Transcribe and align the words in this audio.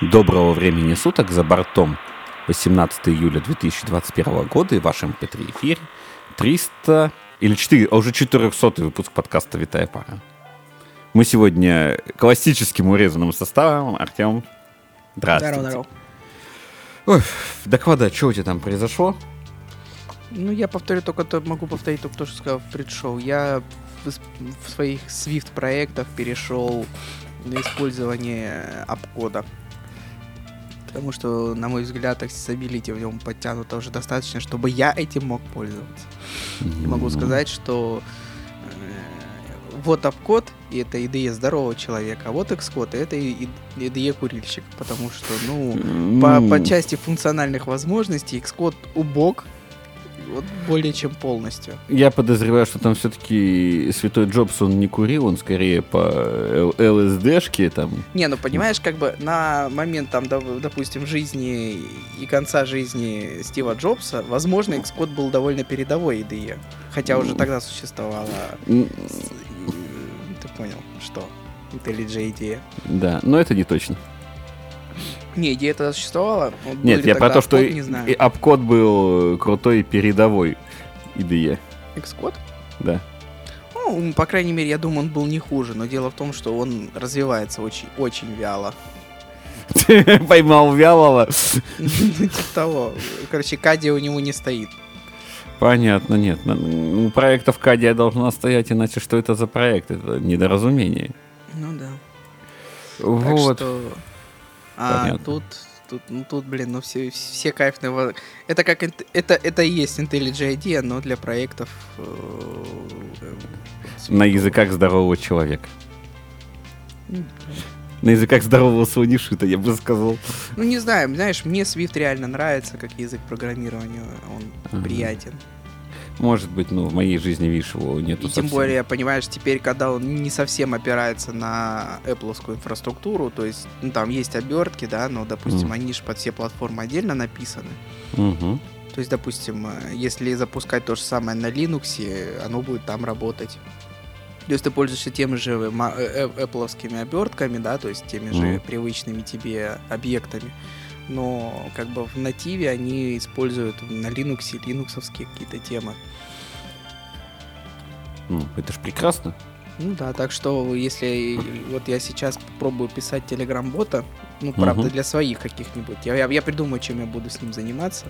Доброго 0.00 0.52
времени 0.52 0.94
суток 0.94 1.30
за 1.30 1.44
бортом 1.44 1.96
18 2.48 3.08
июля 3.10 3.40
2021 3.40 4.48
года 4.48 4.74
и 4.74 4.80
в 4.80 4.82
вашем 4.82 5.14
П3 5.20 5.52
эфире 5.52 5.78
300 6.36 7.12
или 7.38 7.54
4, 7.54 7.88
а 7.92 7.96
уже 7.96 8.10
400 8.10 8.82
выпуск 8.82 9.12
подкаста 9.12 9.56
«Витая 9.56 9.86
пара». 9.86 10.20
Мы 11.12 11.24
сегодня 11.24 11.96
классическим 12.18 12.88
урезанным 12.88 13.32
составом. 13.32 13.94
Артем, 13.94 14.42
здравствуйте. 15.14 15.60
Здорово, 15.60 15.70
здорово. 15.70 15.86
Ой, 17.06 17.22
доклада, 17.64 18.12
что 18.12 18.26
у 18.26 18.32
тебя 18.32 18.44
там 18.44 18.58
произошло? 18.58 19.16
Ну, 20.32 20.50
я 20.50 20.66
повторю 20.66 21.02
только 21.02 21.22
то, 21.22 21.40
могу 21.40 21.68
повторить 21.68 22.00
только 22.00 22.16
то, 22.16 22.26
что 22.26 22.36
сказал 22.36 22.58
в 22.58 22.68
предшоу. 22.72 23.18
Я 23.18 23.62
в, 24.04 24.08
в 24.08 24.70
своих 24.70 25.02
Swift 25.06 25.52
проектах 25.54 26.08
перешел 26.16 26.84
на 27.44 27.60
использование 27.60 28.84
апкода. 28.88 29.44
Потому 30.94 31.10
что, 31.10 31.54
на 31.56 31.68
мой 31.68 31.82
взгляд, 31.82 32.22
accessibility 32.22 32.94
в 32.94 32.98
нем 33.00 33.18
подтянуто 33.18 33.76
уже 33.76 33.90
достаточно, 33.90 34.38
чтобы 34.38 34.70
я 34.70 34.94
этим 34.96 35.26
мог 35.26 35.42
пользоваться. 35.52 36.06
Я 36.60 36.86
могу 36.88 37.10
сказать, 37.10 37.48
что 37.48 38.00
э, 38.70 39.80
вот 39.84 40.06
апкод, 40.06 40.44
и 40.70 40.78
это 40.78 40.98
IDE 40.98 41.32
здорового 41.32 41.74
человека, 41.74 42.22
а 42.26 42.30
вот 42.30 42.52
Xcode, 42.52 42.96
это 42.96 43.16
и- 43.16 43.32
и- 43.32 43.48
IDE 43.88 44.12
курильщик. 44.12 44.62
Потому 44.78 45.10
что, 45.10 45.26
ну, 45.48 45.72
по, 46.20 46.38
Ну, 46.40 46.48
по 46.48 46.64
части 46.64 46.94
функциональных 46.94 47.66
возможностей 47.66 48.38
Xcode 48.38 48.76
убог 48.94 49.44
вот 50.32 50.44
более 50.68 50.92
чем 50.92 51.14
полностью. 51.14 51.74
Я 51.88 52.10
подозреваю, 52.10 52.66
что 52.66 52.78
там 52.78 52.94
все-таки 52.94 53.90
Святой 53.92 54.26
Джобс, 54.26 54.62
он 54.62 54.78
не 54.78 54.88
курил, 54.88 55.26
он 55.26 55.36
скорее 55.36 55.82
по 55.82 56.72
ЛСДшке 56.78 57.70
там. 57.70 57.90
Не, 58.14 58.28
ну 58.28 58.36
понимаешь, 58.36 58.80
как 58.80 58.96
бы 58.96 59.14
на 59.18 59.68
момент 59.70 60.10
там, 60.10 60.24
доп- 60.24 60.60
допустим, 60.60 61.06
жизни 61.06 61.78
и 62.20 62.26
конца 62.26 62.64
жизни 62.64 63.42
Стива 63.42 63.74
Джобса, 63.74 64.24
возможно, 64.28 64.74
Xcode 64.74 65.14
был 65.14 65.30
довольно 65.30 65.64
передовой 65.64 66.20
IDE. 66.20 66.58
Хотя 66.92 67.18
уже 67.18 67.30
Ну. 67.30 67.36
тогда 67.36 67.60
существовала... 67.60 68.28
Ты 68.66 70.48
понял, 70.56 70.76
что? 71.02 71.28
IntelliJ 71.72 72.32
IDE. 72.32 72.58
Да, 72.84 73.20
но 73.22 73.38
это 73.38 73.54
не 73.54 73.64
точно. 73.64 73.96
Не, 75.36 75.52
идея 75.54 75.74
тогда 75.74 75.92
существовала. 75.92 76.52
вот 76.64 76.82
Нет, 76.84 77.04
я 77.06 77.14
про 77.16 77.30
то, 77.30 77.40
что 77.40 77.62
Не 77.62 77.82
знаю. 77.82 78.06
и 78.08 78.12
апкод 78.12 78.60
был 78.60 79.36
крутой 79.38 79.82
передовой 79.82 80.56
IDE. 81.16 81.58
Xcode? 81.96 82.34
Да. 82.80 83.00
Ну, 83.74 84.12
по 84.14 84.26
крайней 84.26 84.52
мере, 84.52 84.68
я 84.70 84.78
думаю, 84.78 85.00
он 85.00 85.08
был 85.08 85.26
не 85.26 85.38
хуже, 85.38 85.74
но 85.74 85.86
дело 85.86 86.10
в 86.10 86.14
том, 86.14 86.32
что 86.32 86.56
он 86.56 86.90
развивается 86.94 87.60
очень, 87.62 87.86
очень 87.98 88.34
вяло. 88.34 88.74
Поймал 90.28 90.74
вялого. 90.74 91.28
Ну, 91.78 91.88
типа 91.88 92.32
того. 92.54 92.92
Короче, 93.30 93.56
Кадия 93.56 93.92
у 93.92 93.98
него 93.98 94.20
не 94.20 94.32
стоит. 94.32 94.68
Понятно, 95.58 96.14
нет. 96.16 96.44
На- 96.44 96.54
У 96.56 97.10
проектов 97.10 97.58
Кадия 97.58 97.94
должна 97.94 98.30
стоять, 98.30 98.72
иначе 98.72 99.00
что 99.00 99.16
это 99.16 99.34
за 99.34 99.46
проект? 99.46 99.90
Это 99.90 100.18
недоразумение. 100.18 101.10
Ну 101.54 101.72
да. 101.78 101.90
Так 102.98 103.06
Вот. 103.06 103.56
что... 103.58 103.80
А 104.76 105.02
Понятно. 105.02 105.24
тут, 105.24 105.42
тут, 105.88 106.02
ну 106.08 106.24
тут, 106.28 106.44
блин, 106.46 106.72
ну 106.72 106.80
все, 106.80 107.10
все 107.10 107.52
кайфные... 107.52 108.14
Это 108.48 108.64
как 108.64 108.82
это, 108.82 109.34
это 109.34 109.62
и 109.62 109.70
есть 109.70 109.98
IntelliJ 109.98 110.56
IDEA, 110.56 110.82
но 110.82 111.00
для 111.00 111.16
проектов... 111.16 111.68
э, 111.98 113.34
На 114.08 114.24
языках 114.24 114.72
здорового 114.72 115.16
человека. 115.16 115.68
На 118.02 118.10
языках 118.10 118.42
здорового 118.42 118.84
слонишита, 118.84 119.46
я 119.46 119.56
бы 119.56 119.74
сказал. 119.76 120.18
Ну 120.56 120.62
не 120.62 120.78
знаю, 120.78 121.14
знаешь, 121.14 121.44
мне 121.44 121.62
Swift 121.62 121.92
реально 121.98 122.26
нравится 122.26 122.76
как 122.76 122.98
язык 122.98 123.20
программирования, 123.28 124.02
он 124.34 124.42
Ага. 124.72 124.82
приятен. 124.82 125.32
Может 126.18 126.48
быть, 126.50 126.70
ну, 126.70 126.86
в 126.86 126.94
моей 126.94 127.18
жизни, 127.18 127.46
видишь, 127.48 127.74
его 127.74 128.00
нету 128.00 128.22
И 128.28 128.30
тем 128.30 128.44
совсем. 128.44 128.50
более, 128.50 128.84
понимаешь, 128.84 129.26
теперь, 129.26 129.58
когда 129.58 129.90
он 129.90 130.22
не 130.22 130.30
совсем 130.30 130.72
опирается 130.74 131.32
на 131.32 131.98
Apple 132.04 132.54
инфраструктуру, 132.54 133.30
то 133.30 133.44
есть, 133.44 133.66
ну, 133.82 133.90
там 133.90 134.10
есть 134.10 134.36
обертки, 134.36 134.86
да, 134.86 135.08
но, 135.08 135.24
допустим, 135.24 135.64
Мгм. 135.68 135.72
они 135.72 135.92
же 135.92 136.02
под 136.04 136.18
все 136.18 136.30
платформы 136.30 136.84
отдельно 136.84 137.14
написаны. 137.14 137.70
Мгм. 138.16 138.60
То 138.94 139.00
есть, 139.00 139.10
допустим, 139.10 139.66
э, 139.66 139.70
если 139.94 140.32
запускать 140.34 140.84
то 140.84 140.94
же 140.94 141.02
самое 141.02 141.36
на 141.36 141.46
Linux, 141.50 142.40
оно 142.44 142.62
будет 142.62 142.84
там 142.86 143.04
работать. 143.04 143.58
То 144.46 144.52
есть 144.52 144.62
ты 144.62 144.70
пользуешься 144.70 145.10
теми 145.10 145.36
же 145.36 145.52
э, 145.52 145.70
э, 145.72 146.28
Apple 146.28 147.00
обертками, 147.00 147.58
да, 147.58 147.78
то 147.78 147.88
есть 147.88 148.06
теми 148.06 148.30
же 148.30 148.42
Мгм. 148.46 148.60
привычными 148.60 149.22
тебе 149.22 149.78
объектами. 149.88 150.52
Но 151.08 151.68
как 151.74 151.88
бы 151.88 152.04
в 152.06 152.16
нативе 152.16 152.70
они 152.70 153.18
используют 153.18 153.76
на 153.90 154.06
Linux 154.08 154.58
линуксовские 154.66 155.28
какие-то 155.28 155.58
темы. 155.58 155.94
Ну, 158.28 158.42
это 158.56 158.72
ж 158.72 158.76
прекрасно. 158.78 159.34
Ну 159.78 159.94
да, 159.98 160.12
так 160.12 160.30
что 160.30 160.74
если 160.74 161.38
вот 161.70 161.88
я 161.88 161.98
сейчас 161.98 162.36
попробую 162.38 162.88
писать 162.88 163.26
телеграм-бота, 163.26 164.04
ну, 164.40 164.52
правда, 164.52 164.82
Мгм. 164.82 164.90
для 164.92 165.02
своих 165.02 165.40
каких-нибудь, 165.40 165.98
я, 166.04 166.14
я, 166.14 166.26
я 166.26 166.42
придумаю, 166.42 166.80
чем 166.80 167.00
я 167.00 167.06
буду 167.06 167.28
с 167.28 167.42
ним 167.42 167.52
заниматься. 167.52 168.06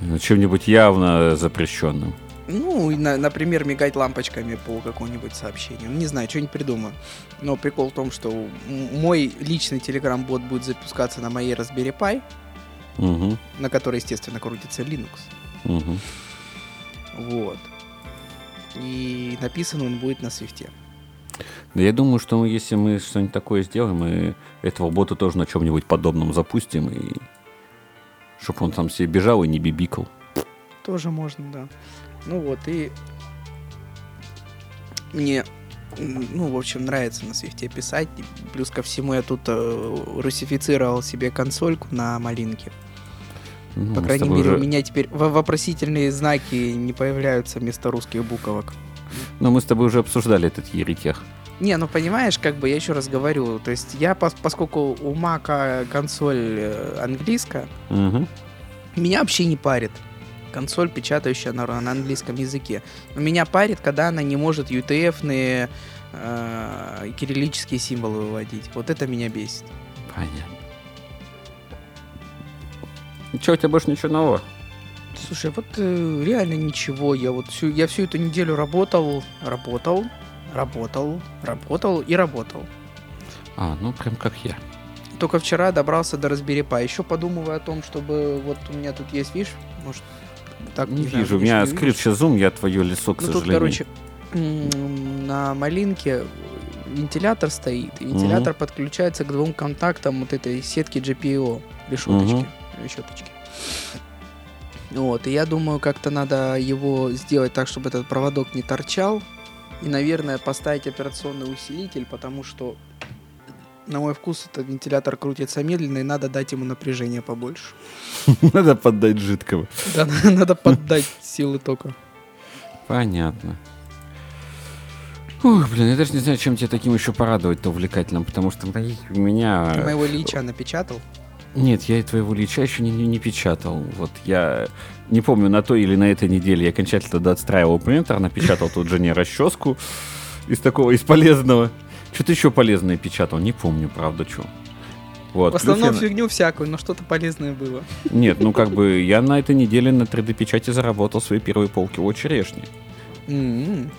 Ну, 0.00 0.18
Чем-нибудь 0.18 0.66
явно 0.66 1.36
запрещенным. 1.36 2.14
Ну, 2.46 2.90
и 2.90 2.96
на- 2.96 3.16
например, 3.16 3.64
мигать 3.64 3.96
лампочками 3.96 4.56
по 4.66 4.80
какому-нибудь 4.80 5.34
сообщению. 5.34 5.90
Ну, 5.90 5.98
Не 5.98 6.06
знаю, 6.06 6.28
что-нибудь 6.28 6.50
придумаю. 6.50 6.92
Но 7.40 7.56
прикол 7.56 7.90
в 7.90 7.94
том, 7.94 8.10
что 8.10 8.48
мой 8.68 9.32
личный 9.40 9.80
телеграм-бот 9.80 10.42
будет 10.42 10.64
запускаться 10.64 11.20
на 11.22 11.30
моей 11.30 11.54
Raspberry 11.54 11.96
Pi, 11.96 12.22
Мгм. 12.98 13.38
на 13.58 13.70
которой, 13.70 13.96
естественно, 13.96 14.40
крутится 14.40 14.82
Linux. 14.82 15.08
Мгм. 15.64 15.98
Вот. 17.18 17.58
И 18.76 19.38
написан 19.40 19.80
он 19.82 19.98
будет 19.98 20.20
на 20.20 20.30
свифте. 20.30 20.68
Да 21.74 21.82
я 21.82 21.92
думаю, 21.92 22.18
что 22.18 22.38
мы, 22.38 22.48
если 22.48 22.74
мы 22.76 22.98
что-нибудь 22.98 23.32
такое 23.32 23.62
сделаем, 23.62 23.96
мы 23.96 24.34
этого 24.62 24.90
бота 24.90 25.16
тоже 25.16 25.38
на 25.38 25.46
чем-нибудь 25.46 25.84
подобном 25.86 26.32
запустим, 26.34 26.88
и 26.88 27.12
чтобы 28.40 28.64
он 28.66 28.72
там 28.72 28.90
себе 28.90 29.06
бежал 29.08 29.42
и 29.44 29.48
не 29.48 29.58
бибикал. 29.58 30.06
Тоже 30.84 31.10
можно, 31.10 31.50
да. 31.50 31.68
Ну 32.26 32.40
вот, 32.40 32.58
и 32.66 32.90
мне, 35.12 35.44
ну, 35.98 36.48
в 36.48 36.56
общем, 36.56 36.84
нравится 36.84 37.24
на 37.24 37.34
свифте 37.34 37.68
писать. 37.68 38.08
Плюс 38.52 38.70
ко 38.70 38.82
всему 38.82 39.14
я 39.14 39.22
тут 39.22 39.40
э, 39.46 39.96
русифицировал 40.16 41.02
себе 41.02 41.30
консольку 41.30 41.88
на 41.90 42.18
малинке. 42.18 42.72
Ну, 43.76 43.94
По 43.94 44.00
крайней 44.02 44.28
мере, 44.28 44.50
уже- 44.50 44.56
у 44.56 44.58
меня 44.58 44.82
теперь 44.82 45.08
во- 45.10 45.28
вопросительные 45.28 46.10
знаки 46.12 46.54
не 46.72 46.92
появляются 46.92 47.58
вместо 47.58 47.90
русских 47.90 48.24
буквок. 48.24 48.72
Но 49.40 49.50
мы 49.50 49.60
с 49.60 49.64
тобой 49.64 49.86
уже 49.86 50.00
обсуждали 50.00 50.48
этот 50.48 50.72
еретех. 50.74 51.22
Не, 51.60 51.76
ну 51.76 51.86
понимаешь, 51.86 52.38
как 52.38 52.56
бы 52.56 52.68
я 52.68 52.74
еще 52.76 52.92
раз 52.94 53.06
говорю, 53.08 53.60
то 53.60 53.70
есть 53.70 53.94
я, 54.00 54.12
пос- 54.12 54.34
поскольку 54.42 54.96
у 55.00 55.14
Мака 55.14 55.86
консоль 55.92 56.36
э, 56.58 56.98
английская, 57.00 57.68
Мгм. 57.90 58.26
меня 58.96 59.20
вообще 59.20 59.44
не 59.44 59.56
парит. 59.56 59.92
Консоль, 60.54 60.88
печатающая 60.88 61.52
на, 61.52 61.66
на 61.66 61.90
английском 61.90 62.36
языке. 62.36 62.80
Но 63.16 63.20
меня 63.20 63.44
парит, 63.44 63.80
когда 63.80 64.06
она 64.08 64.22
не 64.22 64.36
может 64.36 64.70
UTF-ные 64.70 65.68
э, 66.12 67.10
кириллические 67.16 67.80
символы 67.80 68.20
выводить. 68.20 68.70
Вот 68.72 68.88
это 68.88 69.08
меня 69.08 69.28
бесит. 69.28 69.64
Понятно. 70.14 70.54
Че, 73.40 73.54
у 73.54 73.56
тебя 73.56 73.68
больше 73.68 73.90
ничего 73.90 74.12
нового? 74.12 74.40
Слушай, 75.26 75.50
вот 75.50 75.66
э, 75.76 76.22
реально 76.24 76.54
ничего. 76.54 77.16
Я 77.16 77.32
вот 77.32 77.48
всю, 77.48 77.68
я 77.70 77.88
всю 77.88 78.04
эту 78.04 78.18
неделю 78.18 78.54
работал, 78.54 79.24
работал, 79.42 80.04
работал, 80.54 81.20
работал 81.42 82.00
и 82.00 82.14
работал. 82.14 82.64
А, 83.56 83.76
ну 83.80 83.92
прям 83.92 84.14
как 84.14 84.34
я. 84.44 84.56
Только 85.18 85.40
вчера 85.40 85.72
добрался 85.72 86.16
до 86.16 86.28
Pi. 86.28 86.84
Еще 86.84 87.02
подумываю 87.02 87.56
о 87.56 87.60
том, 87.60 87.82
чтобы 87.82 88.40
вот 88.40 88.58
у 88.70 88.72
меня 88.74 88.92
тут 88.92 89.12
есть, 89.12 89.34
видишь, 89.34 89.52
может, 89.84 90.02
так 90.74 90.88
Не 90.88 91.04
знаю, 91.08 91.24
вижу, 91.24 91.36
у 91.36 91.40
меня 91.40 91.64
сейчас 91.66 92.18
зум, 92.18 92.36
я 92.36 92.50
твое 92.50 92.82
лицо, 92.82 93.14
к 93.14 93.20
Ну 93.22 93.26
тут, 93.28 93.42
сожалению. 93.44 93.58
короче, 93.60 93.86
м, 94.32 95.26
на 95.26 95.54
малинке 95.54 96.24
вентилятор 96.94 97.50
стоит. 97.50 97.92
И 98.00 98.04
вентилятор 98.04 98.54
подключается 98.54 99.24
к 99.24 99.28
двум 99.28 99.52
контактам 99.52 100.20
вот 100.20 100.32
этой 100.32 100.62
сетки 100.62 100.98
GPIO, 100.98 101.60
решеточки. 101.90 102.34
Мгм. 102.34 102.46
решеточки. 102.82 103.30
Вот, 104.90 105.26
и 105.26 105.32
я 105.32 105.44
думаю, 105.46 105.80
как-то 105.80 106.10
надо 106.10 106.56
его 106.56 107.10
сделать 107.12 107.52
так, 107.52 107.66
чтобы 107.68 107.88
этот 107.88 108.06
проводок 108.06 108.54
не 108.54 108.62
торчал. 108.62 109.22
И, 109.82 109.88
наверное, 109.88 110.38
поставить 110.38 110.86
операционный 110.86 111.52
усилитель, 111.52 112.06
потому 112.08 112.44
что, 112.44 112.76
на 113.86 114.00
мой 114.00 114.14
вкус, 114.14 114.46
этот 114.50 114.66
вентилятор 114.66 115.16
крутится 115.16 115.62
медленно, 115.62 115.98
и 115.98 116.02
надо 116.02 116.28
дать 116.28 116.52
ему 116.52 116.64
напряжение 116.64 117.22
побольше. 117.22 117.74
Надо 118.52 118.74
поддать 118.74 119.18
жидкого. 119.18 119.66
Да, 119.94 120.06
надо 120.24 120.54
поддать 120.54 121.04
силы 121.20 121.58
тока. 121.58 121.94
Понятно. 122.86 123.56
Ох, 125.42 125.68
блин, 125.68 125.90
я 125.90 125.96
даже 125.96 126.12
не 126.12 126.20
знаю, 126.20 126.38
чем 126.38 126.56
тебя 126.56 126.68
таким 126.68 126.94
еще 126.94 127.12
порадовать-то 127.12 127.68
увлекательным, 127.68 128.24
потому 128.24 128.50
что 128.50 128.66
у 128.66 129.18
меня... 129.18 129.74
Ты 129.74 129.82
моего 129.82 130.06
Лича 130.06 130.40
напечатал? 130.40 131.00
Нет, 131.54 131.82
я 131.82 131.98
и 131.98 132.02
твоего 132.02 132.32
Лича 132.32 132.62
еще 132.62 132.82
не, 132.82 132.90
не, 132.90 133.06
не 133.06 133.18
печатал. 133.18 133.84
Вот 133.96 134.10
я 134.24 134.66
не 135.10 135.20
помню, 135.20 135.50
на 135.50 135.62
той 135.62 135.82
или 135.82 135.96
на 135.96 136.10
этой 136.10 136.28
неделе 136.28 136.64
я 136.64 136.70
окончательно 136.70 137.20
доотстраивал 137.20 137.78
принтер, 137.78 138.18
напечатал 138.18 138.70
тут 138.70 138.88
жене 138.88 139.12
расческу 139.12 139.76
из 140.48 140.58
такого, 140.60 140.92
из 140.92 141.00
полезного. 141.00 141.70
Что-то 142.14 142.32
еще 142.32 142.50
полезное 142.50 142.96
печатал, 142.96 143.38
не 143.38 143.52
помню, 143.52 143.90
правда, 143.92 144.24
что. 144.28 144.44
Вот. 145.34 145.52
В 145.52 145.56
основном 145.56 145.92
я... 145.92 146.00
фигню 146.00 146.28
всякую, 146.28 146.70
но 146.70 146.78
что-то 146.78 147.02
полезное 147.02 147.52
было. 147.52 147.82
Нет, 148.10 148.38
ну 148.40 148.52
как 148.52 148.70
бы 148.70 149.00
я 149.00 149.20
на 149.20 149.40
этой 149.40 149.56
неделе 149.56 149.90
на 149.90 150.04
3D-печати 150.04 150.70
заработал 150.70 151.20
свои 151.20 151.40
первые 151.40 151.68
полкило 151.68 152.14
черешни. 152.14 152.62
Mm-hmm. 153.26 153.90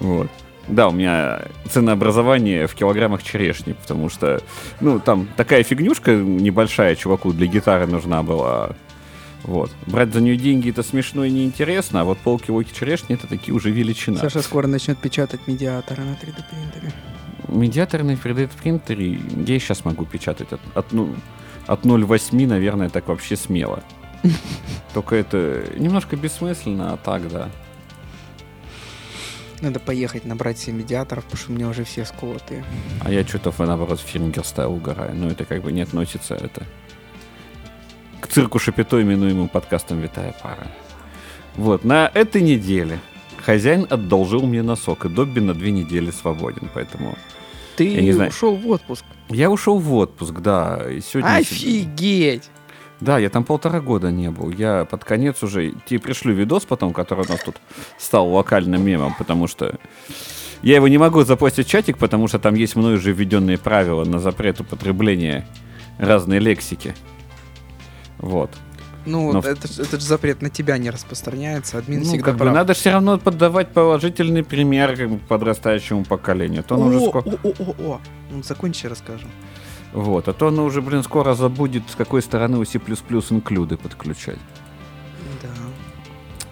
Вот. 0.00 0.28
Да, 0.66 0.88
у 0.88 0.90
меня 0.90 1.42
ценообразование 1.70 2.66
в 2.66 2.74
килограммах 2.74 3.22
черешни, 3.22 3.72
потому 3.72 4.10
что, 4.10 4.42
ну, 4.80 5.00
там 5.00 5.28
такая 5.36 5.62
фигнюшка 5.62 6.16
небольшая 6.16 6.94
чуваку 6.96 7.32
для 7.32 7.46
гитары 7.46 7.86
нужна 7.86 8.22
была. 8.22 8.70
Вот. 9.44 9.70
Брать 9.86 10.12
за 10.12 10.20
нее 10.20 10.36
деньги 10.36 10.70
это 10.70 10.82
смешно 10.82 11.24
и 11.24 11.30
неинтересно, 11.30 12.00
а 12.00 12.04
вот 12.04 12.18
полкило 12.18 12.64
черешни 12.64 13.14
это 13.14 13.28
такие 13.28 13.54
уже 13.54 13.70
величина. 13.70 14.18
Саша 14.18 14.42
скоро 14.42 14.66
начнет 14.66 14.98
печатать 14.98 15.46
медиаторы 15.46 16.02
на 16.02 16.12
3D 16.14 16.42
принтере. 16.50 16.92
Медиаторы 17.48 18.04
на 18.04 18.12
3D 18.12 18.50
принтере 18.60 19.20
я 19.46 19.56
и 19.56 19.58
сейчас 19.58 19.84
могу 19.84 20.04
печатать 20.04 20.52
от, 20.52 20.60
от, 20.74 20.92
ну, 20.92 21.14
от 21.66 21.84
0,8, 21.84 22.46
наверное, 22.46 22.88
так 22.88 23.08
вообще 23.08 23.36
смело. 23.36 23.82
Только 24.94 25.16
это 25.16 25.64
немножко 25.76 26.16
бессмысленно, 26.16 26.92
а 26.92 26.96
так, 26.96 27.28
да. 27.30 27.48
Надо 29.60 29.80
поехать 29.80 30.24
набрать 30.24 30.58
себе 30.58 30.76
медиаторов, 30.76 31.24
потому 31.24 31.40
что 31.40 31.52
у 31.52 31.54
меня 31.54 31.68
уже 31.68 31.84
все 31.84 32.04
сколотые. 32.04 32.64
А 33.00 33.10
я 33.10 33.26
что-то, 33.26 33.52
наоборот, 33.58 33.98
fingerstyle 34.00 34.72
угораю. 34.72 35.14
Но 35.14 35.28
это 35.28 35.44
как 35.44 35.62
бы 35.62 35.72
не 35.72 35.82
относится 35.82 36.34
это 36.34 36.64
к 38.20 38.26
цирку 38.28 38.58
Шапито, 38.58 39.00
именуемым 39.00 39.48
подкастом 39.48 40.00
«Витая 40.00 40.34
пара». 40.42 40.66
Вот, 41.56 41.84
на 41.84 42.10
этой 42.12 42.42
неделе 42.42 43.00
хозяин 43.44 43.86
одолжил 43.88 44.46
мне 44.46 44.62
носок, 44.62 45.06
и 45.06 45.08
Добби 45.08 45.40
на 45.40 45.54
две 45.54 45.70
недели 45.70 46.10
свободен, 46.10 46.68
поэтому... 46.72 47.16
Ты 47.78 47.94
я 47.94 48.02
не 48.02 48.12
знаю. 48.12 48.30
ушел 48.30 48.56
в 48.56 48.68
отпуск? 48.68 49.04
Я 49.28 49.50
ушел 49.50 49.78
в 49.78 49.94
отпуск, 49.94 50.34
да. 50.40 50.90
И 50.90 51.00
сегодня 51.00 51.36
Офигеть! 51.36 52.50
Да, 53.00 53.18
я 53.18 53.30
там 53.30 53.44
полтора 53.44 53.80
года 53.80 54.10
не 54.10 54.30
был. 54.30 54.50
Я 54.50 54.84
под 54.84 55.04
конец 55.04 55.42
уже... 55.44 55.72
Тебе 55.86 56.00
пришлю 56.00 56.34
видос 56.34 56.64
потом, 56.64 56.92
который 56.92 57.24
у 57.24 57.28
нас 57.28 57.40
тут 57.40 57.56
стал 57.96 58.28
локальным 58.28 58.84
мемом, 58.84 59.14
потому 59.16 59.46
что... 59.46 59.78
Я 60.60 60.74
его 60.74 60.88
не 60.88 60.98
могу 60.98 61.22
запостить 61.22 61.68
в 61.68 61.70
чатик, 61.70 61.98
потому 61.98 62.26
что 62.26 62.40
там 62.40 62.54
есть 62.54 62.74
мною 62.74 62.98
уже 62.98 63.12
введенные 63.12 63.58
правила 63.58 64.04
на 64.04 64.18
запрет 64.18 64.60
употребления 64.60 65.46
разной 65.98 66.40
лексики. 66.40 66.96
Вот. 68.18 68.50
Ну, 69.08 69.32
Но... 69.32 69.38
это, 69.38 69.66
это 69.66 69.98
же 69.98 70.06
запрет 70.06 70.42
на 70.42 70.50
тебя 70.50 70.76
не 70.78 70.90
распространяется, 70.90 71.78
админ 71.78 72.00
ну, 72.00 72.04
всегда 72.04 72.32
прав. 72.32 72.38
Бы, 72.38 72.50
надо 72.50 72.74
все 72.74 72.92
равно 72.92 73.18
поддавать 73.18 73.72
положительный 73.72 74.44
пример 74.44 74.96
как 74.96 75.10
бы, 75.10 75.18
подрастающему 75.18 76.04
поколению. 76.04 76.62
То 76.62 76.74
о, 76.74 76.78
уже 76.78 77.00
сколько... 77.00 77.30
о, 77.30 77.48
о, 77.48 77.48
о, 77.48 77.74
о, 77.78 78.00
ну, 78.30 78.42
закончи, 78.42 78.86
расскажем. 78.86 79.30
Вот, 79.92 80.28
а 80.28 80.34
то 80.34 80.48
оно 80.48 80.64
уже, 80.64 80.82
блин, 80.82 81.02
скоро 81.02 81.34
забудет, 81.34 81.84
с 81.88 81.94
какой 81.94 82.20
стороны 82.20 82.58
у 82.58 82.64
C++ 82.64 82.78
инклюды 82.78 83.78
подключать. 83.78 84.38
Да. 85.42 85.48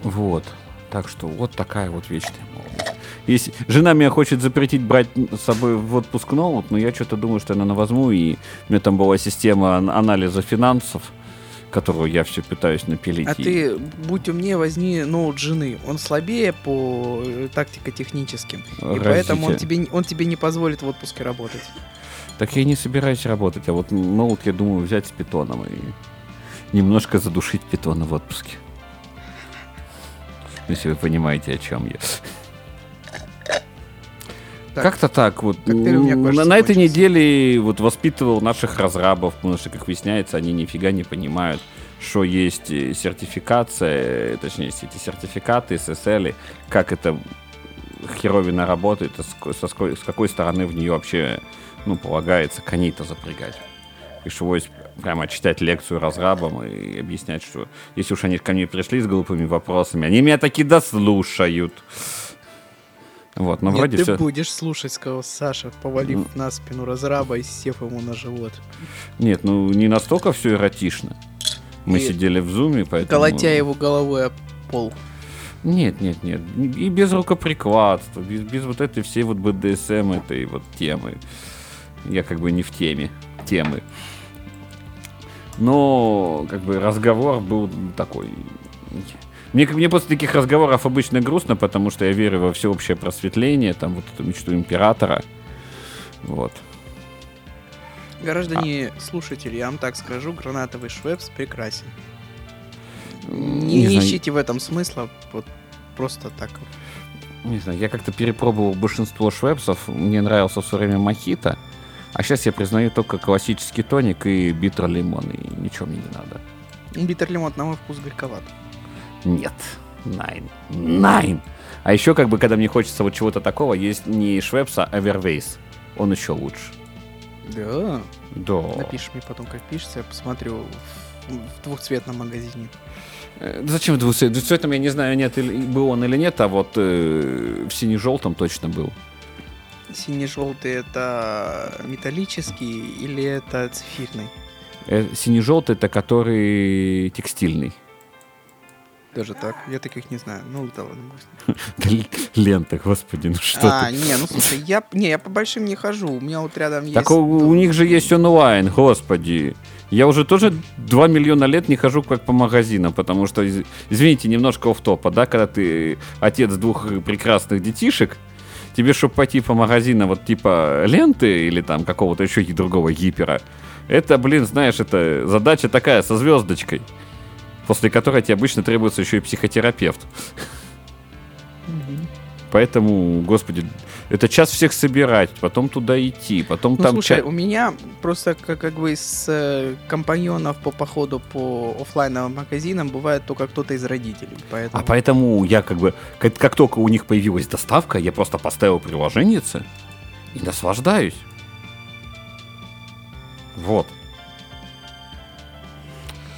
Вот. 0.02 0.44
Так 0.90 1.08
что 1.08 1.26
вот 1.26 1.50
такая 1.50 1.90
вот 1.90 2.08
вечная 2.08 2.46
молодость. 2.54 2.92
Если 3.26 3.52
жена 3.68 3.92
меня 3.92 4.08
хочет 4.08 4.40
запретить 4.40 4.82
брать 4.82 5.08
с 5.32 5.40
собой 5.40 5.76
в 5.76 5.94
отпуск 5.96 6.32
ноут, 6.32 6.70
но 6.70 6.78
я 6.78 6.94
что-то 6.94 7.16
думаю, 7.16 7.40
что 7.40 7.54
я, 7.54 7.58
наверное, 7.58 7.76
возьму, 7.76 8.10
и 8.10 8.34
у 8.68 8.72
меня 8.72 8.80
там 8.80 8.96
была 8.96 9.18
система 9.18 9.76
анализа 9.76 10.42
финансов, 10.42 11.02
которую 11.70 12.10
я 12.10 12.24
все 12.24 12.42
пытаюсь 12.42 12.86
напилить. 12.86 13.28
А 13.28 13.32
и... 13.32 13.42
ты, 13.42 13.76
будь 13.76 14.28
умнее, 14.28 14.56
возьми 14.56 15.02
ноут 15.04 15.38
жены. 15.38 15.78
Он 15.86 15.98
слабее 15.98 16.52
по 16.52 17.22
э, 17.24 17.48
тактико-техническим. 17.52 18.64
И 18.80 19.00
поэтому 19.00 19.46
он 19.46 19.56
тебе, 19.56 19.86
он 19.92 20.04
тебе 20.04 20.26
не 20.26 20.36
позволит 20.36 20.82
в 20.82 20.88
отпуске 20.88 21.24
работать. 21.24 21.62
Так 22.38 22.54
я 22.56 22.64
не 22.64 22.76
собираюсь 22.76 23.24
работать, 23.26 23.68
а 23.68 23.72
вот 23.72 23.90
ноут 23.90 24.40
я 24.44 24.52
думаю 24.52 24.84
взять 24.84 25.06
с 25.06 25.10
питоном 25.10 25.64
и 25.64 26.76
немножко 26.76 27.18
задушить 27.18 27.62
питона 27.62 28.04
в 28.04 28.12
отпуске. 28.12 28.58
Если 30.68 30.90
вы 30.90 30.96
понимаете, 30.96 31.54
о 31.54 31.58
чем 31.58 31.86
я. 31.86 31.98
Как-то 34.82 35.08
так 35.08 35.42
вот. 35.42 35.58
На, 35.66 36.44
на 36.44 36.58
этой 36.58 36.76
неделе 36.76 37.58
вот 37.60 37.80
воспитывал 37.80 38.40
наших 38.40 38.78
разрабов, 38.78 39.34
потому 39.34 39.58
что, 39.58 39.70
как 39.70 39.86
выясняется, 39.86 40.36
они 40.36 40.52
нифига 40.52 40.90
не 40.90 41.04
понимают, 41.04 41.60
что 42.00 42.24
есть 42.24 42.70
э, 42.70 42.94
сертификация, 42.94 44.36
точнее, 44.36 44.68
эти 44.68 44.98
сертификаты, 44.98 45.76
SSL, 45.76 46.34
как 46.68 46.92
это 46.92 47.18
херовина 48.20 48.66
работает, 48.66 49.12
с, 49.18 49.56
с, 49.56 49.68
с 49.68 50.04
какой 50.04 50.28
стороны 50.28 50.66
в 50.66 50.74
нее 50.74 50.92
вообще 50.92 51.40
ну, 51.86 51.96
полагается 51.96 52.62
коней-то 52.62 53.04
запрягать. 53.04 53.58
Пришлось 54.22 54.68
прямо 55.00 55.28
читать 55.28 55.60
лекцию 55.60 56.00
разрабам 56.00 56.64
и 56.64 56.98
объяснять, 56.98 57.42
что 57.42 57.68
если 57.94 58.14
уж 58.14 58.24
они 58.24 58.38
ко 58.38 58.52
мне 58.52 58.66
пришли 58.66 59.00
с 59.00 59.06
глупыми 59.06 59.44
вопросами, 59.44 60.06
они 60.06 60.20
меня 60.20 60.38
таки 60.38 60.64
дослушают. 60.64 61.72
Вот, 63.36 63.60
но 63.60 63.70
Нет, 63.70 63.78
вроде 63.78 63.96
ты 63.98 64.02
все... 64.02 64.16
будешь 64.16 64.50
слушать, 64.50 64.92
сказал 64.92 65.22
Саша, 65.22 65.70
повалив 65.82 66.20
mm. 66.20 66.28
на 66.36 66.50
спину 66.50 66.84
разраба 66.86 67.36
и 67.36 67.42
сев 67.42 67.82
ему 67.82 68.00
на 68.00 68.14
живот. 68.14 68.52
Нет, 69.18 69.44
ну 69.44 69.68
не 69.68 69.88
настолько 69.88 70.32
все 70.32 70.54
эротично. 70.54 71.16
Мы 71.84 71.98
и 71.98 72.00
сидели 72.00 72.40
в 72.40 72.48
зуме, 72.48 72.84
поэтому... 72.84 73.10
Колотя 73.10 73.52
его 73.52 73.74
головой 73.74 74.26
об 74.26 74.32
пол. 74.70 74.92
Нет, 75.62 76.00
нет, 76.00 76.22
нет. 76.22 76.40
И 76.56 76.88
без 76.88 77.12
рукоприкладства, 77.12 78.20
без, 78.20 78.40
без 78.40 78.64
вот 78.64 78.80
этой 78.80 79.02
всей 79.02 79.22
вот 79.22 79.36
БДСМ 79.36 80.12
этой 80.12 80.46
вот 80.46 80.62
темы 80.78 81.16
я 82.10 82.22
как 82.22 82.40
бы 82.40 82.52
не 82.52 82.62
в 82.62 82.70
теме 82.70 83.10
темы. 83.44 83.82
Но 85.58 86.46
как 86.48 86.60
бы 86.60 86.78
разговор 86.78 87.40
был 87.40 87.70
такой. 87.96 88.28
Мне, 89.56 89.66
мне 89.68 89.88
после 89.88 90.08
таких 90.08 90.34
разговоров 90.34 90.84
обычно 90.84 91.22
грустно, 91.22 91.56
потому 91.56 91.90
что 91.90 92.04
я 92.04 92.12
верю 92.12 92.40
во 92.40 92.52
всеобщее 92.52 92.94
просветление, 92.94 93.72
там 93.72 93.94
вот 93.94 94.04
эту 94.12 94.22
мечту 94.22 94.52
императора. 94.52 95.24
Вот. 96.24 96.52
Граждане 98.22 98.92
а. 98.94 99.00
слушатели, 99.00 99.56
я 99.56 99.64
вам 99.70 99.78
так 99.78 99.96
скажу, 99.96 100.34
гранатовый 100.34 100.90
швепс 100.90 101.30
прекрасен. 101.30 101.86
Не, 103.28 103.86
не 103.86 103.98
ищите 103.98 104.30
в 104.30 104.36
этом 104.36 104.60
смысла, 104.60 105.08
вот 105.32 105.46
просто 105.96 106.28
так. 106.38 106.50
Не 107.44 107.58
знаю, 107.58 107.78
я 107.78 107.88
как-то 107.88 108.12
перепробовал 108.12 108.74
большинство 108.74 109.30
швепсов, 109.30 109.88
мне 109.88 110.20
нравился 110.20 110.60
все 110.60 110.76
время 110.76 110.98
мохито. 110.98 111.58
А 112.12 112.22
сейчас 112.22 112.44
я 112.44 112.52
признаю 112.52 112.90
только 112.90 113.16
классический 113.16 113.82
тоник 113.82 114.26
и 114.26 114.52
bitter 114.52 114.86
lemon, 114.86 115.24
и 115.30 115.60
ничего 115.62 115.86
мне 115.86 115.96
не 115.96 116.14
надо. 116.14 116.42
Bitter 116.94 117.30
lemon, 117.30 117.54
на 117.56 117.64
мой 117.64 117.76
вкус, 117.76 117.96
горьковат. 118.00 118.42
Нет. 119.26 119.52
Nein. 120.04 120.48
Nein. 120.70 121.40
А 121.82 121.92
еще, 121.92 122.14
как 122.14 122.28
бы, 122.28 122.38
когда 122.38 122.56
мне 122.56 122.68
хочется 122.68 123.02
вот 123.02 123.12
чего-то 123.12 123.40
такого, 123.40 123.74
есть 123.74 124.06
не 124.06 124.40
Schweppes, 124.40 124.78
а 124.78 124.88
Evervess. 124.92 125.58
Он 125.96 126.12
еще 126.12 126.32
лучше. 126.32 126.72
Да? 127.48 128.00
Да. 128.34 128.62
Напишешь 128.76 129.10
мне 129.14 129.22
потом, 129.26 129.46
как 129.46 129.60
пишется, 129.62 129.98
я 130.00 130.04
посмотрю 130.04 130.64
в, 131.28 131.32
в 131.32 131.64
двухцветном 131.64 132.18
магазине. 132.18 132.68
Э, 133.40 133.62
зачем 133.66 133.96
в 133.96 133.98
двухцветном? 133.98 134.34
В 134.34 134.36
двухцветном 134.36 134.72
я 134.72 134.78
не 134.78 134.88
знаю, 134.88 135.16
нет, 135.16 135.34
был 135.72 135.88
он 135.90 136.04
или 136.04 136.16
нет, 136.16 136.40
а 136.40 136.48
вот 136.48 136.72
э, 136.76 137.66
в 137.68 137.72
сине-желтом 137.72 138.34
точно 138.34 138.68
был. 138.68 138.92
Синий-желтый 139.92 140.72
это 140.72 141.80
металлический 141.84 142.80
или 143.00 143.24
это 143.24 143.68
цифирный? 143.70 144.28
Э, 144.86 145.04
синий-желтый 145.14 145.74
это 145.74 145.88
который 145.88 147.10
текстильный. 147.10 147.72
Даже 149.16 149.32
так? 149.32 149.56
Я 149.72 149.78
таких 149.78 150.10
не 150.10 150.18
знаю. 150.18 150.42
Ну, 150.52 150.68
да 150.76 150.82
ладно. 150.82 152.04
Лента, 152.34 152.76
господи, 152.76 153.28
ну 153.28 153.34
что 153.40 153.60
А, 153.62 153.86
ты? 153.88 153.96
не, 153.96 154.14
ну 154.18 154.26
слушай, 154.26 154.58
я, 154.66 154.82
не, 154.92 155.08
я 155.08 155.18
по 155.18 155.30
большим 155.30 155.64
не 155.64 155.74
хожу. 155.74 156.08
У 156.08 156.20
меня 156.20 156.40
вот 156.40 156.56
рядом 156.58 156.84
есть... 156.84 156.94
Так 156.94 157.10
у, 157.10 157.16
у 157.16 157.54
них 157.54 157.72
же 157.72 157.86
есть 157.86 158.12
онлайн, 158.12 158.68
господи. 158.68 159.56
Я 159.90 160.06
уже 160.06 160.26
тоже 160.26 160.52
2 160.76 161.08
миллиона 161.08 161.44
лет 161.44 161.70
не 161.70 161.76
хожу 161.76 162.02
как 162.02 162.26
по 162.26 162.32
магазинам, 162.32 162.92
потому 162.92 163.26
что, 163.26 163.42
извините, 163.88 164.28
немножко 164.28 164.68
оф 164.70 164.80
топа 164.82 165.10
да, 165.10 165.24
когда 165.24 165.46
ты 165.46 165.96
отец 166.20 166.52
двух 166.52 166.86
прекрасных 167.02 167.62
детишек, 167.62 168.18
тебе, 168.76 168.92
чтобы 168.92 169.14
пойти 169.14 169.40
по 169.40 169.54
магазинам 169.54 170.08
вот 170.08 170.26
типа 170.26 170.84
ленты 170.84 171.46
или 171.46 171.62
там 171.62 171.84
какого-то 171.84 172.22
еще 172.24 172.42
другого 172.42 172.92
гипера, 172.92 173.40
это, 173.88 174.18
блин, 174.18 174.44
знаешь, 174.44 174.78
это 174.78 175.26
задача 175.26 175.70
такая 175.70 176.02
со 176.02 176.18
звездочкой, 176.18 176.82
после 177.66 177.90
которой 177.90 178.22
тебе 178.22 178.34
обычно 178.34 178.62
требуется 178.62 179.02
еще 179.02 179.18
и 179.18 179.20
психотерапевт. 179.20 180.06
Поэтому, 182.52 183.20
господи, 183.22 183.66
это 184.08 184.28
час 184.28 184.50
всех 184.50 184.72
собирать, 184.72 185.30
потом 185.40 185.68
туда 185.68 186.00
идти, 186.00 186.42
потом 186.42 186.76
Ну, 186.78 186.82
там... 186.82 186.92
слушай, 186.92 187.18
ча- 187.18 187.24
у 187.24 187.30
меня 187.30 187.74
просто 188.02 188.34
как, 188.34 188.60
как 188.60 188.74
бы 188.74 188.92
из 188.92 189.24
э, 189.28 189.74
компаньонов 189.88 190.56
по 190.58 190.70
походу 190.70 191.20
по 191.20 191.76
оффлайновым 191.80 192.36
магазинам 192.36 192.88
бывает 192.88 193.24
только 193.26 193.48
кто-то 193.48 193.74
из 193.74 193.84
родителей. 193.84 194.36
Поэтому... 194.50 194.80
А 194.80 194.86
поэтому 194.86 195.44
я 195.44 195.60
как 195.60 195.78
бы, 195.78 195.92
как, 196.18 196.34
как 196.34 196.54
только 196.54 196.78
у 196.78 196.88
них 196.88 197.06
появилась 197.06 197.48
доставка, 197.48 197.98
я 197.98 198.12
просто 198.12 198.38
поставил 198.38 198.78
приложение 198.78 199.42
и 200.34 200.40
наслаждаюсь. 200.40 201.16
Вот. 203.56 203.86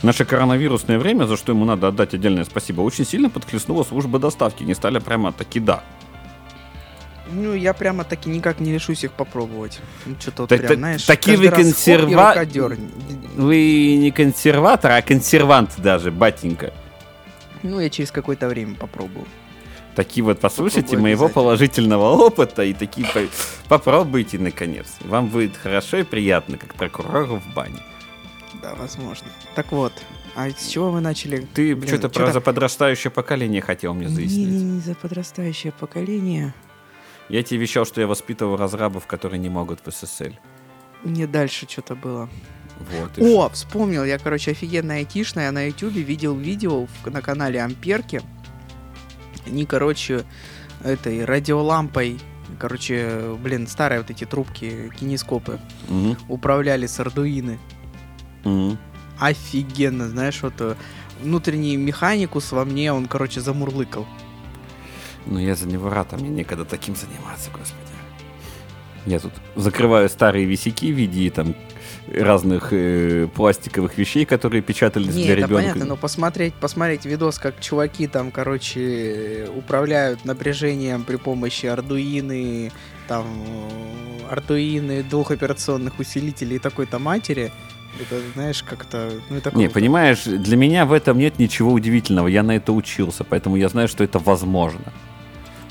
Наше 0.03 0.25
коронавирусное 0.25 0.99
время, 0.99 1.25
за 1.27 1.37
что 1.37 1.53
ему 1.53 1.65
надо 1.65 1.89
отдать 1.89 2.15
отдельное 2.15 2.45
спасибо, 2.45 2.83
очень 2.83 3.05
сильно 3.05 3.31
подхлестнула 3.31 3.83
служба 3.85 4.19
доставки. 4.19 4.63
Не 4.63 4.75
стали 4.75 4.99
прямо 5.01 5.33
таки 5.33 5.59
да. 5.61 5.83
Ну, 7.31 7.53
я 7.53 7.75
прямо 7.75 8.05
таки 8.05 8.31
никак 8.31 8.61
не 8.61 8.73
решусь 8.73 9.05
их 9.05 9.13
попробовать. 9.13 9.81
Ну, 10.07 10.15
что-то 10.19 10.43
вот 10.43 10.49
Так- 10.49 10.59
прям, 10.61 10.69
так- 10.69 10.79
знаешь, 10.79 11.05
такие 11.05 11.37
вы 11.37 11.49
консерва-. 11.49 12.35
Вы 13.37 13.97
не 13.97 14.11
консерватор, 14.11 14.93
а 14.93 15.03
консервант 15.03 15.75
даже, 15.79 16.11
батенька. 16.11 16.73
Ну, 17.63 17.81
я 17.81 17.91
через 17.91 18.11
какое-то 18.11 18.49
время 18.49 18.77
попробую. 18.77 19.27
Такие 19.95 20.23
вот 20.25 20.39
послушайте 20.39 20.83
Попробую 20.83 21.03
моего 21.03 21.29
положительного 21.29 22.11
опыта 22.11 22.63
и 22.63 22.73
такие 22.73 23.07
по- 23.09 23.29
попробуйте 23.69 24.39
наконец. 24.39 24.87
Вам 25.01 25.27
будет 25.27 25.57
хорошо 25.57 25.99
и 25.99 26.05
приятно, 26.05 26.57
как 26.57 26.75
прокурору 26.75 27.41
в 27.41 27.55
бане. 27.55 27.81
Да, 28.69 28.75
возможно. 28.75 29.29
Так 29.55 29.73
вот, 29.73 29.93
а 30.35 30.51
с 30.51 30.67
чего 30.69 30.91
вы 30.91 31.01
начали? 31.01 31.47
Ты 31.55 31.75
Блин, 31.75 31.89
что-то 31.89 32.09
про 32.09 32.33
за 32.33 32.41
подрастающее 32.41 33.11
поколение 33.11 33.63
хотел 33.63 33.95
мне 33.95 34.09
заяснить. 34.09 34.49
Не-не-не, 34.49 34.81
за 34.81 34.95
подрастающее 34.95 35.73
поколение. 35.73 36.55
Я 37.29 37.43
тебе 37.43 37.61
вещал, 37.61 37.85
что 37.85 38.01
я 38.01 38.07
воспитывал 38.07 38.57
разрабов, 38.57 39.07
которые 39.07 39.39
не 39.39 39.49
могут 39.49 39.81
в 39.81 39.89
SSL. 39.89 40.35
Мне 41.05 41.27
дальше 41.27 41.67
что-то 41.69 41.95
было. 41.95 42.29
Вот. 42.79 43.19
О, 43.19 43.49
вспомнил, 43.51 44.05
я, 44.05 44.19
короче, 44.19 44.53
офигенно 44.53 44.95
айтишная 44.95 45.51
на 45.51 45.65
ютубе 45.69 46.03
видел 46.03 46.37
видео 46.37 46.87
в- 46.87 47.11
на 47.11 47.21
канале 47.23 47.61
Амперки. 47.63 48.21
Они, 49.47 49.65
короче, 49.67 50.25
этой 50.85 51.25
радиолампой, 51.25 52.19
короче, 52.59 53.35
блин, 53.43 53.67
старые 53.67 54.01
вот 54.01 54.11
эти 54.11 54.25
трубки, 54.25 54.91
кинескопы, 54.99 55.59
что- 55.87 55.93
Мгм, 55.95 56.17
управляли 56.29 56.87
с 56.87 56.99
ардуины. 57.01 57.59
Мгм. 58.45 58.79
Офигенно, 59.19 60.09
знаешь, 60.09 60.43
вот 60.43 60.55
э, 60.61 60.75
внутренний 61.21 61.77
механикус 61.77 62.53
во 62.53 62.65
мне, 62.65 62.93
он, 62.93 63.07
короче, 63.07 63.41
замурлыкал. 63.41 64.07
Ну, 65.27 65.39
я 65.39 65.55
за 65.55 65.67
него 65.67 65.91
рад, 65.91 66.13
а 66.13 66.17
мне 66.17 66.29
некогда 66.29 66.65
таким 66.65 66.95
заниматься, 66.97 67.51
господи. 67.51 67.83
Я 69.07 69.21
тут 69.21 69.33
закрываю 69.57 70.09
старые 70.09 70.45
висяки 70.45 70.93
в 70.93 70.97
виде 70.97 71.31
там 71.31 71.55
разных 72.13 72.69
э, 72.73 73.29
пластиковых 73.35 73.99
вещей, 73.99 74.25
которые 74.25 74.63
печатались 74.63 75.15
Не, 75.15 75.25
для 75.25 75.33
это 75.33 75.43
ребенка. 75.43 75.55
понятно, 75.55 75.85
но 75.85 75.97
посмотреть, 75.97 76.55
посмотреть 76.55 77.05
видос, 77.05 77.39
как 77.39 77.61
чуваки 77.61 78.07
там, 78.07 78.31
короче, 78.31 78.81
э, 78.81 79.49
управляют 79.55 80.25
напряжением 80.25 81.05
при 81.05 81.17
помощи 81.17 81.67
ардуины, 81.67 82.73
там, 83.07 83.27
э, 83.27 84.33
ардуины, 84.33 85.03
двух 85.03 85.31
операционных 85.31 85.99
усилителей 85.99 86.57
и 86.57 86.59
такой-то 86.59 86.99
матери, 86.99 87.53
это, 88.01 88.21
знаешь, 88.35 88.63
как-то, 88.63 89.11
ну, 89.31 89.37
это 89.37 89.57
Не, 89.57 89.69
понимаешь, 89.69 90.25
для 90.25 90.57
меня 90.57 90.87
в 90.87 90.93
этом 90.93 91.19
нет 91.19 91.39
ничего 91.39 91.73
удивительного. 91.73 92.29
Я 92.29 92.43
на 92.43 92.57
это 92.57 92.73
учился, 92.73 93.25
поэтому 93.25 93.57
я 93.57 93.69
знаю, 93.69 93.89
что 93.89 94.05
это 94.05 94.19
возможно. 94.19 94.93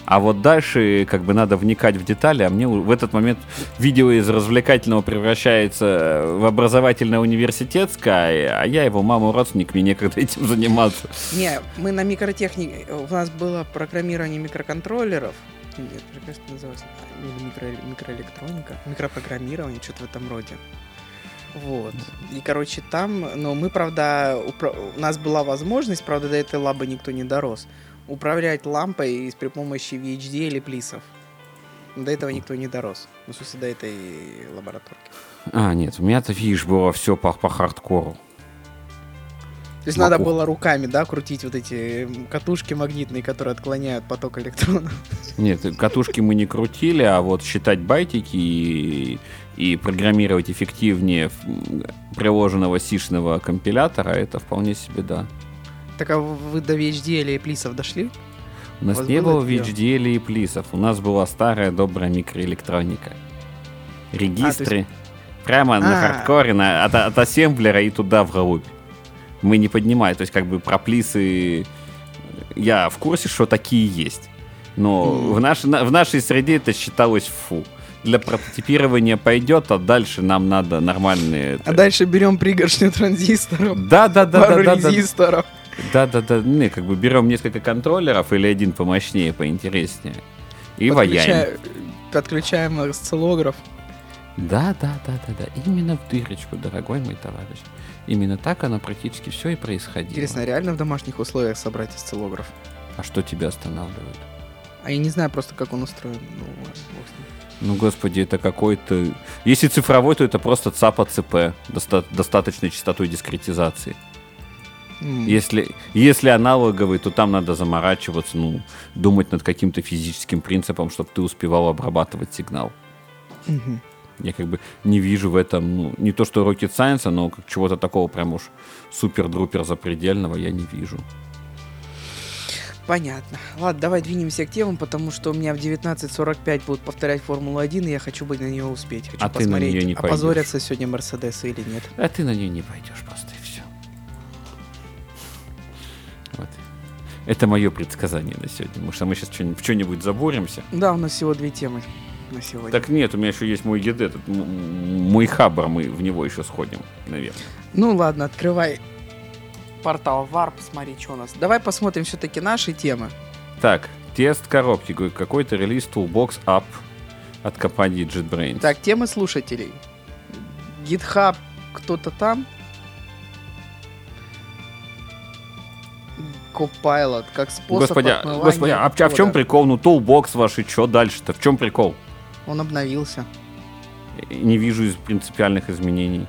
А 0.06 0.20
вот 0.20 0.42
дальше 0.42 1.06
как 1.10 1.24
бы 1.24 1.34
надо 1.34 1.58
вникать 1.58 1.98
в 1.98 2.06
детали, 2.06 2.44
а 2.44 2.50
мне 2.50 2.66
в 2.66 2.90
этот 2.92 3.12
момент 3.12 3.40
видео 3.78 4.10
из 4.12 4.30
развлекательного 4.30 5.02
превращается 5.02 6.24
в 6.26 6.46
образовательно-университетское, 6.46 8.62
а 8.62 8.66
я 8.66 8.86
его 8.86 9.04
мама 9.04 9.34
родственник, 9.34 9.74
мне 9.74 9.84
некогда 9.84 10.22
этим 10.22 10.48
заниматься. 10.48 11.10
Не, 11.34 11.60
мы 11.76 11.92
на 11.92 12.04
микротехнике, 12.04 12.86
у 12.90 13.14
нас 13.14 13.30
было 13.30 13.66
программирование 13.74 14.40
микроконтроллеров, 14.40 15.34
нет, 15.78 15.90
как 16.14 16.30
это 16.36 16.54
называется, 16.54 16.86
или 17.22 17.46
микро- 17.46 17.90
микроэлектроника, 17.90 18.78
микропрограммирование, 18.86 19.82
что-то 19.84 20.04
в 20.04 20.06
этом 20.06 20.30
роде. 20.30 20.56
Вот. 21.56 21.94
И, 22.32 22.42
короче, 22.42 22.82
там, 22.92 23.26
ну, 23.36 23.56
мы, 23.56 23.70
правда, 23.70 24.38
упра- 24.46 24.76
у 24.96 25.00
нас 25.00 25.18
была 25.18 25.44
возможность, 25.44 26.04
правда, 26.04 26.30
до 26.30 26.36
этой 26.36 26.60
лабы 26.60 26.86
никто 26.88 27.12
не 27.12 27.24
дорос, 27.24 27.68
управлять 28.08 28.66
лампой 28.66 29.34
при 29.40 29.48
помощи 29.48 29.96
VHD 29.96 30.48
или 30.48 30.60
плисов. 30.60 31.02
До 31.96 32.12
этого 32.12 32.30
никто 32.30 32.54
не 32.54 32.68
дорос. 32.68 33.08
Ну, 33.26 33.34
в 33.34 33.36
смысле, 33.38 33.60
до 33.60 33.68
этой 33.68 33.94
лабораторки. 34.56 35.12
А, 35.52 35.74
нет, 35.74 35.96
у 36.00 36.04
меня-то, 36.04 36.32
видишь, 36.34 36.66
было 36.66 36.92
все 36.92 37.16
по, 37.16 37.34
по 37.34 37.50
хардкору. 37.50 38.16
То 39.88 39.90
есть 39.90 40.00
надо 40.00 40.18
Макуха. 40.20 40.30
было 40.30 40.46
руками, 40.46 40.86
да, 40.86 41.06
крутить 41.06 41.46
вот 41.46 41.56
эти 41.56 42.10
катушки 42.30 42.74
магнитные, 42.74 43.24
которые 43.24 43.54
отклоняют 43.54 44.04
поток 44.04 44.38
электронов. 44.38 44.92
Нет, 45.38 45.62
катушки 45.78 46.20
мы 46.20 46.36
не 46.36 46.46
крутили, 46.46 47.04
а 47.04 47.22
вот 47.22 47.42
считать 47.42 47.80
байтики 47.80 48.36
и, 48.36 49.18
и 49.56 49.78
программировать 49.78 50.52
эффективнее 50.52 51.32
приложенного 52.18 52.82
сишного 52.82 53.40
компилятора, 53.40 54.10
это 54.10 54.40
вполне 54.40 54.76
себе 54.76 55.04
да. 55.04 55.26
Так 55.98 56.10
а 56.10 56.18
вы 56.18 56.60
до 56.60 56.76
VHD 56.76 57.22
или 57.22 57.38
плисов 57.38 57.74
дошли? 57.74 58.12
У 58.82 58.86
нас 58.88 58.98
вас 58.98 59.08
не 59.08 59.22
было? 59.22 59.42
VHDL 59.42 60.16
и 60.16 60.20
плисов, 60.20 60.66
у 60.74 60.78
нас 60.78 61.00
была 61.00 61.26
старая 61.28 61.72
добрая 61.72 62.10
микроэлектроника. 62.10 63.14
Регистры. 64.12 64.86
Прямо 65.46 65.80
на 65.80 65.98
А. 65.98 66.02
хардкоре, 66.02 66.52
на, 66.52 66.84
от, 66.84 66.94
от 66.94 67.18
ассемблера 67.18 67.82
и 67.82 67.90
туда 67.90 68.26
вглубь. 68.26 68.66
Мы 69.48 69.58
не 69.58 69.68
поднимаем, 69.70 70.16
то 70.16 70.22
есть 70.22 70.34
как 70.34 70.46
бы 70.46 70.60
про 70.60 70.78
плисы 70.78 71.66
я 72.56 72.90
в 72.90 72.98
курсе, 72.98 73.30
что 73.30 73.46
такие 73.46 73.88
есть. 73.88 74.30
Но 74.76 75.12
в, 75.34 75.40
наш, 75.40 75.64
на- 75.64 75.84
в 75.86 75.92
нашей 75.92 76.22
среде 76.22 76.58
это 76.58 76.74
считалось 76.74 77.26
фу. 77.50 77.64
Для 78.04 78.20
прототипирования 78.20 79.18
пойдет, 79.18 79.72
а 79.72 79.78
дальше 79.80 80.22
нам 80.22 80.50
надо 80.50 80.80
нормальные... 80.80 81.60
А 81.66 81.74
дальше 81.74 82.06
берем 82.06 82.38
пригоршню 82.38 82.92
транзисторов, 82.92 83.88
Да, 83.90 84.08
да, 84.08 84.26
да, 84.26 84.42
пару 84.42 84.64
да, 84.64 84.76
да, 84.76 84.90
резисторов. 84.90 85.46
да, 85.94 86.06
да, 86.08 86.22
да, 86.22 86.40
не, 86.40 86.70
как 86.70 86.86
бы 86.86 86.96
берем 86.96 87.28
несколько 87.28 87.60
контроллеров 87.60 88.32
или 88.34 88.48
один 88.48 88.72
помощнее, 88.72 89.34
поинтереснее. 89.34 90.16
И 90.78 90.92
ваяем. 90.92 91.26
Подключа- 91.32 91.60
Подключаем 92.14 92.80
осциллограф. 92.82 93.56
Да, 94.38 94.76
да, 94.80 95.00
да, 95.08 95.14
да, 95.28 95.34
да. 95.40 95.46
Именно 95.66 95.98
в 95.98 96.12
дырочку, 96.12 96.56
дорогой 96.56 97.00
мой 97.00 97.16
товарищ. 97.22 97.60
Именно 98.08 98.38
так 98.38 98.64
оно 98.64 98.80
практически 98.80 99.30
все 99.30 99.50
и 99.50 99.56
происходило. 99.56 100.10
Интересно, 100.12 100.42
а 100.42 100.46
реально 100.46 100.74
в 100.74 100.78
домашних 100.78 101.20
условиях 101.20 101.58
собрать 101.58 101.94
осциллограф? 101.94 102.48
А 102.96 103.04
что 103.04 103.22
тебя 103.22 103.50
останавливает? 103.50 104.18
А 104.84 104.92
я 104.92 104.98
не 104.98 105.10
знаю 105.10 105.30
просто, 105.30 105.54
как 105.54 105.74
он 105.74 105.84
устроен. 105.84 106.20
Ну. 106.40 106.46
Ну, 107.60 107.76
господи, 107.76 108.22
это 108.22 108.38
какой-то... 108.38 109.08
Если 109.44 109.68
цифровой, 109.68 110.16
то 110.16 110.24
это 110.24 110.40
просто 110.40 110.72
ЦАПа 110.72 111.06
ЦП. 111.06 111.54
доста- 111.70 112.06
достаточной 112.12 112.70
частотой 112.70 113.08
дискретизации. 113.08 113.96
Если, 115.02 115.76
если 115.94 116.30
аналоговый, 116.30 116.98
то 116.98 117.12
там 117.12 117.32
надо 117.32 117.54
заморачиваться, 117.54 118.38
ну, 118.38 118.62
думать 118.96 119.32
над 119.32 119.44
каким-то 119.44 119.82
физическим 119.82 120.42
принципом, 120.42 120.90
чтобы 120.90 121.10
ты 121.14 121.22
успевал 121.22 121.68
обрабатывать 121.68 122.34
сигнал. 122.34 122.72
Мгм. 123.46 123.82
Я 124.20 124.34
как 124.34 124.48
бы 124.48 124.60
не 124.84 125.00
вижу 125.00 125.30
в 125.30 125.36
этом, 125.36 125.78
ну, 125.78 125.94
не 125.98 126.12
то 126.12 126.26
что 126.26 126.50
rocket 126.50 126.72
science, 126.76 127.10
но 127.10 127.30
как 127.30 127.46
чего-то 127.46 127.78
такого 127.78 128.08
прям 128.08 128.34
уж 128.34 128.44
супер-друпер 128.92 129.64
запредельного 129.64 130.36
я 130.36 130.52
не 130.52 130.66
вижу. 130.72 130.98
Понятно. 132.88 133.38
Ладно, 133.60 133.82
давай 133.82 134.02
двинемся 134.02 134.46
к 134.46 134.50
темам, 134.50 134.78
потому 134.78 135.12
что 135.12 135.32
у 135.32 135.34
меня 135.34 135.54
в 135.54 135.58
19.45 135.58 136.62
будут 136.66 136.82
повторять 136.82 137.22
Формулу-1, 137.22 137.86
и 137.86 137.90
я 137.90 138.00
хочу 138.00 138.26
быть 138.26 138.40
на 138.40 138.50
нее 138.50 138.66
успеть. 138.66 139.10
Хочу 139.10 139.18
А 139.24 139.30
ты 139.30 139.46
на 139.46 139.58
неё 139.60 139.82
не 139.82 139.94
пойдёшь. 139.94 140.10
опозорятся 140.10 140.60
сегодня 140.62 140.88
Мерседесы 140.88 141.50
или 141.50 141.70
нет. 141.70 141.84
А 141.98 142.08
ты 142.08 142.24
на 142.24 142.34
нее 142.34 142.48
не 142.48 142.62
пойдешь 142.62 143.04
просто 143.06 143.28
и 143.38 143.44
все. 143.44 143.62
Вот. 146.38 146.48
Это 147.26 147.46
мое 147.46 147.70
предсказание 147.72 148.38
на 148.42 148.48
сегодня, 148.48 148.90
что 148.94 149.06
мы 149.06 149.16
сейчас 149.16 149.30
в 149.32 149.62
что-нибудь 149.62 150.02
заборемся. 150.02 150.64
Да, 150.72 150.94
у 150.94 150.98
нас 150.98 151.12
всего 151.12 151.34
две 151.34 151.50
темы 151.50 151.84
на 152.32 152.42
сегодня. 152.42 152.72
Так 152.72 152.90
нет, 152.90 153.14
у 153.14 153.18
меня 153.18 153.30
еще 153.30 153.48
есть 153.48 153.66
мой 153.66 153.80
ЕД, 153.80 154.02
этот, 154.02 154.28
мой 154.28 155.26
хабр, 155.28 155.68
мы 155.68 155.84
в 155.90 156.02
него 156.02 156.26
еще 156.26 156.44
сходим, 156.44 156.80
наверное. 157.08 157.42
Ну 157.74 157.96
ладно, 157.96 158.26
открывай 158.26 158.80
портал 159.84 160.28
Warp, 160.32 160.54
смотри, 160.60 160.96
что 161.00 161.14
у 161.14 161.16
нас. 161.16 161.34
Давай 161.40 161.60
посмотрим 161.60 162.04
все-таки 162.04 162.42
наши 162.42 162.74
темы. 162.74 163.10
Так, 163.62 163.90
тест 164.16 164.48
коробки, 164.48 164.94
какой-то 164.94 165.56
релиз 165.56 165.88
Toolbox 165.94 166.40
App 166.46 166.64
от 167.44 167.58
компании 167.58 168.06
JetBrains. 168.06 168.60
Так, 168.60 168.82
темы 168.82 169.08
слушателей. 169.08 169.72
GitHub 170.86 171.36
кто-то 171.74 172.12
там. 172.12 172.46
Copilot, 176.54 177.26
как 177.34 177.52
способ 177.52 177.82
Господи, 177.90 178.10
а- 178.10 178.24
господи, 178.24 178.72
а, 178.72 178.90
в- 178.90 179.00
а 179.00 179.10
в 179.10 179.14
чем 179.14 179.32
прикол? 179.32 179.66
Ну, 179.66 179.76
toolbox 179.78 180.30
ваши, 180.34 180.66
что 180.68 180.88
дальше-то? 180.88 181.34
В 181.34 181.40
чем 181.40 181.56
прикол? 181.56 181.94
Он 182.48 182.62
обновился. 182.62 183.26
Не 184.32 184.58
вижу 184.58 184.84
из 184.84 184.96
принципиальных 184.96 185.70
изменений. 185.70 186.26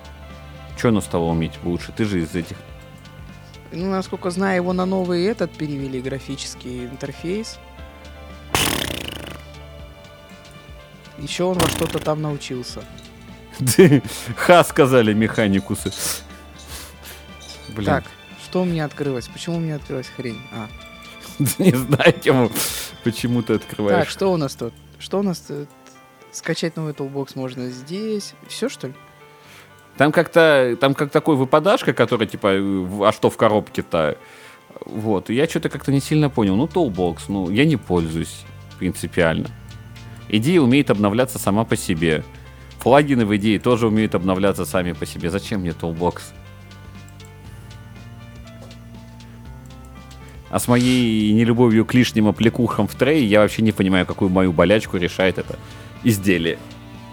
Что 0.77 0.89
оно 0.89 1.01
стало 1.01 1.25
уметь 1.25 1.59
лучше? 1.65 1.93
Ты 1.97 2.05
же 2.05 2.21
из 2.21 2.35
этих... 2.35 2.57
Ну, 3.73 3.91
насколько 3.91 4.31
знаю, 4.31 4.57
его 4.57 4.73
на 4.73 4.87
новый 4.87 5.25
этот 5.25 5.51
перевели 5.53 6.01
графический 6.01 6.85
интерфейс. 6.87 7.59
Еще 11.19 11.45
он 11.45 11.59
во 11.59 11.69
что-то 11.69 11.99
там 11.99 12.23
научился. 12.23 12.83
Ха, 14.37 14.63
сказали 14.65 15.13
механикусы. 15.13 15.93
Блин, 17.71 17.87
Так, 17.87 18.05
что 18.45 18.63
у 18.63 18.65
меня 18.65 18.85
открылось? 18.85 19.27
Почему 19.29 19.57
у 19.57 19.61
меня 19.61 19.77
открылась 19.77 20.07
хрень? 20.07 20.41
А, 20.53 20.69
не 21.59 21.73
знаю, 21.73 22.13
тему, 22.13 22.51
почему 23.05 23.43
ты 23.43 23.55
открываешь. 23.55 23.99
так, 23.99 24.09
что 24.09 24.33
у 24.33 24.37
нас 24.37 24.55
тут? 24.55 24.73
Что 24.99 25.19
у 25.19 25.23
нас 25.23 25.39
тут? 25.41 25.69
Скачать 26.33 26.77
новый 26.77 26.93
толбокс 26.93 27.35
можно 27.35 27.69
здесь. 27.71 28.35
Все, 28.49 28.69
что 28.69 28.89
ли? 28.89 28.95
Там 29.97 30.13
как-то, 30.13 30.77
там 30.81 30.95
как 30.95 31.11
такой 31.11 31.37
выпадашка, 31.37 31.93
которая 31.93 32.29
типа, 32.29 32.49
э, 32.53 33.05
а 33.05 33.13
что 33.13 33.31
в 33.31 33.37
коробке-то? 33.37 34.17
Вот, 34.85 35.29
я 35.31 35.49
что-то 35.49 35.69
как-то 35.69 35.91
не 35.91 36.01
сильно 36.01 36.31
понял. 36.31 36.55
Ну, 36.55 36.67
Toolbox, 36.67 37.23
ну, 37.29 37.51
я 37.51 37.65
не 37.65 37.77
пользуюсь 37.77 38.45
принципиально. 38.79 39.49
Идея 40.29 40.61
умеет 40.61 40.91
обновляться 40.91 41.39
сама 41.39 41.65
по 41.65 41.77
себе. 41.77 42.23
Плагины 42.81 43.27
в 43.27 43.35
идее 43.37 43.59
тоже 43.59 43.89
умеют 43.89 44.15
обновляться 44.15 44.65
сами 44.65 44.93
по 44.93 45.05
себе. 45.05 45.31
Зачем 45.31 45.63
мне 45.63 45.71
Toolbox? 45.71 46.21
А 50.51 50.59
с 50.59 50.69
моей 50.69 51.33
нелюбовью 51.33 51.85
к 51.85 51.93
лишним 51.93 52.29
аппликухам 52.29 52.87
в 52.87 52.95
трее 52.95 53.27
я 53.27 53.41
вообще 53.41 53.63
не 53.63 53.73
понимаю, 53.73 54.07
какую 54.07 54.31
мою 54.31 54.53
болячку 54.53 54.97
решает 54.97 55.39
это 55.39 55.59
изделие. 56.05 56.59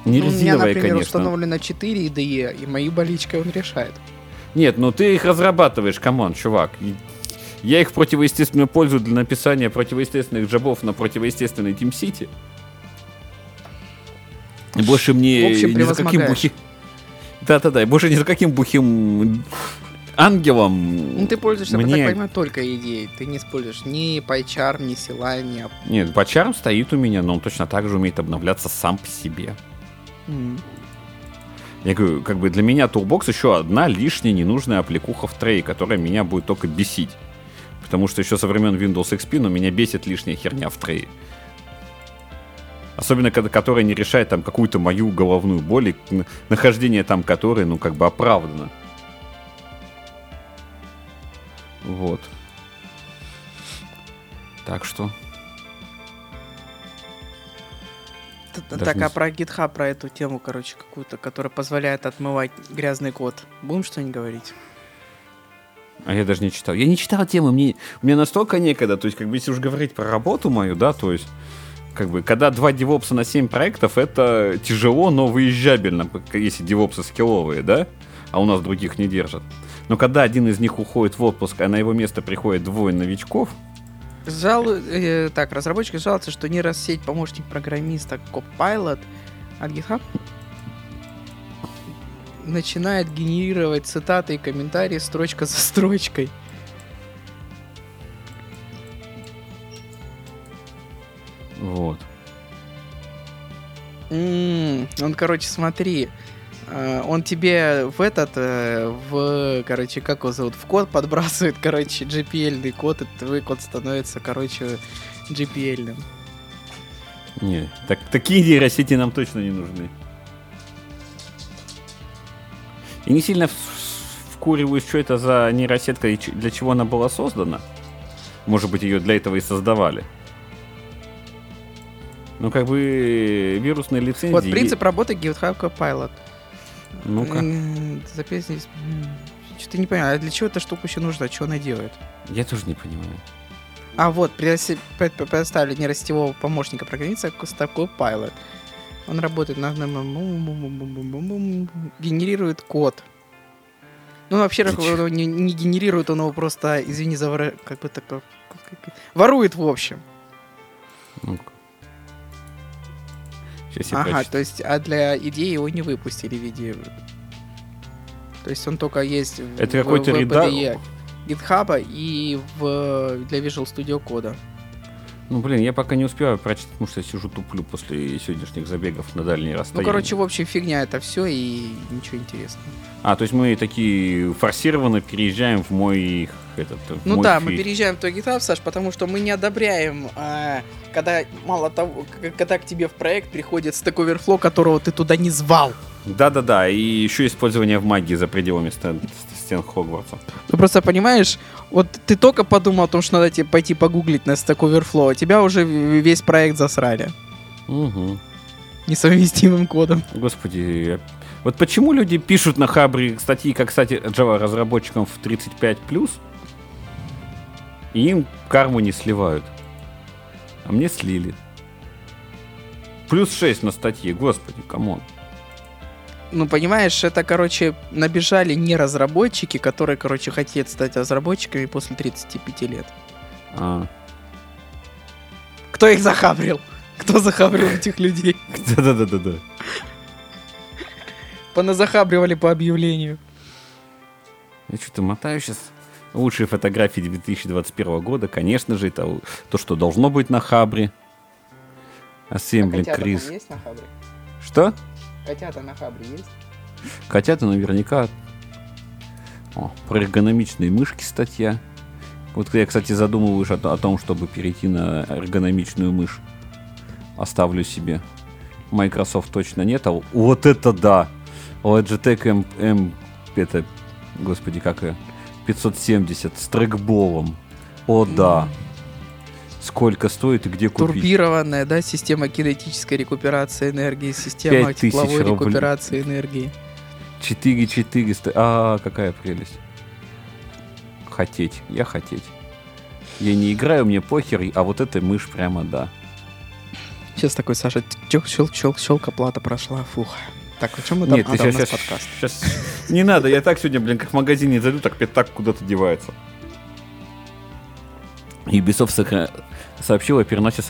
Не 0.06 0.20
Ну, 0.20 0.28
у 0.28 0.30
меня, 0.30 0.40
резиновое, 0.40 0.68
например, 0.68 0.82
конечно. 0.92 1.02
установлено 1.02 1.58
4 1.58 2.08
IDE, 2.08 2.58
и 2.62 2.66
мои 2.68 2.90
болячки 2.90 3.36
он 3.36 3.50
решает. 3.54 3.94
Нет, 4.54 4.78
ну 4.78 4.92
ты 4.92 5.16
их 5.16 5.26
разрабатываешь, 5.26 6.00
come 6.00 6.19
on, 6.19 6.34
чувак. 6.34 6.72
Я 7.64 7.82
их 7.82 7.92
противоестественно 7.92 8.68
пользую 8.68 9.02
для 9.02 9.16
написания 9.16 9.70
противоестественных 9.70 10.50
job 10.50 10.70
ов 10.70 10.84
на 10.84 10.94
противоестественной 10.94 11.74
Team 11.74 11.92
City. 11.92 12.30
И 14.76 14.82
больше 14.84 15.14
мне 15.14 15.50
В 15.50 15.52
общем, 15.52 15.78
ни 15.78 15.82
за 15.82 15.96
каким 15.96 16.28
бухим... 16.28 16.52
Да-да-да, 17.42 17.86
больше 17.86 18.10
ни 18.10 18.16
за 18.16 18.26
каким 18.26 18.52
бухим 18.52 19.44
ангелом 20.18 21.22
Ну, 21.22 21.28
ты 21.28 21.38
пользуешься, 21.38 21.78
я 21.78 21.84
мне... 21.84 21.96
так 21.98 22.08
понимаю, 22.12 22.30
только 22.30 22.76
идеей. 22.76 23.10
Ты 23.18 23.26
не 23.26 23.38
используешь 23.38 23.86
ни 23.86 24.20
PyCharm, 24.20 24.84
ни 24.84 24.96
Sila, 24.96 25.42
ни... 25.42 25.66
Нет, 25.90 26.14
бачарм 26.14 26.54
стоит 26.54 26.94
у 26.94 26.98
меня, 26.98 27.22
но 27.22 27.34
он 27.34 27.40
точно 27.40 27.68
так 27.68 27.88
же 27.88 27.98
умеет 27.98 28.20
обновляться 28.20 28.70
сам 28.70 28.98
по 28.98 29.08
себе. 29.08 29.56
М. 30.28 30.60
Я 31.84 31.94
говорю, 31.94 32.24
как 32.24 32.38
бы 32.38 32.50
для 32.50 32.64
меня 32.64 32.86
Toolbox 32.86 33.26
еще 33.28 33.58
одна 33.58 33.88
лишняя 33.88 34.34
ненужная 34.34 34.80
аппликуха 34.80 35.28
в 35.28 35.34
трее, 35.36 35.62
которая 35.62 36.00
меня 36.00 36.24
будет 36.24 36.46
только 36.46 36.68
бесить. 36.68 37.12
Потому 37.84 38.08
что 38.08 38.22
еще 38.22 38.38
со 38.38 38.48
времен 38.48 38.76
Windows 38.76 39.16
XP, 39.16 39.40
но 39.40 39.50
меня 39.50 39.70
бесит 39.70 40.08
лишняя 40.08 40.36
херня 40.36 40.70
в 40.70 40.78
трее. 40.78 41.08
Особенно, 42.98 43.30
когда, 43.30 43.50
которая 43.50 43.84
не 43.84 43.94
решает 43.94 44.30
там 44.30 44.42
какую-то 44.42 44.80
мою 44.80 45.10
головную 45.10 45.60
боль, 45.60 45.90
и 45.90 45.96
нахождение 46.50 47.04
там 47.04 47.24
которой, 47.24 47.66
ну, 47.66 47.78
как 47.78 47.94
бы 47.94 48.06
оправдано. 48.06 48.72
Вот. 51.86 52.22
Так 54.66 54.86
что... 54.86 55.10
Даже 58.70 58.86
Так, 58.86 58.96
не 58.96 59.04
а 59.04 59.10
про 59.10 59.30
GitHub, 59.30 59.70
про 59.70 59.90
эту 59.90 60.08
тему, 60.08 60.40
короче, 60.40 60.76
какую-то, 60.78 61.18
которая 61.18 61.50
позволяет 61.50 62.06
отмывать 62.06 62.52
грязный 62.70 63.12
код. 63.12 63.44
Будем 63.62 63.84
что-нибудь 63.84 64.14
говорить? 64.14 64.54
А 66.06 66.14
я 66.14 66.24
даже 66.24 66.42
не 66.42 66.52
читал. 66.52 66.74
Я 66.74 66.86
не 66.86 66.96
читал 66.96 67.26
темы, 67.26 67.52
мне, 67.52 67.76
мне 68.02 68.16
настолько 68.16 68.60
некогда. 68.60 68.96
То 68.96 69.08
есть, 69.08 69.18
как 69.18 69.28
бы, 69.28 69.36
если 69.36 69.52
уж 69.52 69.60
говорить 69.60 69.94
про 69.94 70.10
работу 70.10 70.50
мою, 70.50 70.76
да, 70.76 70.94
то 70.94 71.12
есть, 71.12 71.28
как 71.94 72.10
бы, 72.10 72.22
когда 72.24 72.50
два 72.50 72.72
девопса 72.72 73.14
на 73.14 73.24
7 73.24 73.48
проектов, 73.48 73.98
это 73.98 74.58
тяжело, 74.64 75.10
но 75.12 75.28
выезжабельно, 75.28 76.10
если 76.34 76.64
девопсы 76.64 77.04
скилловые, 77.04 77.62
да, 77.62 77.88
а 78.32 78.40
у 78.40 78.46
нас 78.46 78.62
других 78.62 78.98
не 78.98 79.08
держат. 79.08 79.44
Но 79.88 79.98
когда 79.98 80.24
один 80.24 80.48
из 80.48 80.60
них 80.60 80.80
уходит 80.80 81.18
в 81.18 81.24
отпуск, 81.24 81.62
а 81.62 81.68
на 81.68 81.76
его 81.76 81.94
место 81.94 82.22
приходит 82.22 82.64
двое 82.64 82.94
новичков, 82.94 83.50
Жал... 84.26 84.66
э, 84.68 85.30
так, 85.30 85.52
разработчики 85.52 85.98
жалуются, 85.98 86.32
что 86.32 86.50
нейросеть 86.50 87.02
помощник 87.02 87.46
программиста 87.46 88.20
Copilot 88.34 89.00
от 89.60 89.72
GitHub 89.72 90.02
начинает 92.44 93.12
генерировать 93.14 93.86
цитаты 93.86 94.36
и 94.36 94.38
комментарии 94.38 94.98
строчка 94.98 95.46
за 95.46 95.58
строчкой. 95.58 96.30
вот. 101.60 102.00
М, 104.10 104.88
Он, 105.02 105.14
короче, 105.14 105.48
смотри, 105.48 106.10
он 106.76 107.24
тебе 107.24 107.86
в 107.86 108.02
этот, 108.02 108.32
э, 108.36 108.94
в, 109.10 109.64
короче, 109.64 110.02
как 110.02 110.20
его 110.20 110.34
зовут, 110.34 110.56
в 110.56 110.66
код 110.66 110.90
подбрасывает, 110.90 111.56
короче, 111.62 112.04
GPL-ный 112.04 112.74
код, 112.74 113.02
и 113.02 113.06
твой 113.18 113.40
код 113.40 113.62
становится, 113.62 114.20
короче, 114.20 114.78
GPL-ным. 115.30 115.96
Не, 117.42 117.70
так, 117.88 118.00
такие 118.12 118.44
нейросети 118.44 118.94
нам 118.96 119.12
точно 119.12 119.40
не 119.40 119.52
нужны. 119.52 119.90
И 123.06 123.14
не 123.14 123.22
сильно 123.22 123.48
вкуриваюсь, 124.34 124.86
что 124.86 124.98
это 124.98 125.18
за 125.18 125.50
нейросетка 125.54 126.10
и 126.10 126.18
для 126.18 126.52
чего 126.52 126.72
она 126.72 126.84
была 126.84 127.08
создана. 127.08 127.62
Может 128.48 128.70
быть, 128.70 128.84
ее 128.84 129.00
для 129.00 129.16
этого 129.16 129.38
и 129.38 129.42
создавали. 129.42 130.04
Ну, 132.40 132.52
как 132.52 132.66
бы 132.66 133.60
вирусные 133.62 134.02
лицензии... 134.02 134.34
Вот 134.34 134.44
принцип 134.44 134.84
работы 134.84 135.14
GitHub 135.14 135.58
Copilot. 135.58 136.12
Ну-ка, 137.04 137.42
здесь. 138.40 138.68
Что-то 139.58 139.78
не 139.78 139.88
понимаю, 139.88 140.16
а 140.16 140.20
для 140.20 140.32
чего 140.32 140.48
эта 140.48 140.60
штука 140.60 140.82
вообще 140.84 141.00
нужна? 141.00 141.28
Что 141.28 141.46
она 141.46 141.60
делает? 141.60 141.94
я 142.30 142.44
тоже 142.44 142.66
не 142.66 142.76
понимаю. 142.76 143.10
А 143.96 144.12
вот, 144.12 144.32
предоставили 144.34 145.76
нерастевого 145.76 146.34
помощника 146.34 146.86
программиста 146.86 147.32
такой 147.58 147.90
Pilot. 147.98 148.34
Он 149.08 149.20
работает 149.20 149.60
на... 149.60 149.72
генерирует 152.00 152.62
код. 152.62 153.04
Ну, 154.30 154.40
вообще, 154.40 154.66
он 154.66 155.12
не, 155.12 155.26
не 155.26 155.54
генерирует, 155.54 156.10
он 156.10 156.20
его 156.20 156.34
просто, 156.34 156.82
извини 156.82 157.16
за 157.16 157.54
как 157.64 157.80
бы 157.80 157.90
так, 157.90 158.24
ворует 159.14 159.56
в 159.56 159.68
общем. 159.68 160.02
Ну-ка. 161.22 161.55
Ага, 163.92 164.04
прочитаю. 164.04 164.26
то 164.32 164.38
есть, 164.38 164.62
а 164.62 164.80
для 164.80 165.18
идеи 165.18 165.52
его 165.54 165.70
не 165.70 165.82
выпустили 165.82 166.36
в 166.36 166.42
виде... 166.42 166.76
То 168.44 168.50
есть 168.52 168.68
он 168.68 168.78
только 168.78 169.02
есть 169.02 169.40
в- 169.40 169.60
Это 169.60 169.78
в- 169.78 169.84
какой-то 169.84 170.12
в 170.14 170.16
реда- 170.18 170.80
GitHub 171.28 171.86
и 171.90 172.40
в, 172.60 173.18
для 173.28 173.40
Visual 173.40 173.66
Studio 173.66 174.00
кода. 174.00 174.36
Ну, 175.32 175.40
блин, 175.42 175.60
я 175.62 175.74
пока 175.74 175.96
не 175.96 176.06
успеваю 176.06 176.38
прочитать, 176.38 176.70
потому 176.74 176.88
что 176.88 177.00
я 177.00 177.04
сижу 177.08 177.28
туплю 177.30 177.64
после 177.64 178.20
сегодняшних 178.20 178.68
забегов 178.68 179.16
на 179.16 179.24
дальние 179.24 179.54
Ну, 179.54 179.60
расстояния. 179.62 179.86
короче, 179.86 180.16
в 180.16 180.22
общем, 180.22 180.46
фигня 180.46 180.84
это 180.84 181.00
все 181.00 181.26
и 181.26 181.70
ничего 181.90 182.18
интересного. 182.18 182.64
А, 183.02 183.16
то 183.16 183.24
есть 183.24 183.34
мы 183.34 183.56
такие 183.56 184.32
форсированно 184.36 185.02
переезжаем 185.02 185.64
в 185.64 185.72
мой 185.72 186.30
этот. 186.60 186.78
в 186.90 187.06
Ну 187.06 187.22
да, 187.22 187.40
мы 187.40 187.52
фи- 187.52 187.58
переезжаем 187.58 187.96
в 187.96 188.00
твой 188.00 188.12
GitHub, 188.14 188.40
Саш, 188.40 188.60
потому 188.60 188.92
что 188.92 189.08
мы 189.08 189.20
не 189.20 189.32
одобряем, 189.32 190.10
а, 190.16 190.62
когда 190.94 191.22
мало 191.46 191.70
того, 191.70 192.06
когда 192.38 192.58
к 192.58 192.66
тебе 192.66 192.88
в 192.88 192.92
проект 192.94 193.30
приходит 193.32 193.74
Stack 193.74 193.96
Overflow, 193.96 194.38
которого 194.40 194.80
ты 194.80 194.92
туда 194.92 195.16
не 195.18 195.30
звал. 195.30 195.74
Да-да-да, 196.06 196.68
и 196.70 196.80
еще 196.80 197.26
использование 197.26 197.80
в 197.80 197.86
магии 197.86 198.16
за 198.16 198.28
пределами 198.28 198.70
стен, 198.70 199.02
стен 199.46 199.64
Хогвартса. 199.64 200.20
Ты 200.48 200.56
просто 200.58 200.82
понимаешь, 200.82 201.40
вот 201.72 201.88
ты 202.06 202.16
только 202.16 202.44
подумал 202.44 202.84
о 202.84 202.88
том, 202.88 203.02
что 203.02 203.16
надо 203.18 203.30
тебе 203.32 203.46
пойти 203.48 203.74
погуглить 203.74 204.26
на 204.28 204.34
Stack 204.34 204.58
Overflow, 204.58 205.12
а 205.12 205.16
тебя 205.16 205.42
уже 205.42 205.64
весь 205.64 206.22
проект 206.22 206.58
засрали 206.58 207.10
Угу. 207.68 208.20
несовместимым 208.88 209.66
кодом. 209.68 210.04
Господи, 210.14 211.00
вот 211.44 211.56
почему 211.56 211.92
люди 211.94 212.18
пишут 212.18 212.58
на 212.58 212.68
Хабре 212.68 213.18
статьи, 213.20 213.54
как, 213.54 213.70
кстати, 213.70 213.94
Java 213.96 214.38
разработчикам 214.38 215.06
в 215.06 215.20
35+, 215.24 216.10
и 217.96 218.10
им 218.10 218.28
карму 218.50 218.82
не 218.82 218.92
сливают. 218.92 219.44
А 220.66 220.72
мне 220.72 220.90
слили. 220.90 221.34
Плюс 223.10 223.34
6 223.34 223.64
на 223.64 223.72
статье, 223.72 224.14
господи, 224.14 224.62
come 224.68 224.87
on. 224.87 225.02
Ну, 226.32 226.48
понимаешь, 226.48 227.04
это, 227.04 227.24
короче, 227.24 227.74
набежали 227.92 228.54
не 228.54 228.76
разработчики, 228.76 229.58
которые, 229.58 229.96
короче, 229.96 230.32
хотят 230.32 230.68
стать 230.70 230.98
разработчиками 230.98 231.66
после 231.68 231.96
35 231.96 232.62
лет. 232.64 232.86
А, 233.56 233.88
Кто 235.72 235.88
их 235.88 236.02
захабрил? 236.02 236.60
Кто 236.98 237.20
захабрил 237.20 237.70
этих 237.70 238.00
людей? 238.00 238.36
Да-да-да-да-да. 238.76 239.36
Поназахабривали 241.54 242.34
по 242.34 242.52
объявлению. 242.52 243.18
Я 244.68 244.78
что-то 244.78 245.02
мотаю 245.02 245.40
сейчас. 245.40 245.72
Лучшие 246.16 246.48
фотографии 246.48 247.02
2021 247.02 248.00
года, 248.00 248.28
конечно 248.30 248.78
же, 248.78 248.88
это 248.88 249.20
то, 249.50 249.58
что 249.58 249.76
должно 249.76 250.10
быть 250.10 250.30
на 250.30 250.40
Хабре. 250.40 250.92
Ассембли 252.30 252.84
Крис. 252.84 253.30
есть 253.30 253.50
на 253.50 253.58
хабре? 253.60 253.84
Что? 254.42 254.74
Котята 255.28 255.62
на 255.62 255.76
хабре 255.76 256.06
есть? 256.10 256.26
Котята 257.08 257.46
наверняка. 257.46 258.08
О, 259.56 259.72
про 259.88 260.00
эргономичные 260.00 260.72
мышки 260.72 261.04
статья. 261.04 261.60
Вот 262.34 262.54
я, 262.54 262.66
кстати, 262.66 262.94
задумываюсь 262.94 263.52
о, 263.52 263.56
о 263.56 263.78
том, 263.78 263.98
чтобы 263.98 264.28
перейти 264.28 264.68
на 264.68 265.06
эргономичную 265.08 265.92
мышь. 265.92 266.20
Оставлю 267.18 267.64
себе. 267.64 268.02
Microsoft 268.72 269.32
точно 269.32 269.62
нет, 269.62 269.86
а 269.86 269.92
вот 269.92 270.46
это 270.46 270.74
да! 270.74 271.08
Logitech 271.64 272.28
M, 272.28 272.46
M 272.60 272.94
это, 273.36 273.64
господи, 274.20 274.60
как 274.60 274.82
ее, 274.82 274.96
570 275.46 276.38
с 276.38 276.48
трекболом. 276.48 277.36
О 277.88 278.06
да! 278.06 278.48
Сколько 279.62 280.10
стоит 280.10 280.46
и 280.46 280.50
где 280.50 280.70
купить? 280.70 280.94
Турбированная, 280.94 281.66
да, 281.66 281.82
система 281.82 282.28
кинетической 282.28 282.98
рекуперации 282.98 283.72
энергии, 283.72 284.12
система 284.12 284.74
5000 284.74 284.80
тепловой 284.80 285.24
рублей. 285.24 285.34
рекуперации 285.34 286.02
энергии. 286.02 286.52
4 287.22 287.68
400. 287.68 288.32
А, 288.36 288.78
какая 288.78 289.12
прелесть. 289.12 289.58
Хотеть. 291.10 291.62
Я 291.70 291.84
хотеть. 291.84 292.24
Я 293.20 293.34
не 293.34 293.54
играю, 293.54 293.86
мне 293.86 294.02
похер, 294.02 294.52
а 294.54 294.64
вот 294.64 294.82
эта 294.82 295.02
мышь 295.02 295.28
прямо 295.30 295.64
да. 295.64 295.90
Сейчас 297.16 297.34
такой, 297.34 297.56
Саша, 297.56 297.84
щелк, 298.10 298.28
щелк, 298.28 298.54
щелк, 298.54 298.78
щелк, 298.78 299.08
оплата 299.08 299.40
прошла, 299.40 299.84
фух. 299.84 300.16
Так, 300.60 300.78
о 300.80 300.82
чем 300.82 301.00
мы 301.00 301.08
там? 301.08 301.18
Нет, 301.18 301.28
а, 301.28 301.32
ты 301.32 301.38
да, 301.38 301.52
сейчас, 301.52 301.70
подкаст. 301.70 302.08
сейчас, 302.18 302.90
Не 302.90 303.04
надо, 303.04 303.28
я 303.28 303.42
так 303.42 303.60
сегодня, 303.60 303.80
блин, 303.82 303.98
как 303.98 304.10
в 304.12 304.14
магазине 304.14 304.62
зайду, 304.62 304.80
так 304.80 304.96
пятак 304.96 305.30
куда-то 305.32 305.66
девается. 305.66 306.14
Ubisoft 308.46 308.90
сокра- 308.96 309.32
сообщил 309.82 310.20
о 310.20 310.24
переносе 310.24 310.62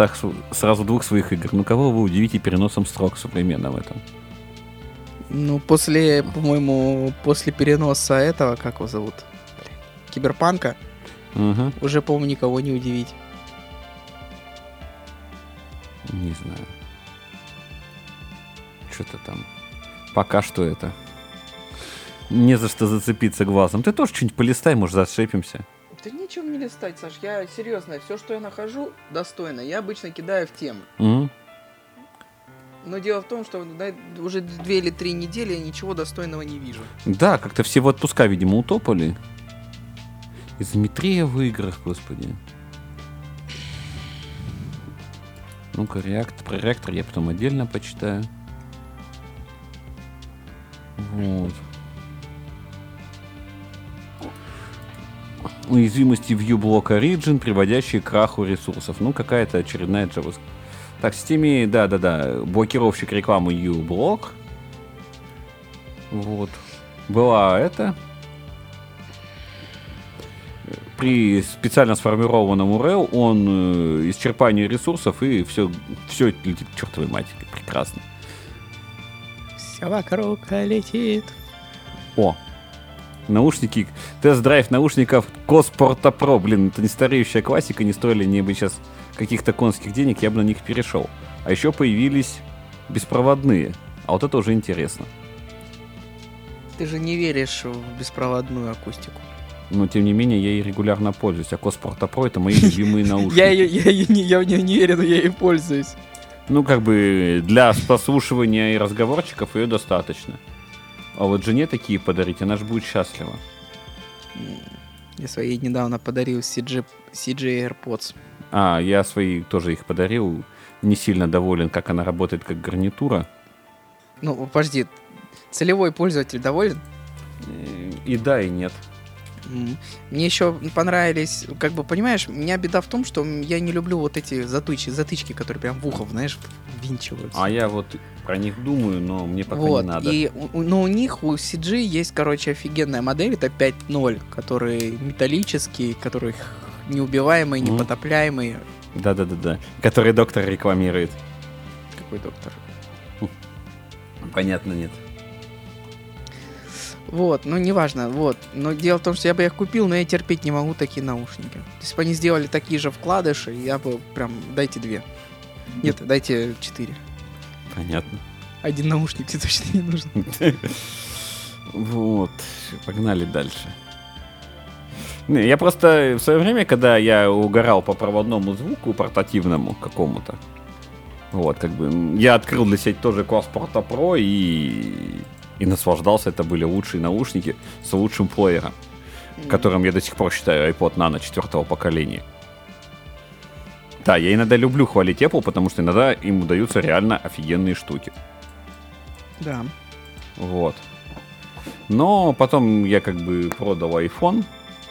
сразу 0.51 0.83
двух 0.85 1.03
своих 1.03 1.31
игр. 1.33 1.49
Ну 1.51 1.63
кого 1.63 1.91
вы 1.91 2.01
удивите 2.01 2.39
переносом 2.39 2.85
строк 2.85 3.17
современно 3.17 3.69
в 3.69 3.77
этом? 3.77 4.01
Ну, 5.29 5.59
после, 5.59 6.23
по-моему, 6.23 7.11
после 7.23 7.51
переноса 7.51 8.15
этого, 8.15 8.55
как 8.55 8.75
его 8.75 8.87
зовут? 8.87 9.13
Киберпанка, 10.11 10.75
Угу, 11.35 11.73
уже, 11.81 12.01
по-моему, 12.01 12.27
никого 12.27 12.59
не 12.61 12.71
удивить. 12.71 13.13
не 16.13 16.33
знаю. 16.33 16.59
Что-то 18.91 19.17
там. 19.25 19.45
Пока 20.15 20.41
что 20.41 20.63
это. 20.63 20.93
Не 22.29 22.57
за 22.57 22.69
что 22.69 22.87
зацепиться 22.87 23.43
глазом. 23.43 23.83
Ты 23.83 23.91
тоже 23.91 24.15
что-нибудь 24.15 24.37
полистай, 24.37 24.73
может, 24.73 24.95
зашепимся. 24.95 25.65
Да 26.03 26.09
нечего 26.09 26.43
мне 26.43 26.57
листать, 26.57 26.97
Саш, 26.97 27.13
я 27.21 27.45
серьезно, 27.47 27.99
все, 27.99 28.17
что 28.17 28.33
я 28.33 28.39
нахожу, 28.39 28.91
достойно. 29.11 29.59
Я 29.59 29.79
обычно 29.79 30.11
кидаю 30.11 30.47
в 30.47 30.53
темы. 30.53 30.81
М? 30.99 31.29
Но 32.85 32.99
дело 32.99 33.21
в 33.21 33.27
том, 33.27 33.43
что 33.43 33.65
да, 33.65 33.91
уже 34.19 34.41
две 34.41 34.77
или 34.77 34.89
три 34.91 35.11
недели 35.11 35.53
я 35.53 35.59
ничего 35.59 35.93
достойного 35.93 36.43
не 36.43 36.59
вижу. 36.59 36.81
Да, 37.05 37.37
как-то 37.37 37.63
все 37.63 37.81
в 37.81 37.87
отпуска, 37.87 38.27
видимо, 38.27 38.57
утопали. 38.57 39.17
Изометрия 40.59 41.25
в 41.25 41.41
играх, 41.41 41.81
господи. 41.83 42.33
Ну-ка, 45.73 45.99
реактор, 45.99 46.45
про 46.45 46.57
реактор 46.57 46.93
я 46.93 47.03
потом 47.03 47.27
отдельно 47.29 47.65
почитаю. 47.65 48.23
Вот. 50.97 51.53
Уязвимости 55.67 56.33
ViewBlock 56.33 56.87
Origin, 56.87 57.39
приводящие 57.39 58.01
к 58.01 58.05
краху 58.05 58.43
ресурсов. 58.43 58.97
Ну, 58.99 59.13
какая-то 59.13 59.57
очередная 59.57 60.07
JavaScript. 60.07 60.39
Так, 61.01 61.13
в 61.13 61.17
Steam, 61.17 61.67
да-да-да, 61.67 62.39
блокировщик 62.45 63.11
рекламы 63.11 63.53
uBlock. 63.53 64.27
Вот. 66.11 66.49
Была 67.09 67.59
это. 67.59 67.95
При 70.97 71.41
специально 71.41 71.95
сформированном 71.95 72.71
URL 72.71 73.09
он 73.11 73.45
э, 73.47 74.09
исчерпание 74.09 74.67
ресурсов 74.67 75.21
и 75.21 75.43
все, 75.43 75.69
все 76.07 76.27
летит 76.27 76.67
к 76.73 76.79
чертовой 76.79 77.09
матери. 77.09 77.45
Прекрасно. 77.51 78.01
Вокруг 79.89 80.39
летит. 80.51 81.25
О, 82.17 82.35
наушники, 83.27 83.87
тест-драйв 84.21 84.71
наушников 84.71 85.25
Коспорта 85.45 86.09
Pro. 86.09 86.39
Блин, 86.39 86.67
это 86.67 86.81
не 86.81 86.87
стареющая 86.87 87.41
классика, 87.41 87.83
не 87.83 87.93
стоили 87.93 88.25
мне 88.25 88.43
бы 88.43 88.53
сейчас 88.53 88.73
каких-то 89.15 89.53
конских 89.53 89.93
денег, 89.93 90.21
я 90.21 90.31
бы 90.31 90.37
на 90.37 90.45
них 90.45 90.57
перешел. 90.59 91.09
А 91.45 91.51
еще 91.51 91.71
появились 91.71 92.39
беспроводные. 92.89 93.73
А 94.05 94.13
вот 94.13 94.23
это 94.23 94.37
уже 94.37 94.53
интересно. 94.53 95.05
Ты 96.77 96.85
же 96.85 96.99
не 96.99 97.15
веришь 97.15 97.63
в 97.63 97.99
беспроводную 97.99 98.71
акустику. 98.71 99.19
Но, 99.71 99.87
тем 99.87 100.03
не 100.03 100.13
менее, 100.13 100.41
я 100.41 100.49
ей 100.49 100.61
регулярно 100.61 101.11
пользуюсь. 101.11 101.51
А 101.51 101.57
Коспорта 101.57 102.05
Pro 102.05 102.27
это 102.27 102.39
мои 102.39 102.55
любимые 102.55 103.05
наушники. 103.09 103.37
Я 103.37 103.49
ее, 103.49 103.65
я 103.65 103.89
ее 103.89 104.05
не, 104.09 104.21
я 104.21 104.39
в 104.39 104.43
неё 104.43 104.61
не 104.61 104.75
верю, 104.75 104.97
но 104.97 105.03
я 105.03 105.17
ей 105.17 105.31
пользуюсь. 105.31 105.95
Ну, 106.47 106.63
как 106.63 106.81
бы 106.81 107.41
для 107.43 107.73
прослушивания 107.87 108.73
и 108.73 108.77
разговорчиков 108.77 109.55
ее 109.55 109.65
достаточно. 109.67 110.35
А 111.17 111.23
вот 111.25 111.43
жене 111.43 111.65
такие 111.65 111.99
подарить, 111.99 112.41
она 112.41 112.57
же 112.57 112.65
будет 112.65 112.83
счастлива. 112.83 113.33
Я 115.17 115.27
своей 115.27 115.57
недавно 115.57 115.97
подарил 115.97 116.39
CG, 116.39 116.85
CG 117.13 117.67
AirPods. 117.67 118.15
А, 118.51 118.79
я 118.79 119.03
свои 119.03 119.41
тоже 119.41 119.73
их 119.73 119.85
подарил. 119.85 120.43
Не 120.81 120.95
сильно 120.95 121.27
доволен, 121.27 121.69
как 121.69 121.89
она 121.89 122.03
работает 122.03 122.43
как 122.43 122.61
гарнитура. 122.61 123.27
Ну, 124.21 124.45
подожди, 124.51 124.85
целевой 125.51 125.91
пользователь 125.91 126.39
доволен? 126.39 126.79
Э, 127.47 127.91
И 128.05 128.17
да, 128.17 128.41
и 128.41 128.49
нет. 128.49 128.73
Мне 130.11 130.25
еще 130.25 130.53
понравились, 130.73 131.45
как 131.59 131.71
бы, 131.73 131.83
понимаешь, 131.83 132.27
у 132.27 132.31
меня 132.33 132.57
беда 132.57 132.81
в 132.81 132.87
том, 132.87 133.05
что 133.05 133.23
я 133.25 133.59
не 133.59 133.71
люблю 133.71 133.99
вот 133.99 134.17
эти 134.17 134.43
затычки, 134.43 134.89
затычки, 134.89 135.33
которые 135.33 135.61
прям 135.61 135.79
в 135.79 135.87
ухо, 135.87 136.05
знаешь, 136.09 136.37
ввинчиваются. 136.81 137.37
А 137.43 137.49
я 137.49 137.67
вот 137.67 137.85
про 138.25 138.37
них 138.37 138.63
думаю, 138.63 138.99
но 139.01 139.25
мне 139.25 139.43
пока 139.43 139.61
вот, 139.61 139.81
не 139.83 139.87
надо. 139.87 140.09
и, 140.11 140.31
но 140.53 140.81
у 140.81 140.87
них, 140.87 141.23
у 141.23 141.33
CG 141.35 141.77
есть, 141.81 142.11
короче, 142.13 142.51
офигенная 142.51 143.01
модель, 143.01 143.33
это 143.35 143.47
5.0, 143.47 144.21
которые 144.31 144.91
металлические, 144.91 145.93
которые 145.93 146.33
неубиваемые, 146.89 147.63
Мгм. 147.63 147.73
непотопляемые. 147.75 148.59
Да-да-да-да. 148.95 149.59
Который 149.81 150.13
доктор 150.13 150.45
рекламирует. 150.45 151.11
Какой 151.97 152.19
доктор? 152.19 152.53
Понятно, 154.33 154.73
нет. 154.73 154.91
Вот, 157.07 157.45
ну 157.45 157.57
неважно, 157.57 158.09
вот. 158.09 158.37
Но 158.53 158.73
дело 158.73 158.97
в 158.97 159.03
том, 159.03 159.13
что 159.13 159.27
я 159.27 159.33
бы 159.33 159.43
их 159.43 159.53
купил, 159.53 159.87
но 159.87 159.95
я 159.95 160.05
терпеть 160.05 160.43
не 160.43 160.51
могу 160.51 160.73
такие 160.73 161.03
наушники. 161.03 161.59
Если 161.81 161.95
бы 161.95 162.01
они 162.01 162.13
сделали 162.13 162.47
такие 162.47 162.79
же 162.79 162.91
вкладыши, 162.91 163.51
я 163.53 163.77
бы 163.77 163.99
прям, 164.13 164.31
дайте 164.55 164.79
две. 164.79 165.03
Нет, 165.83 165.97
дайте 166.01 166.55
четыре. 166.59 166.95
Понятно. 167.75 168.19
Один 168.61 168.89
наушник 168.89 169.27
тебе 169.27 169.41
точно 169.41 169.77
не 169.77 169.81
нужен. 169.81 170.09
Вот, 171.73 172.31
погнали 172.85 173.25
дальше. 173.25 173.73
Я 175.27 175.57
просто 175.57 176.15
в 176.17 176.21
свое 176.21 176.39
время, 176.39 176.63
когда 176.63 176.95
я 176.95 177.29
угорал 177.29 177.81
по 177.81 177.93
проводному 177.93 178.53
звуку 178.53 178.93
портативному 178.93 179.73
какому-то, 179.73 180.35
вот, 181.31 181.57
как 181.57 181.71
бы, 181.71 182.17
я 182.17 182.35
открыл 182.35 182.65
для 182.65 182.77
себя 182.77 182.95
тоже 183.01 183.23
класс 183.23 183.49
Порта 183.51 183.79
Pro 183.79 184.17
и, 184.17 185.19
и 185.59 185.65
наслаждался. 185.65 186.29
Это 186.29 186.43
были 186.43 186.63
лучшие 186.63 187.01
наушники 187.01 187.55
с 187.83 187.93
лучшим 187.93 188.27
плеером, 188.27 188.73
которым 189.47 189.83
я 189.83 189.91
до 189.91 190.01
сих 190.01 190.15
пор 190.15 190.31
считаю 190.31 190.73
iPod 190.73 190.95
Nano 190.95 191.19
четвертого 191.19 191.63
поколения. 191.63 192.23
Да, 194.05 194.17
я 194.17 194.33
иногда 194.33 194.55
люблю 194.55 194.85
хвалить 194.85 195.21
Apple, 195.21 195.41
потому 195.41 195.69
что 195.69 195.81
иногда 195.81 196.13
им 196.13 196.41
удаются 196.41 196.79
реально 196.79 197.17
офигенные 197.17 197.73
штуки. 197.73 198.13
Да. 199.39 199.65
Вот. 200.37 200.75
Но 201.89 202.33
потом 202.33 202.85
я 202.85 203.01
как 203.01 203.15
бы 203.15 203.51
продал 203.57 203.99
iPhone. 203.99 204.43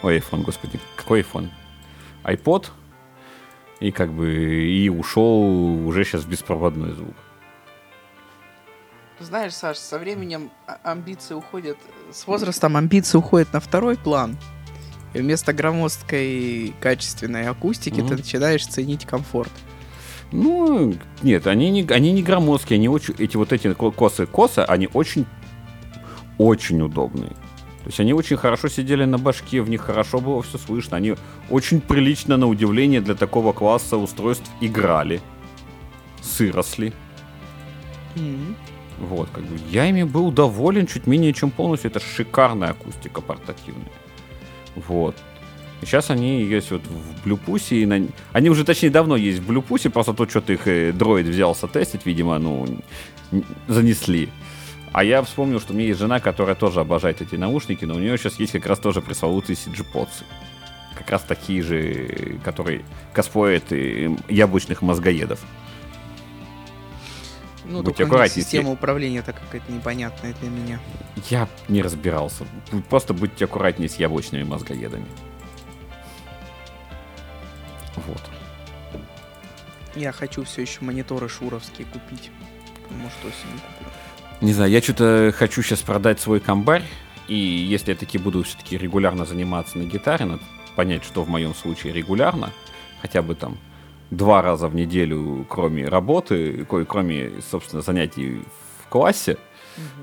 Ой, 0.03 0.19
iPhone, 0.19 0.43
господи, 0.43 0.81
какой 0.97 1.23
iPhone? 1.23 1.49
iPod. 2.25 2.67
И 3.81 3.91
как 3.91 4.13
бы 4.13 4.33
и 4.33 4.89
ушел 4.89 5.87
уже 5.87 6.05
сейчас 6.05 6.25
беспроводной 6.25 6.93
звук. 6.93 7.15
Знаешь, 9.21 9.55
Саш, 9.55 9.79
со 9.79 9.99
временем 9.99 10.51
а- 10.67 10.79
амбиции 10.93 11.35
уходят, 11.35 11.79
с 12.13 12.27
возрастом 12.27 12.77
амбиции 12.77 13.17
уходят 13.19 13.53
на 13.53 13.61
второй 13.61 13.97
план. 13.97 14.37
И 15.15 15.19
вместо 15.19 15.53
громоздкой 15.53 16.75
качественной 16.81 17.47
акустики 17.49 18.01
Мгм. 18.01 18.09
ты 18.09 18.17
начинаешь 18.17 18.67
ценить 18.67 19.07
комфорт. 19.07 19.53
Ну, 20.33 20.95
нет, 21.23 21.47
они 21.47 21.71
не, 21.71 21.83
они 21.89 22.13
не 22.13 22.23
громоздкие, 22.23 22.79
они 22.79 22.89
очень, 22.89 23.15
эти 23.19 23.37
вот 23.37 23.53
эти 23.53 23.73
ко- 23.73 23.93
косы 23.93 24.27
косы, 24.27 24.61
они 24.61 24.89
очень, 24.93 25.27
очень 26.39 26.83
удобные. 26.83 27.31
То 27.31 27.89
есть 27.91 28.01
они 28.01 28.13
очень 28.15 28.37
хорошо 28.37 28.69
сидели 28.69 29.05
на 29.05 29.19
башке, 29.19 29.61
в 29.63 29.69
них 29.69 29.83
хорошо 29.83 30.19
было 30.19 30.43
все 30.43 30.59
слышно. 30.59 30.97
Они 30.97 31.15
очень 31.51 31.81
прилично, 31.81 32.37
на 32.37 32.49
удивление, 32.49 33.01
для 33.01 33.15
такого 33.15 33.53
класса 33.53 33.97
устройств 33.97 34.51
играли. 34.61 35.21
Сыросли. 36.23 36.93
Мгм. 38.17 38.57
Вот, 38.99 39.29
как 39.31 39.45
бы 39.45 39.59
я 39.71 39.89
ими 39.89 40.05
был 40.05 40.31
доволен 40.31 40.87
чуть 40.87 41.07
менее 41.07 41.33
чем 41.33 41.51
полностью. 41.51 41.91
Это 41.91 42.01
шикарная 42.01 42.71
акустика 42.71 43.21
портативная. 43.21 43.91
Вот. 44.75 45.17
И 45.83 45.87
сейчас 45.87 46.11
они 46.11 46.43
есть 46.43 46.71
вот 46.71 46.83
в 46.87 47.25
Блюпусе. 47.25 47.87
На... 47.87 48.07
Они 48.33 48.51
уже, 48.51 48.65
точнее, 48.65 48.91
давно 48.91 49.17
есть 49.17 49.41
в 49.41 49.47
Блюпусе, 49.47 49.91
просто 49.91 50.15
то, 50.15 50.29
что 50.29 50.53
их 50.53 50.67
э, 50.67 50.93
дроид 50.93 51.27
взялся 51.27 51.67
тестить, 51.67 52.07
видимо, 52.07 52.39
ну, 52.39 52.67
занесли. 53.69 54.31
А 54.93 55.03
я 55.03 55.23
вспомнил, 55.23 55.61
что 55.61 55.73
у 55.73 55.77
меня 55.77 55.89
есть 55.89 55.99
жена, 55.99 56.21
которая 56.21 56.55
тоже 56.55 56.81
обожает 56.81 57.21
эти 57.21 57.35
наушники, 57.35 57.85
но 57.85 57.97
у 57.97 57.99
нее 57.99 58.17
сейчас 58.17 58.39
есть 58.39 58.53
как 58.53 58.67
раз 58.67 58.79
тоже 58.79 59.03
пресловутые 59.03 59.57
CG-подсы. 59.57 60.25
Как 60.97 61.11
раз 61.11 61.23
такие 61.23 61.63
же, 61.63 61.81
э, 61.83 62.39
которые 62.45 62.85
косплеят 63.13 63.73
э, 63.73 64.17
яблочных 64.29 64.83
мозгоедов. 64.83 65.41
Ну, 67.65 67.83
Будьте 67.83 67.99
только 67.99 68.05
аккуратнее, 68.05 68.45
система 68.45 68.71
управления 68.71 69.23
так 69.23 69.41
какая-то 69.41 69.73
непонятная 69.73 70.35
для 70.35 70.51
меня. 70.51 70.81
Я 71.31 71.49
не 71.69 71.83
разбирался. 71.83 72.45
Просто 72.91 73.15
будьте 73.15 73.47
аккуратнее 73.47 73.89
с 73.89 73.97
яблочными 73.97 74.43
мозгоедами. 74.43 75.07
Вот. 77.97 78.21
Я 79.97 80.13
хочу 80.13 80.45
все 80.45 80.63
еще 80.63 80.81
мониторы 80.83 81.29
шуровские 81.29 81.87
купить. 81.87 82.31
Может, 82.91 83.19
осенью 83.21 83.61
куплю. 83.79 83.93
Не 84.41 84.53
знаю, 84.53 84.71
я 84.71 84.83
что-то 84.83 85.33
хочу 85.35 85.63
сейчас 85.63 85.81
продать 85.81 86.21
свой 86.21 86.41
комбарь. 86.41 86.85
И 87.29 87.35
если 87.35 87.93
я 87.93 87.97
таки 87.97 88.19
буду 88.19 88.43
все-таки 88.43 88.77
регулярно 88.77 89.25
заниматься 89.25 89.79
на 89.79 89.85
гитаре, 89.85 90.27
надо 90.27 90.43
понять, 90.77 91.05
что 91.05 91.23
в 91.23 91.29
моем 91.29 91.55
случае 91.55 91.95
регулярно, 91.95 92.53
хотя 93.01 93.23
бы 93.23 93.35
там 93.35 93.57
два 94.17 94.43
раза 94.43 94.69
в 94.69 94.75
неделю, 94.75 95.47
кроме 95.49 95.89
работы, 95.89 96.67
кроме, 96.89 97.33
собственно, 97.51 97.83
занятий 97.83 98.43
в 98.83 98.89
классе, 98.89 99.39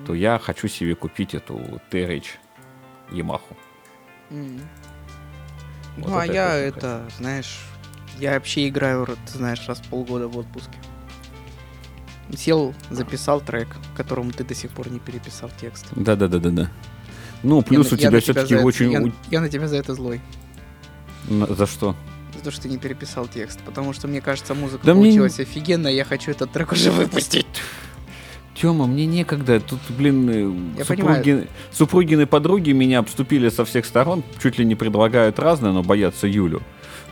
то 0.05 0.13
я 0.13 0.39
хочу 0.39 0.67
себе 0.67 0.95
купить 0.95 1.33
эту 1.33 1.81
TRH 1.91 2.25
Yamaha. 3.11 3.41
Мгм. 4.29 4.61
Вот 5.97 6.09
ну, 6.09 6.17
а 6.17 6.25
я 6.25 6.55
это, 6.55 7.05
знаешь, 7.17 7.59
я 8.19 8.33
вообще 8.33 8.69
играю, 8.69 9.05
ты 9.05 9.37
знаешь, 9.37 9.67
раз 9.67 9.79
в 9.79 9.89
полгода 9.89 10.27
в 10.27 10.37
отпуске. 10.37 10.77
Сел, 12.35 12.73
записал 12.89 13.41
трек, 13.41 13.67
которому 13.95 14.31
ты 14.31 14.45
до 14.45 14.55
сих 14.55 14.71
пор 14.71 14.89
не 14.89 14.99
переписал 14.99 15.51
текст. 15.59 15.87
Да-да-да-да-да. 15.91 16.71
Ну, 17.43 17.61
плюс 17.61 17.89
Я 17.91 17.95
у 17.95 17.97
тебя 17.97 18.19
все-таки 18.21 18.55
очень... 18.55 18.91
Я, 18.91 19.11
я 19.31 19.41
на 19.41 19.49
тебя 19.49 19.67
за 19.67 19.77
это 19.77 19.93
злой. 19.93 20.21
За 21.27 21.65
что? 21.65 21.95
За 22.41 22.45
то, 22.45 22.51
что 22.51 22.63
ты 22.63 22.69
не 22.69 22.79
переписал 22.79 23.27
текст. 23.27 23.59
Потому 23.63 23.93
что, 23.93 24.07
мне 24.07 24.19
кажется, 24.19 24.55
музыка 24.55 24.83
Да 24.83 24.95
мне 24.95 25.03
получилась 25.03 25.39
офигенная, 25.39 25.91
я 25.91 26.03
хочу 26.03 26.31
этот 26.31 26.51
трек 26.51 26.71
уже 26.71 26.89
выпустить. 26.91 27.45
Тема, 28.55 28.87
мне 28.87 29.05
некогда. 29.05 29.59
Тут, 29.59 29.79
блин, 29.89 30.29
э, 30.75 30.79
Я 30.79 30.85
супруги, 30.85 31.47
супругины 31.71 32.25
подруги 32.25 32.71
меня 32.71 32.99
обступили 32.99 33.49
со 33.49 33.63
всех 33.63 33.85
сторон, 33.85 34.23
чуть 34.41 34.57
ли 34.57 34.65
не 34.65 34.73
предлагают 34.75 35.37
разное, 35.37 35.71
но 35.71 35.83
боятся 35.83 36.25
Юлю. 36.27 36.63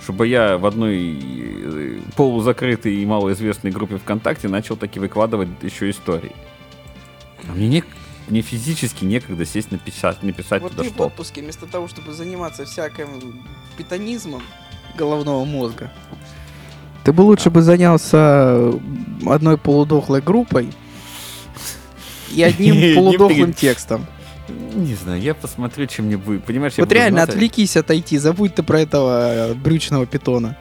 Чтобы 0.03 0.27
я 0.27 0.57
в 0.57 0.65
одной 0.65 1.15
э, 1.21 1.99
полузакрытой 2.15 2.95
и 2.95 3.05
малоизвестной 3.05 3.69
группе 3.69 3.97
ВКонтакте 3.97 4.47
начал 4.47 4.77
таки 4.77 4.99
выкладывать 4.99 5.49
еще 5.61 5.91
истории. 5.91 6.35
А 7.47 7.53
мне, 7.53 7.67
не, 7.67 7.83
мне 8.29 8.41
физически 8.41 9.05
некогда 9.05 9.45
сесть 9.45 9.71
написать, 9.71 10.23
написать 10.23 10.63
Вот 10.63 10.71
туда 10.71 10.83
ты 10.83 10.89
в 10.89 10.93
что-то. 10.93 11.07
отпуске, 11.07 11.41
вместо 11.41 11.67
того, 11.67 11.87
чтобы 11.87 12.13
заниматься 12.13 12.65
всяким 12.65 13.43
питонизмом 13.77 14.41
головного 14.95 15.45
мозга, 15.45 15.91
ты 17.03 17.13
бы 17.13 17.21
лучше 17.21 17.49
бы 17.49 17.61
занялся 17.61 18.71
одной 19.25 19.57
полудохлой 19.57 20.21
группой 20.21 20.71
и 22.31 22.43
одним 22.43 22.95
полудохлым 22.95 23.53
текстом. 23.53 24.05
Не 24.47 24.95
знаю, 24.95 25.21
я 25.21 25.33
посмотрю, 25.33 25.85
чем 25.85 26.05
мне 26.05 26.17
будет. 26.17 26.43
Понимаешь, 26.43 26.73
я 26.77 26.83
Вот 26.83 26.89
буду 26.89 26.95
реально, 26.95 27.23
отвлекись 27.23 27.77
отойти, 27.77 28.17
забудь 28.17 28.55
ты 28.55 28.63
про 28.63 28.81
этого 28.81 29.53
брючного 29.53 30.05
питона. 30.05 30.57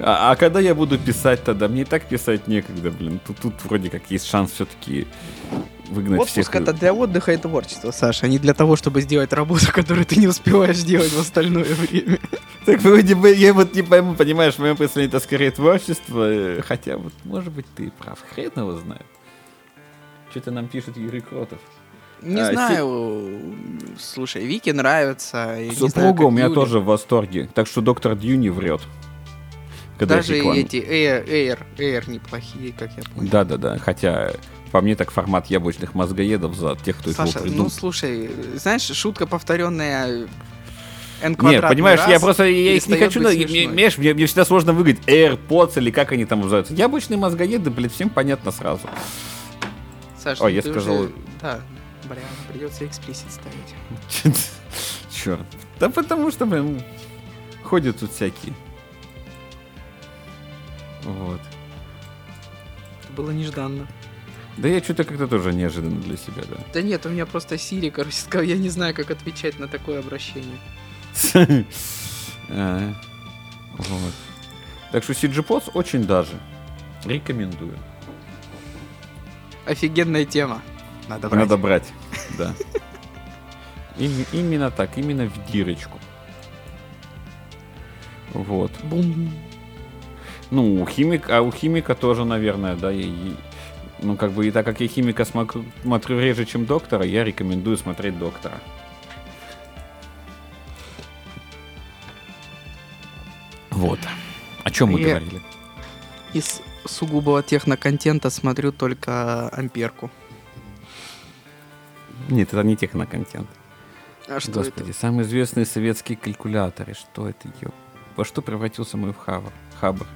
А, 0.00 0.32
а 0.32 0.36
когда 0.36 0.60
я 0.60 0.74
буду 0.74 0.98
писать 0.98 1.44
тогда? 1.44 1.68
Мне 1.68 1.82
и 1.82 1.84
так 1.84 2.04
писать 2.04 2.48
некогда, 2.48 2.90
блин. 2.90 3.20
Тут, 3.24 3.38
тут 3.38 3.54
вроде 3.64 3.90
как 3.90 4.02
есть 4.10 4.26
шанс 4.26 4.52
все-таки 4.52 5.06
выгнать 5.94 6.20
Отпуск 6.20 6.50
всех. 6.50 6.54
это 6.62 6.72
для 6.72 6.92
отдыха 6.92 7.32
и 7.32 7.36
творчества, 7.38 7.90
Саша, 7.90 8.26
а 8.26 8.28
не 8.28 8.38
для 8.38 8.52
того, 8.52 8.76
чтобы 8.76 9.00
сделать 9.00 9.32
работу, 9.32 9.66
которую 9.72 10.04
ты 10.04 10.16
не 10.16 10.26
успеваешь 10.28 10.82
делать 10.82 11.12
в 11.12 11.20
остальное 11.20 11.64
время. 11.64 12.18
Так 12.66 12.82
я 12.82 13.54
вот 13.54 13.74
не 13.74 13.82
пойму, 13.82 14.14
понимаешь, 14.14 14.58
мое 14.58 14.74
представление 14.74 15.08
это 15.16 15.24
скорее 15.24 15.50
творчество, 15.50 16.24
э, 16.30 16.62
хотя 16.62 16.96
вот, 16.98 17.12
может 17.24 17.52
быть, 17.52 17.66
ты 17.74 17.90
прав, 17.98 18.18
хрен 18.34 18.50
его 18.56 18.72
знает. 18.76 19.06
Что-то 20.30 20.50
нам 20.50 20.68
пишет 20.68 20.96
Юрий 20.96 21.20
Кротов. 21.20 21.58
Не 22.22 22.40
А, 22.40 22.52
знаю, 22.52 23.54
слушай, 23.98 24.44
Вике 24.44 24.72
нравится. 24.72 25.56
Супруга 25.76 26.22
у 26.22 26.30
меня 26.30 26.48
тоже 26.50 26.80
в 26.80 26.86
восторге, 26.86 27.48
так 27.54 27.66
что 27.66 27.80
доктор 27.80 28.16
Дью 28.16 28.38
не 28.38 28.50
врет. 28.50 28.80
Когда 29.98 30.16
Даже 30.16 30.36
эти 30.36 30.76
Air, 30.76 31.24
Air, 31.28 31.58
Air 31.78 32.10
неплохие, 32.10 32.72
как 32.72 32.90
я 32.96 33.02
понял. 33.14 33.30
Да-да-да, 33.30 33.78
хотя 33.78 34.32
по 34.74 34.80
мне 34.80 34.96
так 34.96 35.12
формат 35.12 35.46
яблочных 35.50 35.94
мозгоедов 35.94 36.56
за 36.56 36.74
тех, 36.74 36.98
кто 36.98 37.12
Саша, 37.12 37.28
его 37.28 37.38
ну 37.38 37.44
придумал. 37.44 37.70
слушай, 37.70 38.28
знаешь, 38.56 38.82
шутка 38.82 39.24
повторенная 39.24 40.26
N 41.22 41.36
Нет, 41.42 41.62
понимаешь, 41.62 42.00
я 42.08 42.14
раз 42.14 42.22
просто 42.22 42.46
я 42.46 42.72
их 42.72 42.84
не 42.88 42.96
хочу, 42.96 43.22
понимаешь, 43.22 43.96
мне, 43.98 44.14
мне 44.14 44.26
всегда 44.26 44.44
сложно 44.44 44.72
выговорить 44.72 44.98
AirPods 45.06 45.74
или 45.76 45.92
как 45.92 46.10
они 46.10 46.24
там 46.24 46.40
называются. 46.40 46.74
Яблочные 46.74 47.18
мозгоеды, 47.18 47.70
блядь, 47.70 47.92
всем 47.92 48.10
понятно 48.10 48.50
сразу. 48.50 48.80
Саш, 50.20 50.40
Ой, 50.40 50.50
ну 50.50 50.56
я 50.56 50.62
сказал- 50.62 51.00
уже- 51.02 51.12
Да, 51.40 51.60
бля, 52.08 52.16
придется 52.52 52.84
эксплисит 52.84 53.26
ставить. 53.30 54.34
Черт. 55.12 55.46
Да 55.78 55.88
потому 55.88 56.32
что, 56.32 56.46
блин, 56.46 56.82
ходят 57.62 58.00
тут 58.00 58.10
всякие. 58.10 58.52
Вот. 61.04 61.40
Это 63.04 63.12
было 63.12 63.30
нежданно. 63.30 63.86
Да 64.56 64.68
я 64.68 64.80
что-то 64.82 65.04
как-то 65.04 65.26
тоже 65.26 65.52
неожиданно 65.52 66.00
для 66.00 66.16
себя, 66.16 66.42
да. 66.48 66.56
Да 66.72 66.82
нет, 66.82 67.04
у 67.06 67.08
меня 67.08 67.26
просто 67.26 67.58
Сири, 67.58 67.90
короче, 67.90 68.16
сказал, 68.16 68.46
я 68.46 68.56
не 68.56 68.68
знаю, 68.68 68.94
как 68.94 69.10
отвечать 69.10 69.58
на 69.58 69.66
такое 69.66 69.98
обращение. 69.98 70.58
А. 72.50 72.92
Так 74.92 75.02
что 75.02 75.12
CG 75.12 75.44
Pods 75.44 75.70
очень 75.74 76.04
даже. 76.04 76.32
Рекомендую. 77.04 77.76
Офигенная 79.66 80.24
тема. 80.24 80.62
Надо 81.08 81.28
брать. 81.28 81.40
Надо 81.40 81.56
брать, 81.56 81.92
да. 82.38 82.54
Им- 83.98 84.26
именно 84.32 84.70
так, 84.70 84.96
именно 84.96 85.26
в 85.26 85.50
дирочку. 85.50 85.98
Вот. 88.32 88.72
Бум. 88.84 89.32
Ну, 90.50 90.82
у 90.82 90.86
химик, 90.86 91.30
а 91.30 91.40
у 91.42 91.50
химика 91.50 91.94
тоже, 91.94 92.24
наверное, 92.24 92.76
да, 92.76 92.92
и- 92.92 93.34
ну, 94.00 94.16
как 94.16 94.32
бы, 94.32 94.46
и 94.46 94.50
так 94.50 94.64
как 94.66 94.80
я 94.80 94.88
химика 94.88 95.24
смотрю 95.24 96.20
реже, 96.20 96.44
чем 96.44 96.66
доктора, 96.66 97.04
я 97.04 97.24
рекомендую 97.24 97.76
смотреть 97.76 98.18
доктора. 98.18 98.60
Вот. 103.70 103.98
О 104.62 104.70
чем 104.70 104.92
мы 104.92 105.00
Я- 105.00 105.08
говорили? 105.08 105.40
Из 106.32 106.62
сугубого 106.86 107.42
техноконтента 107.42 108.30
смотрю 108.30 108.72
только 108.72 109.48
Амперку. 109.48 110.10
Нет, 112.28 112.52
это 112.52 112.62
не 112.62 112.76
техноконтент. 112.76 113.48
А 114.28 114.40
что 114.40 114.52
Господи, 114.52 114.92
самые 114.92 115.24
известные 115.26 115.66
советские 115.66 116.16
калькуляторы. 116.16 116.94
Что 116.94 117.28
это, 117.28 117.48
ё? 117.60 117.70
Во 118.16 118.24
что 118.24 118.40
превратился 118.42 118.96
мой 118.96 119.12
хабр? 119.12 119.52
Хабр. 119.80 120.06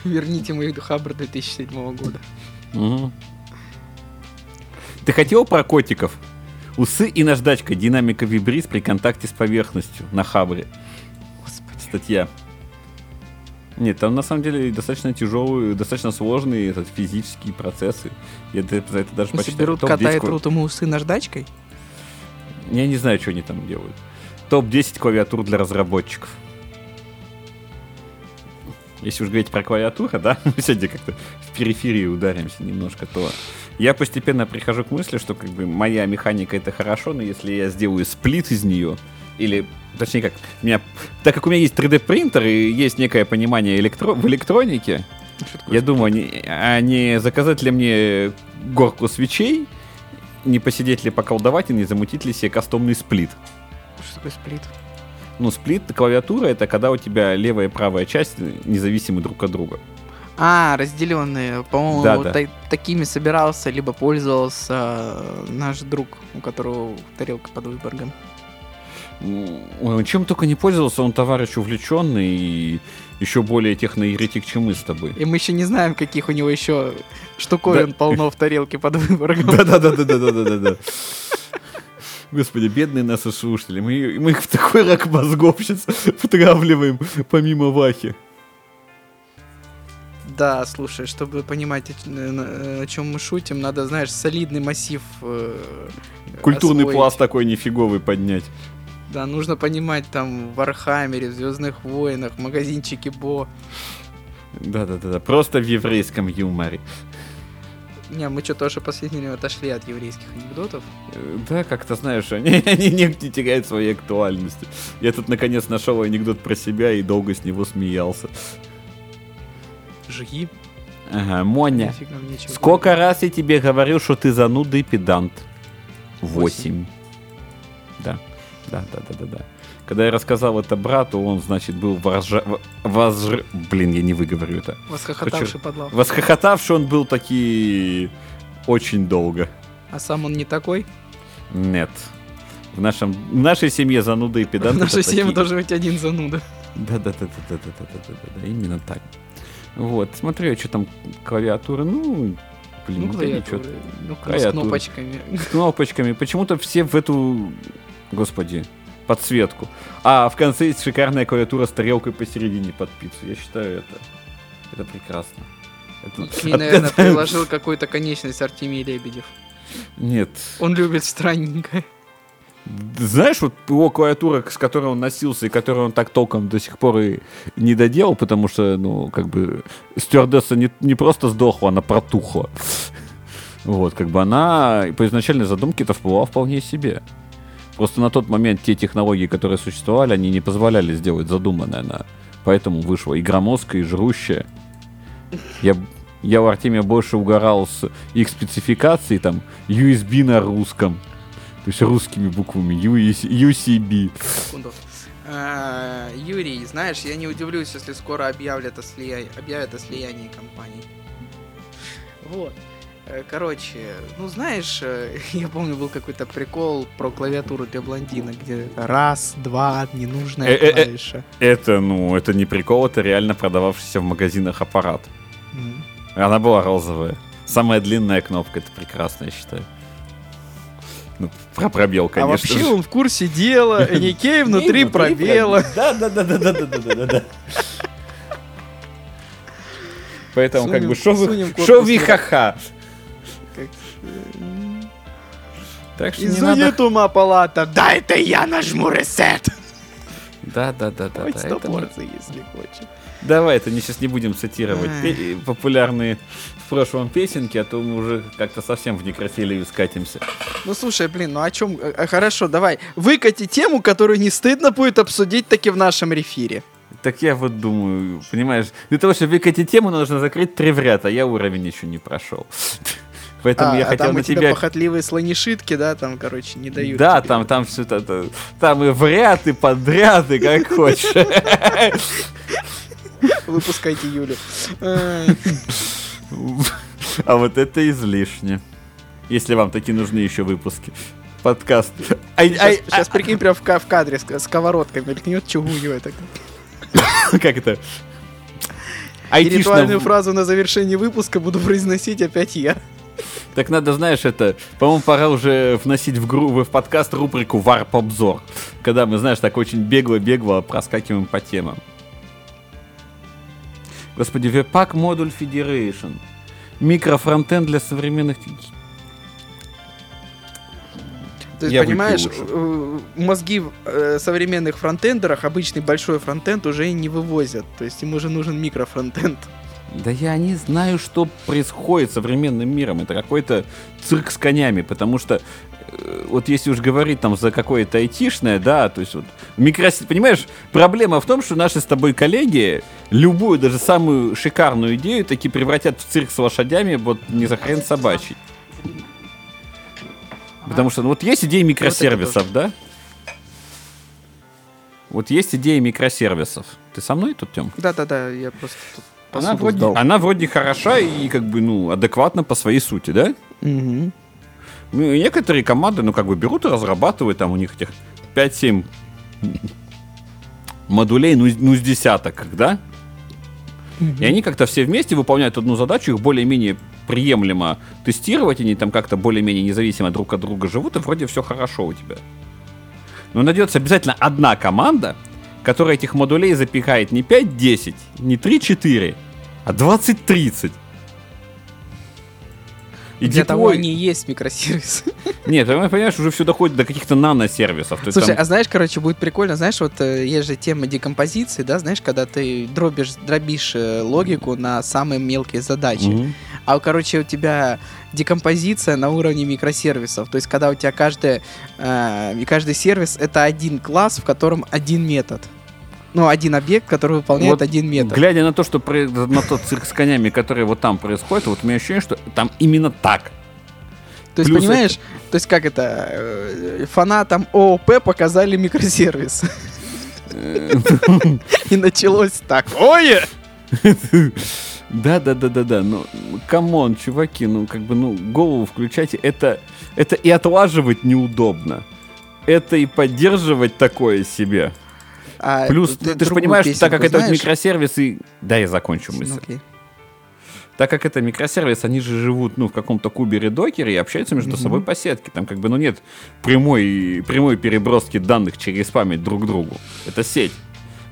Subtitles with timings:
[0.00, 0.08] Это?
[0.08, 2.18] Верните мой Хабр 2007 года.
[2.72, 3.12] Мгм.
[5.04, 6.16] Ты хотел про котиков?
[6.76, 7.74] Усы и наждачка.
[7.74, 10.66] Динамика вибриз при контакте с поверхностью на хабре.
[11.42, 11.78] Господи.
[11.82, 12.28] Статья.
[13.76, 18.10] Нет, там на самом деле достаточно тяжелые, достаточно сложные этот, физические процессы.
[18.52, 19.58] Я д- за это даже Если почитал.
[19.58, 21.46] берут кота и 10 ко- трут ему усы наждачкой?
[22.70, 23.94] Я не знаю, что они там делают.
[24.50, 26.28] Топ-10 клавиатур для разработчиков.
[29.02, 33.30] Если уж говорить про клавиатуру, да, мы сегодня как-то в периферии ударимся немножко, то
[33.78, 37.70] я постепенно прихожу к мысли, что как бы моя механика это хорошо, но если я
[37.70, 38.96] сделаю сплит из нее,
[39.38, 39.66] или
[39.98, 40.32] точнее как,
[40.62, 40.80] у меня,
[41.24, 45.04] так как у меня есть 3D принтер и есть некое понимание электро, в электронике,
[45.68, 48.32] я думаю, не, а не заказать ли мне
[48.74, 49.66] горку свечей,
[50.44, 53.30] не посидеть ли поколдовать и не замутить ли себе кастомный сплит.
[54.04, 54.62] Что такое сплит?
[55.40, 59.78] Ну, сплит клавиатура это когда у тебя левая и правая часть независимы друг от друга.
[60.36, 61.64] А, разделенные.
[61.64, 62.32] По-моему, Да, да.
[62.32, 64.74] та- такими собирался, либо пользовался
[65.16, 68.12] э, наш друг, у которого тарелка под Выборгом.
[69.22, 72.80] Ну, он чем только не пользовался, он товарищ увлеченный и
[73.20, 75.12] еще более техноеретик, чем мы с тобой.
[75.18, 76.92] И мы еще не знаем, каких у него еще
[77.38, 77.94] штуковин Да.
[77.98, 79.46] полно в тарелке под Выборгом.
[79.56, 80.76] Да-да-да-да-да-да-да.
[82.32, 83.80] Господи, бедные наши слушатели.
[83.80, 85.80] Мы, мы их в такой рак мозгов сейчас
[86.18, 88.14] втравливаем, помимо Вахи.
[90.38, 95.58] Да, слушай, чтобы понимать, о, э, чем мы шутим, надо, знаешь, солидный массив э,
[96.40, 96.96] Культурный освоить.
[96.96, 98.44] пласт такой нифиговый поднять.
[99.12, 103.48] Да, нужно понимать там в Вархаммере, в Звездных войнах, магазинчике Бо.
[104.60, 106.80] Да-да-да, просто в еврейском юморе.
[108.10, 110.82] Не, мы что-то уже последнее время отошли от еврейских анекдотов.
[111.14, 114.66] Э, Да, как-то знаешь, они, они не, не теряют своей актуальности.
[115.00, 118.28] Я тут наконец нашел анекдот про себя и долго с него смеялся.
[120.08, 120.48] Жги.
[121.12, 121.94] Ага, Моня,
[122.48, 125.32] сколько раз я тебе говорил, что ты зануда и педант?
[126.20, 126.86] Восемь.
[127.98, 128.18] Да,
[128.70, 129.44] да, да, да, да, да.
[129.90, 132.44] Когда я рассказал это брату, он, значит, был возжа...
[132.84, 133.42] возж...
[133.72, 134.78] Блин, я не выговорю это.
[134.88, 135.92] Восхохотавший подлав.
[135.92, 138.08] Восхохотавший он был таки
[138.68, 139.48] очень долго.
[139.90, 140.86] А сам он не такой?
[141.52, 141.90] Нет.
[142.74, 143.12] В, нашем...
[143.12, 144.78] в нашей семье зануды и педанты.
[144.78, 146.40] В нашей семье такие- должен быть один зануда.
[146.76, 149.00] Да, да, да, да, да, да, да, да, да, да, именно так.
[149.74, 150.86] Вот, смотрю, что там
[151.24, 152.36] клавиатура, ну,
[152.86, 153.60] блин, Ну, ну, ничего.
[154.06, 154.52] Ну, с Клавиатуры.
[154.52, 155.20] кнопочками.
[155.36, 156.12] С кнопочками.
[156.12, 157.50] Почему-то все в эту,
[158.12, 158.64] господи,
[159.10, 159.66] подсветку.
[160.04, 163.26] А в конце есть шикарная клавиатура с тарелкой посередине под пиццу.
[163.26, 164.00] Я считаю это,
[164.72, 165.42] это прекрасно.
[166.04, 169.24] Это- И, наверное, приложил какую-то конечность Артемий Лебедев.
[169.96, 170.28] Нет.
[170.60, 171.84] Он любит странненькое.
[172.98, 176.78] Знаешь, вот его клавиатура, с которой он носился, и которую он так толком до сих
[176.78, 177.18] пор и
[177.56, 179.64] не доделал, потому что, ну, как бы,
[179.96, 182.48] стюардесса не, не просто сдохла, она протухла.
[183.64, 187.02] Вот, как бы она по изначальной задумке это была вполне себе.
[187.80, 191.80] Просто на тот момент те технологии, которые существовали, они не позволяли сделать задуманное.
[191.80, 192.04] Она.
[192.44, 194.44] Поэтому вышла и громоздкая, и жрущая.
[195.62, 195.74] Я,
[196.20, 201.00] я у Артемия больше угорал с их спецификацией, там, USB на русском.
[201.64, 204.10] То есть русскими буквами UCB.
[204.46, 204.74] Секунду.
[205.26, 210.84] А, Юрий, знаешь, я не удивлюсь, если скоро объявят о, слия- объявят о слиянии компаний.
[212.28, 212.52] Вот.
[213.12, 213.78] Э, короче,
[214.18, 219.88] ну знаешь, э, я помню, был какой-то прикол про клавиатуру для блондинок, где раз, два,
[219.92, 221.24] ненужная э, клавиша.
[221.40, 225.00] Это, ну, это не прикол, это реально продававшийся в магазинах аппарат.
[226.14, 227.16] Она была розовая.
[227.46, 229.64] Самая длинная кнопка, это прекрасно, я считаю.
[231.18, 232.24] Ну, про пробел, а конечно.
[232.24, 235.64] А вообще он в курсе дела, Никей внутри ну, пробела.
[235.74, 237.22] Да, да, да, да, да, да, да, да.
[240.34, 242.56] Поэтому как бы шо вы ха-ха.
[244.02, 244.80] Э,
[245.98, 246.72] Так что не Извини, надо...
[246.72, 249.48] тума палата, да это я нажму ресет.
[250.42, 251.48] Да, да, да, да, Хоть да.
[251.48, 252.88] это порций, если хочешь.
[253.22, 256.16] Давай, это не сейчас не будем цитировать пе- популярные
[256.64, 260.18] в прошлом песенки, а то мы уже как-то совсем в некрофилию скатимся.
[260.64, 261.78] Ну слушай, блин, ну о чем?
[262.08, 262.78] Хорошо, давай.
[262.96, 266.62] Выкати тему, которую не стыдно будет обсудить таки в нашем рефире.
[267.02, 271.04] Так я вот думаю, понимаешь, для того, чтобы выкатить тему, нужно закрыть три в ряд,
[271.04, 272.46] а я уровень еще не прошел.
[273.42, 276.98] Поэтому а, я а хотел там на тебя похотливые слонишитки, да, там, короче, не дают.
[276.98, 277.28] Да, тебе.
[277.28, 278.26] там, там все это,
[278.58, 281.14] там и в ряд, и подряд, и как хочешь.
[283.46, 284.36] Выпускайте Юлю.
[287.24, 288.60] А вот это излишне.
[289.28, 290.92] Если вам такие нужны еще выпуски.
[291.42, 291.92] Подкаст.
[292.36, 296.12] Сейчас прикинь, прям в ка- в кадре с сковородкой мелькнет так.
[297.32, 297.78] а, как это?
[299.38, 302.76] И ритуальную Айтишно- фразу на завершении выпуска буду произносить опять я.
[303.54, 306.48] Так надо, знаешь, это, по-моему, пора уже вносить в, гру...
[306.48, 308.42] в подкаст рубрику «Варп-обзор»,
[308.82, 311.76] когда мы, знаешь, так очень бегло-бегло проскакиваем по темам.
[314.16, 316.18] Господи, Webpack Module Federation.
[316.80, 318.36] Микрофронтенд для современных...
[321.58, 327.10] То есть, Я понимаешь, э, мозги в э, современных фронтендерах обычный большой фронтенд уже не
[327.10, 327.66] вывозят.
[327.76, 329.38] То есть им уже нужен микрофронтенд.
[329.94, 333.00] Да я не знаю, что происходит с современным миром.
[333.00, 333.64] Это какой-то
[334.04, 335.40] цирк с конями, потому что
[335.88, 339.24] э, вот если уж говорить там за какое-то айтишное, да, то есть вот
[339.56, 340.02] микрос...
[340.08, 345.48] Понимаешь, проблема в том, что наши с тобой коллеги любую, даже самую шикарную идею таки
[345.48, 348.36] превратят в цирк с лошадями, вот не за хрен собачий.
[350.68, 352.70] Потому что ну, вот есть идеи микросервисов, да?
[355.08, 356.64] Вот есть идеи микросервисов.
[356.94, 357.72] Ты со мной тут, Тем?
[357.76, 359.96] Да-да-да, я просто тут Она вроде, сдал.
[359.96, 363.34] она вроде хороша и как бы, ну, адекватна по своей сути, да?
[363.60, 364.12] Мгм.
[364.92, 367.90] Ну, и некоторые команды, ну, как бы берут и разрабатывают, там у них этих
[368.34, 368.84] 5-7
[370.88, 372.78] модулей, ну, ну, с десяток, да?
[374.18, 376.76] И они как-то все вместе выполняют одну задачу, их более-менее
[377.06, 381.86] приемлемо тестировать, они там как-то более-менее независимо друг от друга живут, и вроде все хорошо
[381.86, 382.16] у тебя.
[383.34, 385.16] Но найдется обязательно одна команда,
[385.62, 389.14] которая этих модулей запихает не 5-10, не 3-4,
[389.64, 390.72] а 20-30.
[393.20, 395.04] И Для того они и есть микросервисы.
[395.46, 398.00] Нет, ты понимаешь, уже все доходит до каких-то наносервисов.
[398.02, 401.78] Слушай, там- а знаешь, короче, будет прикольно, знаешь, вот э, есть же тема декомпозиции, да,
[401.78, 406.06] знаешь, когда ты дробишь, дробишь э, логику на самые мелкие задачи.
[406.06, 406.34] Мгм.
[406.64, 407.78] А, короче, у тебя
[408.12, 410.28] декомпозиция на уровне микросервисов.
[410.30, 411.42] То есть, когда у тебя каждый,
[411.78, 415.42] э, каждый сервис— это один класс, в котором один метод.
[416.12, 418.14] Ну, один объект, который выполняет Вот один метод.
[418.14, 421.60] Глядя на то, что про- на тот цирк с конями, который вот там происходит, вот
[421.62, 423.30] у меня ощущение, что там именно так.
[424.34, 424.98] То есть, плюс понимаешь,
[425.30, 429.42] то есть, как это, э, фанатам ООП показали микросервис.
[431.70, 433.24] И началось такое.
[434.90, 435.82] Да, да, да, да, да.
[435.82, 436.04] Ну,
[436.48, 439.18] come on, чуваки, ну как бы, ну, голову включайте.
[439.22, 439.60] Это,
[439.96, 441.84] это и отлаживать неудобно.
[442.46, 444.72] Это и поддерживать такое себе.
[445.38, 447.40] А Плюс, ты ты, же понимаешь, так как песенку это вот знаешь?
[447.40, 448.18] микросервисы...
[448.42, 449.38] Да, я закончу Ну, мысль.
[449.42, 449.60] окей.
[450.76, 454.52] Так как это микросервис, они же живут, ну, в каком-то кубере докере и общаются между
[454.52, 454.60] Мгм.
[454.60, 455.30] собой по сетке.
[455.32, 456.02] Там как бы, ну, нет
[456.42, 459.76] прямой, прямой переброски данных через память друг к другу.
[460.06, 460.52] Это сеть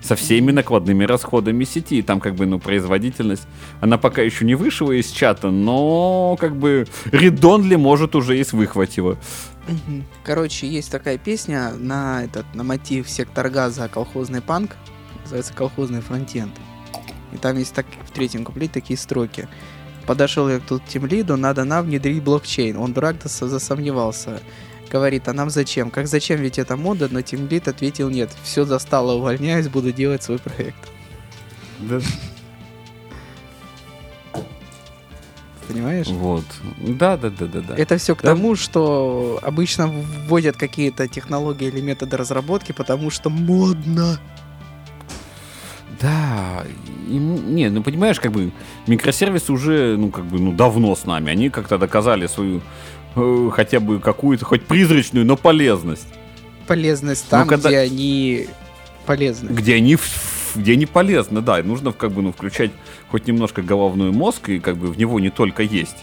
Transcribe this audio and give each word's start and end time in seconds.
со 0.00 0.16
всеми 0.16 0.52
накладными 0.52 1.04
расходами 1.04 1.64
сети. 1.64 2.02
Там 2.02 2.20
как 2.20 2.34
бы, 2.34 2.46
ну, 2.46 2.58
производительность, 2.58 3.46
она 3.80 3.98
пока 3.98 4.22
еще 4.22 4.44
не 4.44 4.54
вышла 4.54 4.92
из 4.92 5.10
чата, 5.10 5.50
но 5.50 6.36
как 6.40 6.56
бы 6.56 6.86
Редонли 7.12 7.76
может 7.76 8.14
уже 8.14 8.38
и. 8.38 8.44
Мгм. 9.68 10.04
Короче, 10.24 10.66
есть 10.66 10.90
такая 10.90 11.18
песня 11.18 11.72
на 11.74 12.24
этот 12.24 12.46
на 12.54 12.64
мотив 12.64 13.08
сектор 13.08 13.50
газа 13.50 13.88
колхозный 13.88 14.40
панк, 14.40 14.76
называется 15.22 15.52
колхозный 15.52 16.00
фронтенд. 16.00 16.52
И 17.32 17.36
там 17.36 17.58
есть 17.58 17.74
так 17.74 17.86
в 18.06 18.10
третьем 18.10 18.44
куплете 18.44 18.72
такие 18.72 18.98
строки. 18.98 19.48
Подошел 20.06 20.48
я 20.48 20.58
тут 20.58 20.82
тем 20.86 21.04
лиду, 21.04 21.36
надо 21.36 21.64
нам 21.64 21.84
внедрить 21.84 22.22
блокчейн. 22.22 22.78
Он 22.78 22.94
дурак 22.94 23.16
да 23.22 23.28
со- 23.28 23.48
засомневался. 23.48 24.40
Говорит, 24.90 25.28
а 25.28 25.32
нам 25.34 25.50
зачем? 25.50 25.90
Как 25.90 26.06
зачем, 26.06 26.40
ведь 26.40 26.58
это 26.58 26.76
мода, 26.76 27.08
но 27.10 27.20
Тимлит 27.22 27.68
ответил 27.68 28.08
нет. 28.08 28.30
Все 28.42 28.64
застало, 28.64 29.12
увольняюсь, 29.12 29.68
буду 29.68 29.92
делать 29.92 30.22
свой 30.22 30.38
проект. 30.38 30.88
Понимаешь? 35.68 36.06
Вот. 36.06 36.44
Да, 36.78 37.18
да, 37.18 37.28
да, 37.28 37.46
да, 37.46 37.60
да. 37.60 37.74
Это 37.76 37.98
все 37.98 38.14
к 38.16 38.22
Да. 38.22 38.28
тому, 38.30 38.56
что 38.56 39.38
обычно 39.42 39.88
вводят 39.88 40.56
какие-то 40.56 41.06
технологии 41.08 41.68
или 41.68 41.82
методы 41.82 42.16
разработки, 42.16 42.72
потому 42.72 43.10
что 43.10 43.28
модно. 43.28 44.18
Да, 46.00 46.64
ему- 47.08 47.38
не, 47.38 47.68
ну 47.68 47.82
понимаешь, 47.82 48.18
как 48.20 48.32
бы 48.32 48.50
микросервисы 48.86 49.52
уже, 49.52 49.96
ну 49.98 50.10
как 50.10 50.24
бы, 50.24 50.38
ну 50.38 50.52
давно 50.52 50.94
с 50.96 51.04
нами. 51.04 51.32
Они 51.32 51.50
как-то 51.50 51.76
доказали 51.76 52.26
свою 52.28 52.62
э, 53.18 53.50
хотя 53.52 53.80
бы 53.80 54.00
какую-то, 54.00 54.44
хоть 54.44 54.66
призрачную, 54.66 55.26
но 55.26 55.36
полезность. 55.36 56.08
Полезность 56.66 57.28
там, 57.28 57.46
когда- 57.48 57.68
где 57.68 57.78
они 57.78 58.46
полезны. 59.06 59.48
Где 59.50 59.74
они, 59.76 59.96
где 60.54 60.72
они 60.72 60.86
полезны, 60.86 61.40
да. 61.40 61.60
И 61.60 61.62
нужно 61.62 61.92
как 61.92 62.12
бы, 62.12 62.22
ну, 62.22 62.32
включать 62.32 62.70
хоть 63.10 63.26
немножко 63.26 63.62
головной 63.62 64.10
мозг, 64.10 64.48
и 64.50 64.60
как 64.60 64.76
бы 64.76 64.88
в 64.88 64.98
него 64.98 65.18
не 65.20 65.30
только 65.30 65.62
есть. 65.62 65.96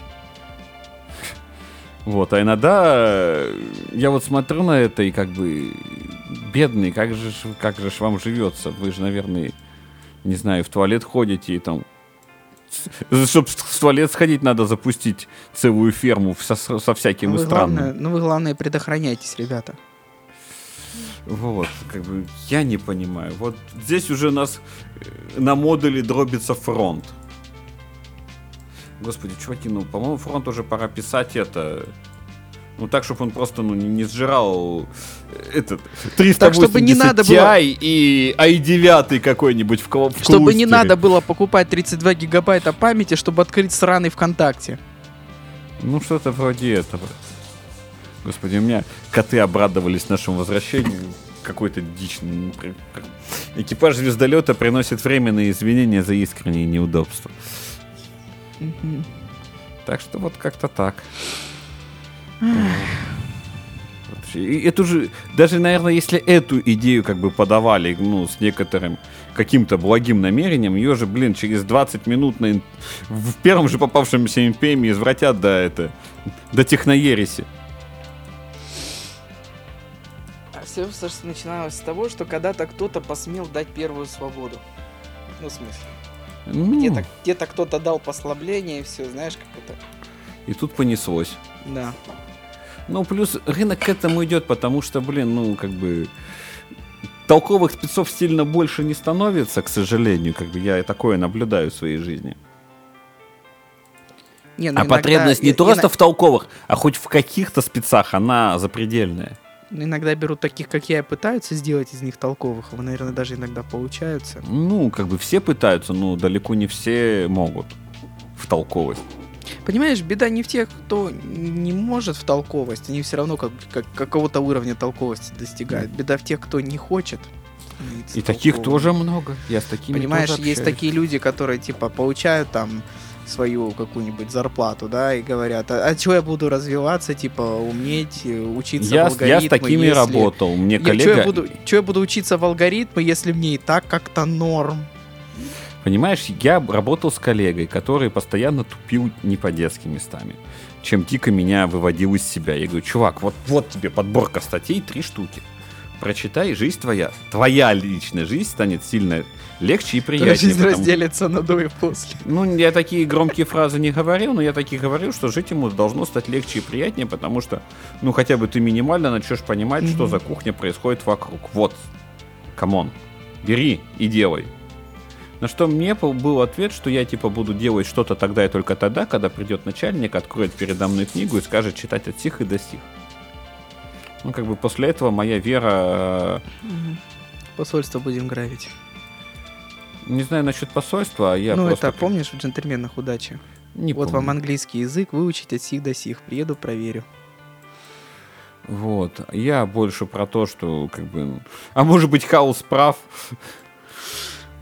Вот, 2.04 2.32
а 2.32 2.40
иногда 2.40 2.82
э, 2.86 3.60
я 3.92 4.10
вот 4.10 4.22
смотрю 4.22 4.62
на 4.62 4.78
это 4.78 5.02
и 5.02 5.10
как 5.10 5.28
бы 5.28 5.72
бедный, 6.54 6.92
как 6.92 7.14
же, 7.14 7.32
как 7.60 7.78
же 7.78 7.90
вам 7.98 8.20
живется? 8.20 8.70
Вы 8.70 8.92
же, 8.92 9.00
наверное, 9.02 9.50
не 10.22 10.36
знаю, 10.36 10.62
в 10.62 10.68
туалет 10.68 11.02
ходите 11.02 11.54
и 11.56 11.58
там... 11.58 11.84
Чтобы 13.26 13.48
в 13.48 13.80
туалет 13.80 14.12
сходить, 14.12 14.42
надо 14.42 14.66
запустить 14.66 15.28
целую 15.54 15.92
ферму 15.92 16.36
со, 16.38 16.56
со 16.56 16.94
всяким 16.94 17.30
Ну 17.30 17.36
и 17.36 17.44
странным. 17.44 17.76
главное, 17.76 18.00
ну 18.00 18.10
вы, 18.10 18.20
главное, 18.20 18.54
предохраняйтесь, 18.54 19.34
ребята. 19.38 19.74
Вот, 21.26 21.68
как 21.92 22.02
бы, 22.02 22.26
я 22.48 22.62
не 22.62 22.78
понимаю. 22.78 23.32
Вот 23.38 23.56
здесь 23.82 24.10
уже 24.10 24.30
нас 24.30 24.60
э, 25.00 25.40
на 25.40 25.54
модуле 25.54 26.02
дробится 26.02 26.54
фронт. 26.54 27.04
Господи, 29.00 29.34
чуваки, 29.42 29.68
ну, 29.68 29.82
по-моему, 29.82 30.16
фронт 30.16 30.48
уже 30.48 30.62
пора 30.62 30.88
писать 30.88 31.36
это... 31.36 31.86
Ну, 32.78 32.88
так, 32.88 33.04
чтобы 33.04 33.24
он 33.24 33.30
просто 33.30 33.62
ну, 33.62 33.74
не, 33.74 33.86
не 33.86 34.04
сжирал 34.04 34.86
э, 35.52 35.58
этот 35.60 35.80
380 36.16 36.38
Так, 36.38 36.52
чтобы 36.54 36.80
не 36.82 36.94
надо 36.94 37.24
было- 37.24 37.56
Ti 37.58 37.78
и 37.80 38.34
i9 38.36 39.20
какой-нибудь 39.20 39.80
в, 39.80 39.86
в 39.88 40.22
Чтобы 40.22 40.52
не 40.52 40.64
кластере. 40.64 40.66
надо 40.66 40.96
было 40.96 41.20
покупать 41.22 41.68
32 41.70 42.14
гигабайта 42.14 42.72
памяти, 42.74 43.14
чтобы 43.14 43.40
открыть 43.42 43.72
сраный 43.72 44.10
ВКонтакте. 44.10 44.78
Ну, 45.82 46.00
что-то 46.02 46.32
вроде 46.32 46.74
этого. 46.74 47.02
Господи, 48.24 48.56
у 48.58 48.60
меня 48.60 48.84
коты 49.10 49.38
обрадовались 49.38 50.08
нашему 50.10 50.38
возвращению. 50.38 51.00
Какой-то 51.42 51.80
при- 52.60 52.74
Экипаж 53.56 53.96
звездолета 53.96 54.52
приносит 54.54 55.02
временные 55.02 55.50
извинения 55.52 56.02
за 56.02 56.12
искренние 56.14 56.66
неудобства. 56.66 57.30
Так 59.86 60.00
что 60.00 60.18
вот 60.18 60.34
как-то 60.36 60.68
так. 60.68 61.02
И 64.34 64.60
эту 64.60 64.84
же, 64.84 65.08
даже, 65.36 65.58
наверное, 65.58 65.92
если 65.92 66.18
эту 66.18 66.60
идею 66.60 67.02
как 67.02 67.16
бы 67.16 67.30
подавали, 67.30 67.96
ну, 67.98 68.28
с 68.28 68.40
некоторым 68.40 68.98
каким-то 69.34 69.78
благим 69.78 70.20
намерением, 70.20 70.76
ее 70.76 70.94
же, 70.94 71.06
блин, 71.06 71.34
через 71.34 71.64
20 71.64 72.06
минут 72.06 72.40
на 72.40 72.60
в 73.08 73.34
первом 73.42 73.68
же 73.68 73.78
попавшемся 73.78 74.40
NPM 74.40 74.90
извратят 74.90 75.40
до 75.40 75.48
это, 75.48 75.90
до 76.52 76.64
техноереси. 76.64 77.44
Все 80.64 80.86
начиналось 81.22 81.74
с 81.74 81.80
того, 81.80 82.10
что 82.10 82.26
когда-то 82.26 82.66
кто-то 82.66 83.00
посмел 83.00 83.46
дать 83.46 83.68
первую 83.68 84.04
свободу. 84.04 84.58
Ну, 85.40 85.48
в 85.48 85.52
смысле. 85.52 85.84
Ну, 86.46 86.78
Где-то 86.78 87.04
где 87.22 87.34
кто-то 87.34 87.78
дал 87.78 87.98
послабление 87.98 88.80
и 88.80 88.82
все, 88.82 89.08
знаешь, 89.08 89.36
как 89.36 89.64
это. 89.64 89.74
И 90.46 90.52
тут 90.52 90.74
понеслось. 90.74 91.34
Да. 91.64 91.94
Ну, 92.88 93.04
плюс 93.04 93.36
рынок 93.46 93.80
к 93.80 93.88
этому 93.88 94.24
идет, 94.24 94.46
потому 94.46 94.80
что, 94.82 95.00
блин, 95.00 95.34
ну, 95.34 95.56
как 95.56 95.70
бы 95.70 96.06
толковых 97.26 97.72
спецов 97.72 98.08
сильно 98.10 98.44
больше 98.44 98.84
не 98.84 98.94
становится, 98.94 99.62
к 99.62 99.68
сожалению, 99.68 100.34
как 100.34 100.48
бы 100.48 100.58
я 100.60 100.82
такое 100.82 101.16
наблюдаю 101.16 101.70
в 101.70 101.74
своей 101.74 101.96
жизни. 101.98 102.36
Не, 104.56 104.70
ну 104.70 104.78
а 104.78 104.82
иногда- 104.82 104.96
потребность 104.96 105.42
не 105.42 105.50
и- 105.50 105.52
просто 105.52 105.82
ино- 105.82 105.88
в 105.88 105.96
толковых, 105.96 106.46
а 106.66 106.76
хоть 106.76 106.96
в 106.96 107.08
каких-то 107.08 107.60
спецах 107.60 108.14
она 108.14 108.58
запредельная. 108.58 109.36
ну, 109.70 109.82
Иногда 109.82 110.14
берут 110.14 110.38
таких, 110.40 110.68
как 110.68 110.88
я, 110.88 111.00
и 111.00 111.02
пытаются 111.02 111.54
сделать 111.56 111.92
из 111.92 112.00
них 112.00 112.16
толковых. 112.16 112.66
а 112.72 112.80
наверное, 112.80 113.12
даже 113.12 113.34
иногда 113.34 113.62
получаются. 113.64 114.40
Ну, 114.48 114.90
как 114.90 115.08
бы 115.08 115.18
все 115.18 115.40
пытаются, 115.40 115.92
но 115.92 116.16
далеко 116.16 116.54
не 116.54 116.66
все 116.68 117.26
могут 117.28 117.66
в 118.38 118.46
толковость. 118.46 119.02
Понимаешь, 119.64 120.00
беда 120.02 120.28
не 120.28 120.42
в 120.42 120.48
тех, 120.48 120.68
кто 120.68 121.10
не 121.10 121.72
может 121.72 122.16
в 122.16 122.24
толковость. 122.24 122.88
Они 122.88 123.02
все 123.02 123.16
равно 123.16 123.36
как, 123.36 123.52
как 123.72 123.84
какого-то 123.94 124.40
уровня 124.40 124.74
толковости 124.74 125.32
достигают. 125.38 125.90
Беда 125.90 126.16
в 126.16 126.24
тех, 126.24 126.40
кто 126.40 126.60
не 126.60 126.76
хочет. 126.76 127.20
И 128.14 128.22
таких 128.22 128.62
тоже 128.62 128.92
много. 128.92 129.36
Я 129.48 129.60
с 129.60 129.64
такими 129.64 129.98
Понимаешь, 129.98 130.30
тоже 130.30 130.42
есть 130.42 130.64
такие 130.64 130.92
люди, 130.92 131.18
которые 131.18 131.58
типа 131.58 131.88
получают 131.88 132.50
там 132.50 132.82
свою 133.26 133.72
какую-нибудь 133.72 134.30
зарплату, 134.30 134.88
да, 134.88 135.12
и 135.14 135.20
говорят, 135.20 135.68
а, 135.72 135.84
а 135.88 135.98
что 135.98 136.14
я 136.14 136.22
буду 136.22 136.48
развиваться, 136.48 137.12
типа, 137.12 137.42
уметь, 137.42 138.20
э, 138.24 138.40
учиться 138.40 138.94
Я, 138.94 139.08
в 139.08 139.12
с- 139.14 139.20
я 139.20 139.40
с 139.40 139.42
алгоритмы, 139.42 139.58
такими 139.58 139.86
если- 139.86 139.94
работал. 139.96 140.54
Мне 140.56 140.78
коллега... 140.78 141.02
чё 141.10 141.16
я, 141.18 141.24
буду, 141.24 141.48
чё 141.64 141.76
я 141.76 141.82
буду 141.82 142.00
учиться 142.00 142.38
в 142.38 142.44
алгоритмы, 142.44 143.02
если 143.02 143.32
мне 143.32 143.54
и 143.54 143.58
так 143.58 143.84
как-то 143.88 144.26
норм? 144.26 144.86
Понимаешь, 145.86 146.24
я 146.40 146.58
работал 146.68 147.12
с 147.12 147.18
коллегой, 147.20 147.68
который 147.68 148.10
постоянно 148.10 148.64
тупил 148.64 149.08
не 149.22 149.36
по 149.36 149.52
детским 149.52 149.94
местами, 149.94 150.34
чем 150.82 151.04
дико 151.04 151.30
меня 151.30 151.68
выводил 151.68 152.16
из 152.16 152.24
себя. 152.24 152.54
Я 152.54 152.66
говорю, 152.66 152.84
чувак, 152.84 153.22
вот, 153.22 153.34
вот 153.46 153.68
тебе 153.68 153.88
подборка 153.88 154.40
статей, 154.40 154.80
три 154.80 155.00
штуки. 155.00 155.40
Прочитай, 156.00 156.54
жизнь 156.56 156.80
твоя, 156.80 157.12
твоя 157.30 157.72
личная 157.72 158.26
жизнь 158.26 158.50
станет 158.50 158.84
сильно 158.84 159.22
легче 159.60 159.98
и 159.98 160.00
Твоя 160.00 160.22
приятнее. 160.22 160.34
жизнь 160.34 160.58
потому- 160.58 160.76
разделится 160.76 161.28
на 161.28 161.42
до 161.42 161.60
и 161.60 161.68
после. 161.68 162.18
Ну, 162.24 162.56
я 162.56 162.72
такие 162.72 163.06
громкие 163.06 163.46
фразы 163.46 163.78
не 163.78 163.92
говорил, 163.92 164.34
но 164.34 164.40
я 164.40 164.52
такие 164.52 164.80
говорил, 164.80 165.12
что 165.12 165.28
жить 165.28 165.52
ему 165.52 165.70
должно 165.70 166.04
стать 166.04 166.26
легче 166.28 166.58
и 166.58 166.62
приятнее, 166.62 167.06
потому 167.06 167.40
что, 167.40 167.62
ну, 168.02 168.10
хотя 168.10 168.36
бы 168.36 168.48
ты 168.48 168.58
минимально 168.58 169.12
начнешь 169.12 169.40
понимать, 169.40 169.88
что 169.88 170.08
за 170.08 170.18
кухня 170.18 170.52
происходит 170.52 171.06
вокруг. 171.06 171.38
Вот, 171.54 171.76
come 172.56 172.75
on, 172.75 172.90
бери 173.44 173.80
и 173.98 174.08
делай. 174.08 174.46
На 175.40 175.48
что 175.48 175.66
мне 175.66 175.94
был 175.94 176.40
ответ, 176.40 176.72
что 176.72 176.88
я 176.88 177.04
типа 177.04 177.28
буду 177.28 177.52
делать 177.52 177.86
что-то 177.86 178.14
тогда 178.14 178.44
и 178.44 178.48
только 178.48 178.74
тогда, 178.74 179.04
когда 179.06 179.28
придет 179.28 179.66
начальник, 179.66 180.14
откроет 180.14 180.52
передо 180.52 180.88
мной 180.88 181.04
книгу 181.04 181.36
и 181.36 181.40
скажет 181.42 181.74
читать 181.74 182.08
от 182.08 182.18
сих 182.18 182.40
и 182.40 182.44
до 182.44 182.58
сих. 182.58 182.80
Ну, 184.24 184.32
как 184.32 184.46
бы 184.46 184.56
после 184.56 184.88
этого 184.88 185.10
моя 185.10 185.38
вера, 185.38 186.42
Посольство 187.56 187.98
будем 187.98 188.28
грабить. 188.28 188.68
э, 190.06 190.12
не 190.12 190.22
знаю 190.22 190.44
насчет 190.44 190.70
посольства, 190.70 191.34
а 191.34 191.36
я 191.36 191.56
ну, 191.56 191.68
просто... 191.68 191.88
это 191.88 191.98
помнишь 191.98 192.30
в 192.32 192.36
джентльменах 192.36 192.96
удачи? 192.98 193.38
Не 193.74 193.92
вот 193.92 194.06
помню. 194.06 194.16
вам 194.16 194.30
английский 194.30 194.80
язык 194.80 195.12
выучить 195.12 195.52
от 195.52 195.62
сих 195.62 195.82
до 195.82 195.94
сих. 195.94 196.20
Приеду, 196.22 196.56
проверю. 196.56 197.04
Вот. 198.68 199.20
Я 199.32 199.64
больше 199.66 200.06
про 200.06 200.26
то, 200.26 200.46
что 200.46 200.88
как 200.88 201.04
бы... 201.04 201.40
А 201.74 201.84
может 201.84 202.10
быть, 202.10 202.24
хаос 202.24 202.62
прав? 202.62 202.96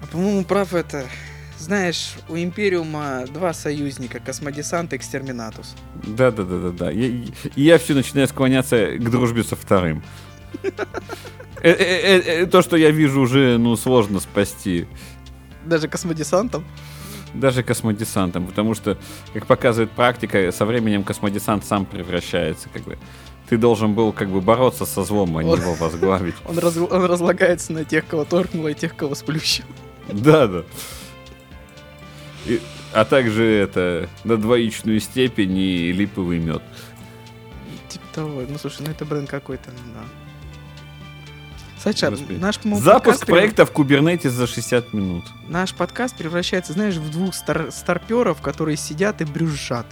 А, 0.04 0.06
по-моему, 0.06 0.44
прав 0.44 0.74
это... 0.74 1.06
Знаешь, 1.56 2.14
у 2.28 2.36
Империума 2.36 3.24
два 3.32 3.54
союзника, 3.54 4.18
Космодесант 4.20 4.92
и 4.92 4.96
Экстерминатус. 4.96 5.74
Да-да-да-да-да. 5.94 6.90
И 6.90 7.32
я 7.56 7.78
все 7.78 7.94
начинаю 7.94 8.28
склоняться 8.28 8.98
к 8.98 9.10
дружбе 9.10 9.44
со 9.44 9.56
вторым. 9.56 10.02
Э, 11.62 11.70
э, 11.70 12.18
э, 12.42 12.46
То, 12.46 12.60
что 12.60 12.76
я 12.76 12.90
вижу, 12.90 13.22
уже 13.22 13.56
ну 13.56 13.76
сложно 13.76 14.20
спасти. 14.20 14.86
Даже 15.64 15.88
Космодесантом? 15.88 16.64
Даже 17.32 17.62
космодесантом, 17.62 18.46
потому 18.46 18.74
что, 18.74 18.98
как 19.32 19.46
показывает 19.46 19.90
практика, 19.90 20.52
со 20.52 20.66
временем 20.66 21.02
космодесант 21.02 21.64
сам 21.64 21.86
превращается, 21.86 22.68
как 22.68 22.82
бы. 22.82 22.98
Ты 23.48 23.56
должен 23.58 23.94
был 23.94 24.12
как 24.12 24.28
бы 24.28 24.40
бороться 24.40 24.86
со 24.86 25.02
злом, 25.04 25.36
а 25.36 25.42
не 25.42 25.50
его 25.50 25.74
возглавить. 25.74 26.34
Он, 26.46 26.58
раз- 26.58 26.76
он 26.76 27.04
разлагается 27.04 27.72
на 27.72 27.84
тех, 27.84 28.06
кого 28.06 28.24
торкнуло, 28.24 28.68
и 28.68 28.74
тех, 28.74 28.94
кого 28.94 29.14
сплющил. 29.14 29.64
Да, 30.12 30.46
да. 30.46 30.62
И- 32.46 32.60
а 32.92 33.04
также 33.04 33.44
это 33.44 34.08
на 34.24 34.36
двоичную 34.36 35.00
степень 35.00 35.56
и 35.56 35.92
липовый 35.92 36.38
мед. 36.38 36.62
Типа 37.88 38.04
того. 38.12 38.42
Ну, 38.48 38.58
слушай, 38.58 38.82
ну 38.84 38.90
это 38.90 39.04
бренд 39.04 39.28
какой-то, 39.28 39.70
ну 39.70 39.92
да. 39.94 40.00
Саша, 41.78 42.10
Господи. 42.10 42.38
наш, 42.38 42.58
по-моему, 42.58 42.82
Запуск 42.82 43.04
подкаст 43.20 43.26
проекта 43.26 43.66
в 43.66 43.72
Kubernetes 43.72 44.30
за 44.30 44.46
60 44.46 44.94
минут. 44.94 45.24
Наш 45.48 45.74
подкаст 45.74 46.16
превращается, 46.16 46.72
знаешь, 46.72 46.94
в 46.94 47.10
двух 47.10 47.34
стар- 47.34 47.70
старперов, 47.72 48.40
которые 48.40 48.76
сидят 48.78 49.20
и 49.20 49.24
брюзжат. 49.24 49.86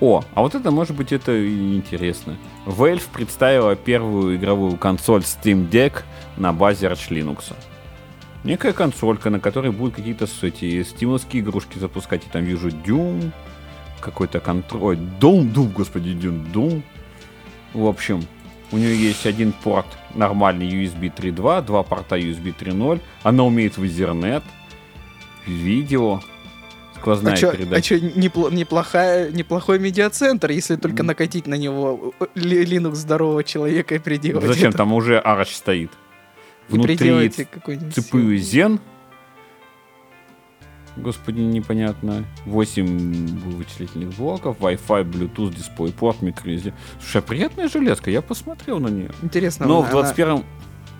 О, 0.00 0.24
а 0.34 0.40
вот 0.42 0.54
это 0.54 0.70
может 0.70 0.96
быть 0.96 1.12
это 1.12 1.32
и 1.36 1.76
интересно. 1.76 2.36
Valve 2.66 3.02
представила 3.12 3.74
первую 3.76 4.36
игровую 4.36 4.76
консоль 4.76 5.20
Steam 5.22 5.68
Deck 5.68 6.02
на 6.36 6.52
базе 6.52 6.86
Arch 6.86 7.10
Linux. 7.10 7.52
Некая 8.44 8.72
консолька, 8.72 9.30
на 9.30 9.40
которой 9.40 9.72
будут 9.72 9.96
какие-то 9.96 10.26
эти 10.42 10.82
стимовские 10.82 11.42
игрушки 11.42 11.78
запускать. 11.78 12.24
И 12.26 12.30
там 12.30 12.44
вижу 12.44 12.68
Doom, 12.68 13.30
какой-то 14.00 14.40
контроль. 14.40 14.96
Doom, 14.96 15.52
Doom, 15.52 15.72
господи, 15.72 16.10
Doom, 16.10 16.52
Doom. 16.52 16.82
В 17.74 17.86
общем, 17.86 18.22
у 18.70 18.78
нее 18.78 18.96
есть 18.96 19.26
один 19.26 19.52
порт 19.52 19.86
нормальный 20.14 20.68
USB 20.68 21.12
3.2, 21.14 21.62
два 21.62 21.82
порта 21.82 22.16
USB 22.16 22.54
3.0. 22.58 23.00
Она 23.22 23.44
умеет 23.44 23.76
в 23.76 23.82
Ethernet, 23.82 24.42
видео, 25.46 26.20
сквозная 26.96 27.34
а 27.34 27.36
чё, 27.36 27.52
передача. 27.52 27.94
а 27.96 27.98
чё, 27.98 28.06
непло- 28.14 28.50
неплохая, 28.50 29.30
неплохой 29.30 29.78
медиацентр, 29.78 30.50
если 30.50 30.76
только 30.76 31.02
накатить 31.02 31.46
на 31.46 31.54
него 31.54 32.12
Linux 32.34 32.94
здорового 32.94 33.42
человека 33.44 33.96
и 33.96 33.98
приделать 33.98 34.46
Зачем? 34.46 34.68
это. 34.70 34.78
Там 34.78 34.92
уже 34.92 35.22
Arch 35.24 35.54
стоит. 35.54 35.90
Внутри 36.68 36.96
CPU 36.96 38.36
Zen. 38.36 38.80
Господи, 40.96 41.40
непонятно. 41.40 42.24
8 42.44 43.38
вычислительных 43.56 44.14
блоков, 44.16 44.58
Wi-Fi, 44.58 45.04
Bluetooth, 45.04 45.54
DisplayPort, 45.54 46.20
microSD. 46.20 46.72
Слушай, 47.00 47.18
а 47.18 47.22
приятная 47.22 47.68
железка, 47.68 48.10
я 48.10 48.20
посмотрел 48.20 48.80
на 48.80 48.88
нее. 48.88 49.10
Интересно, 49.22 49.66
Но 49.66 49.78
она- 49.82 49.88
в 49.88 49.92
21-м, 49.94 50.44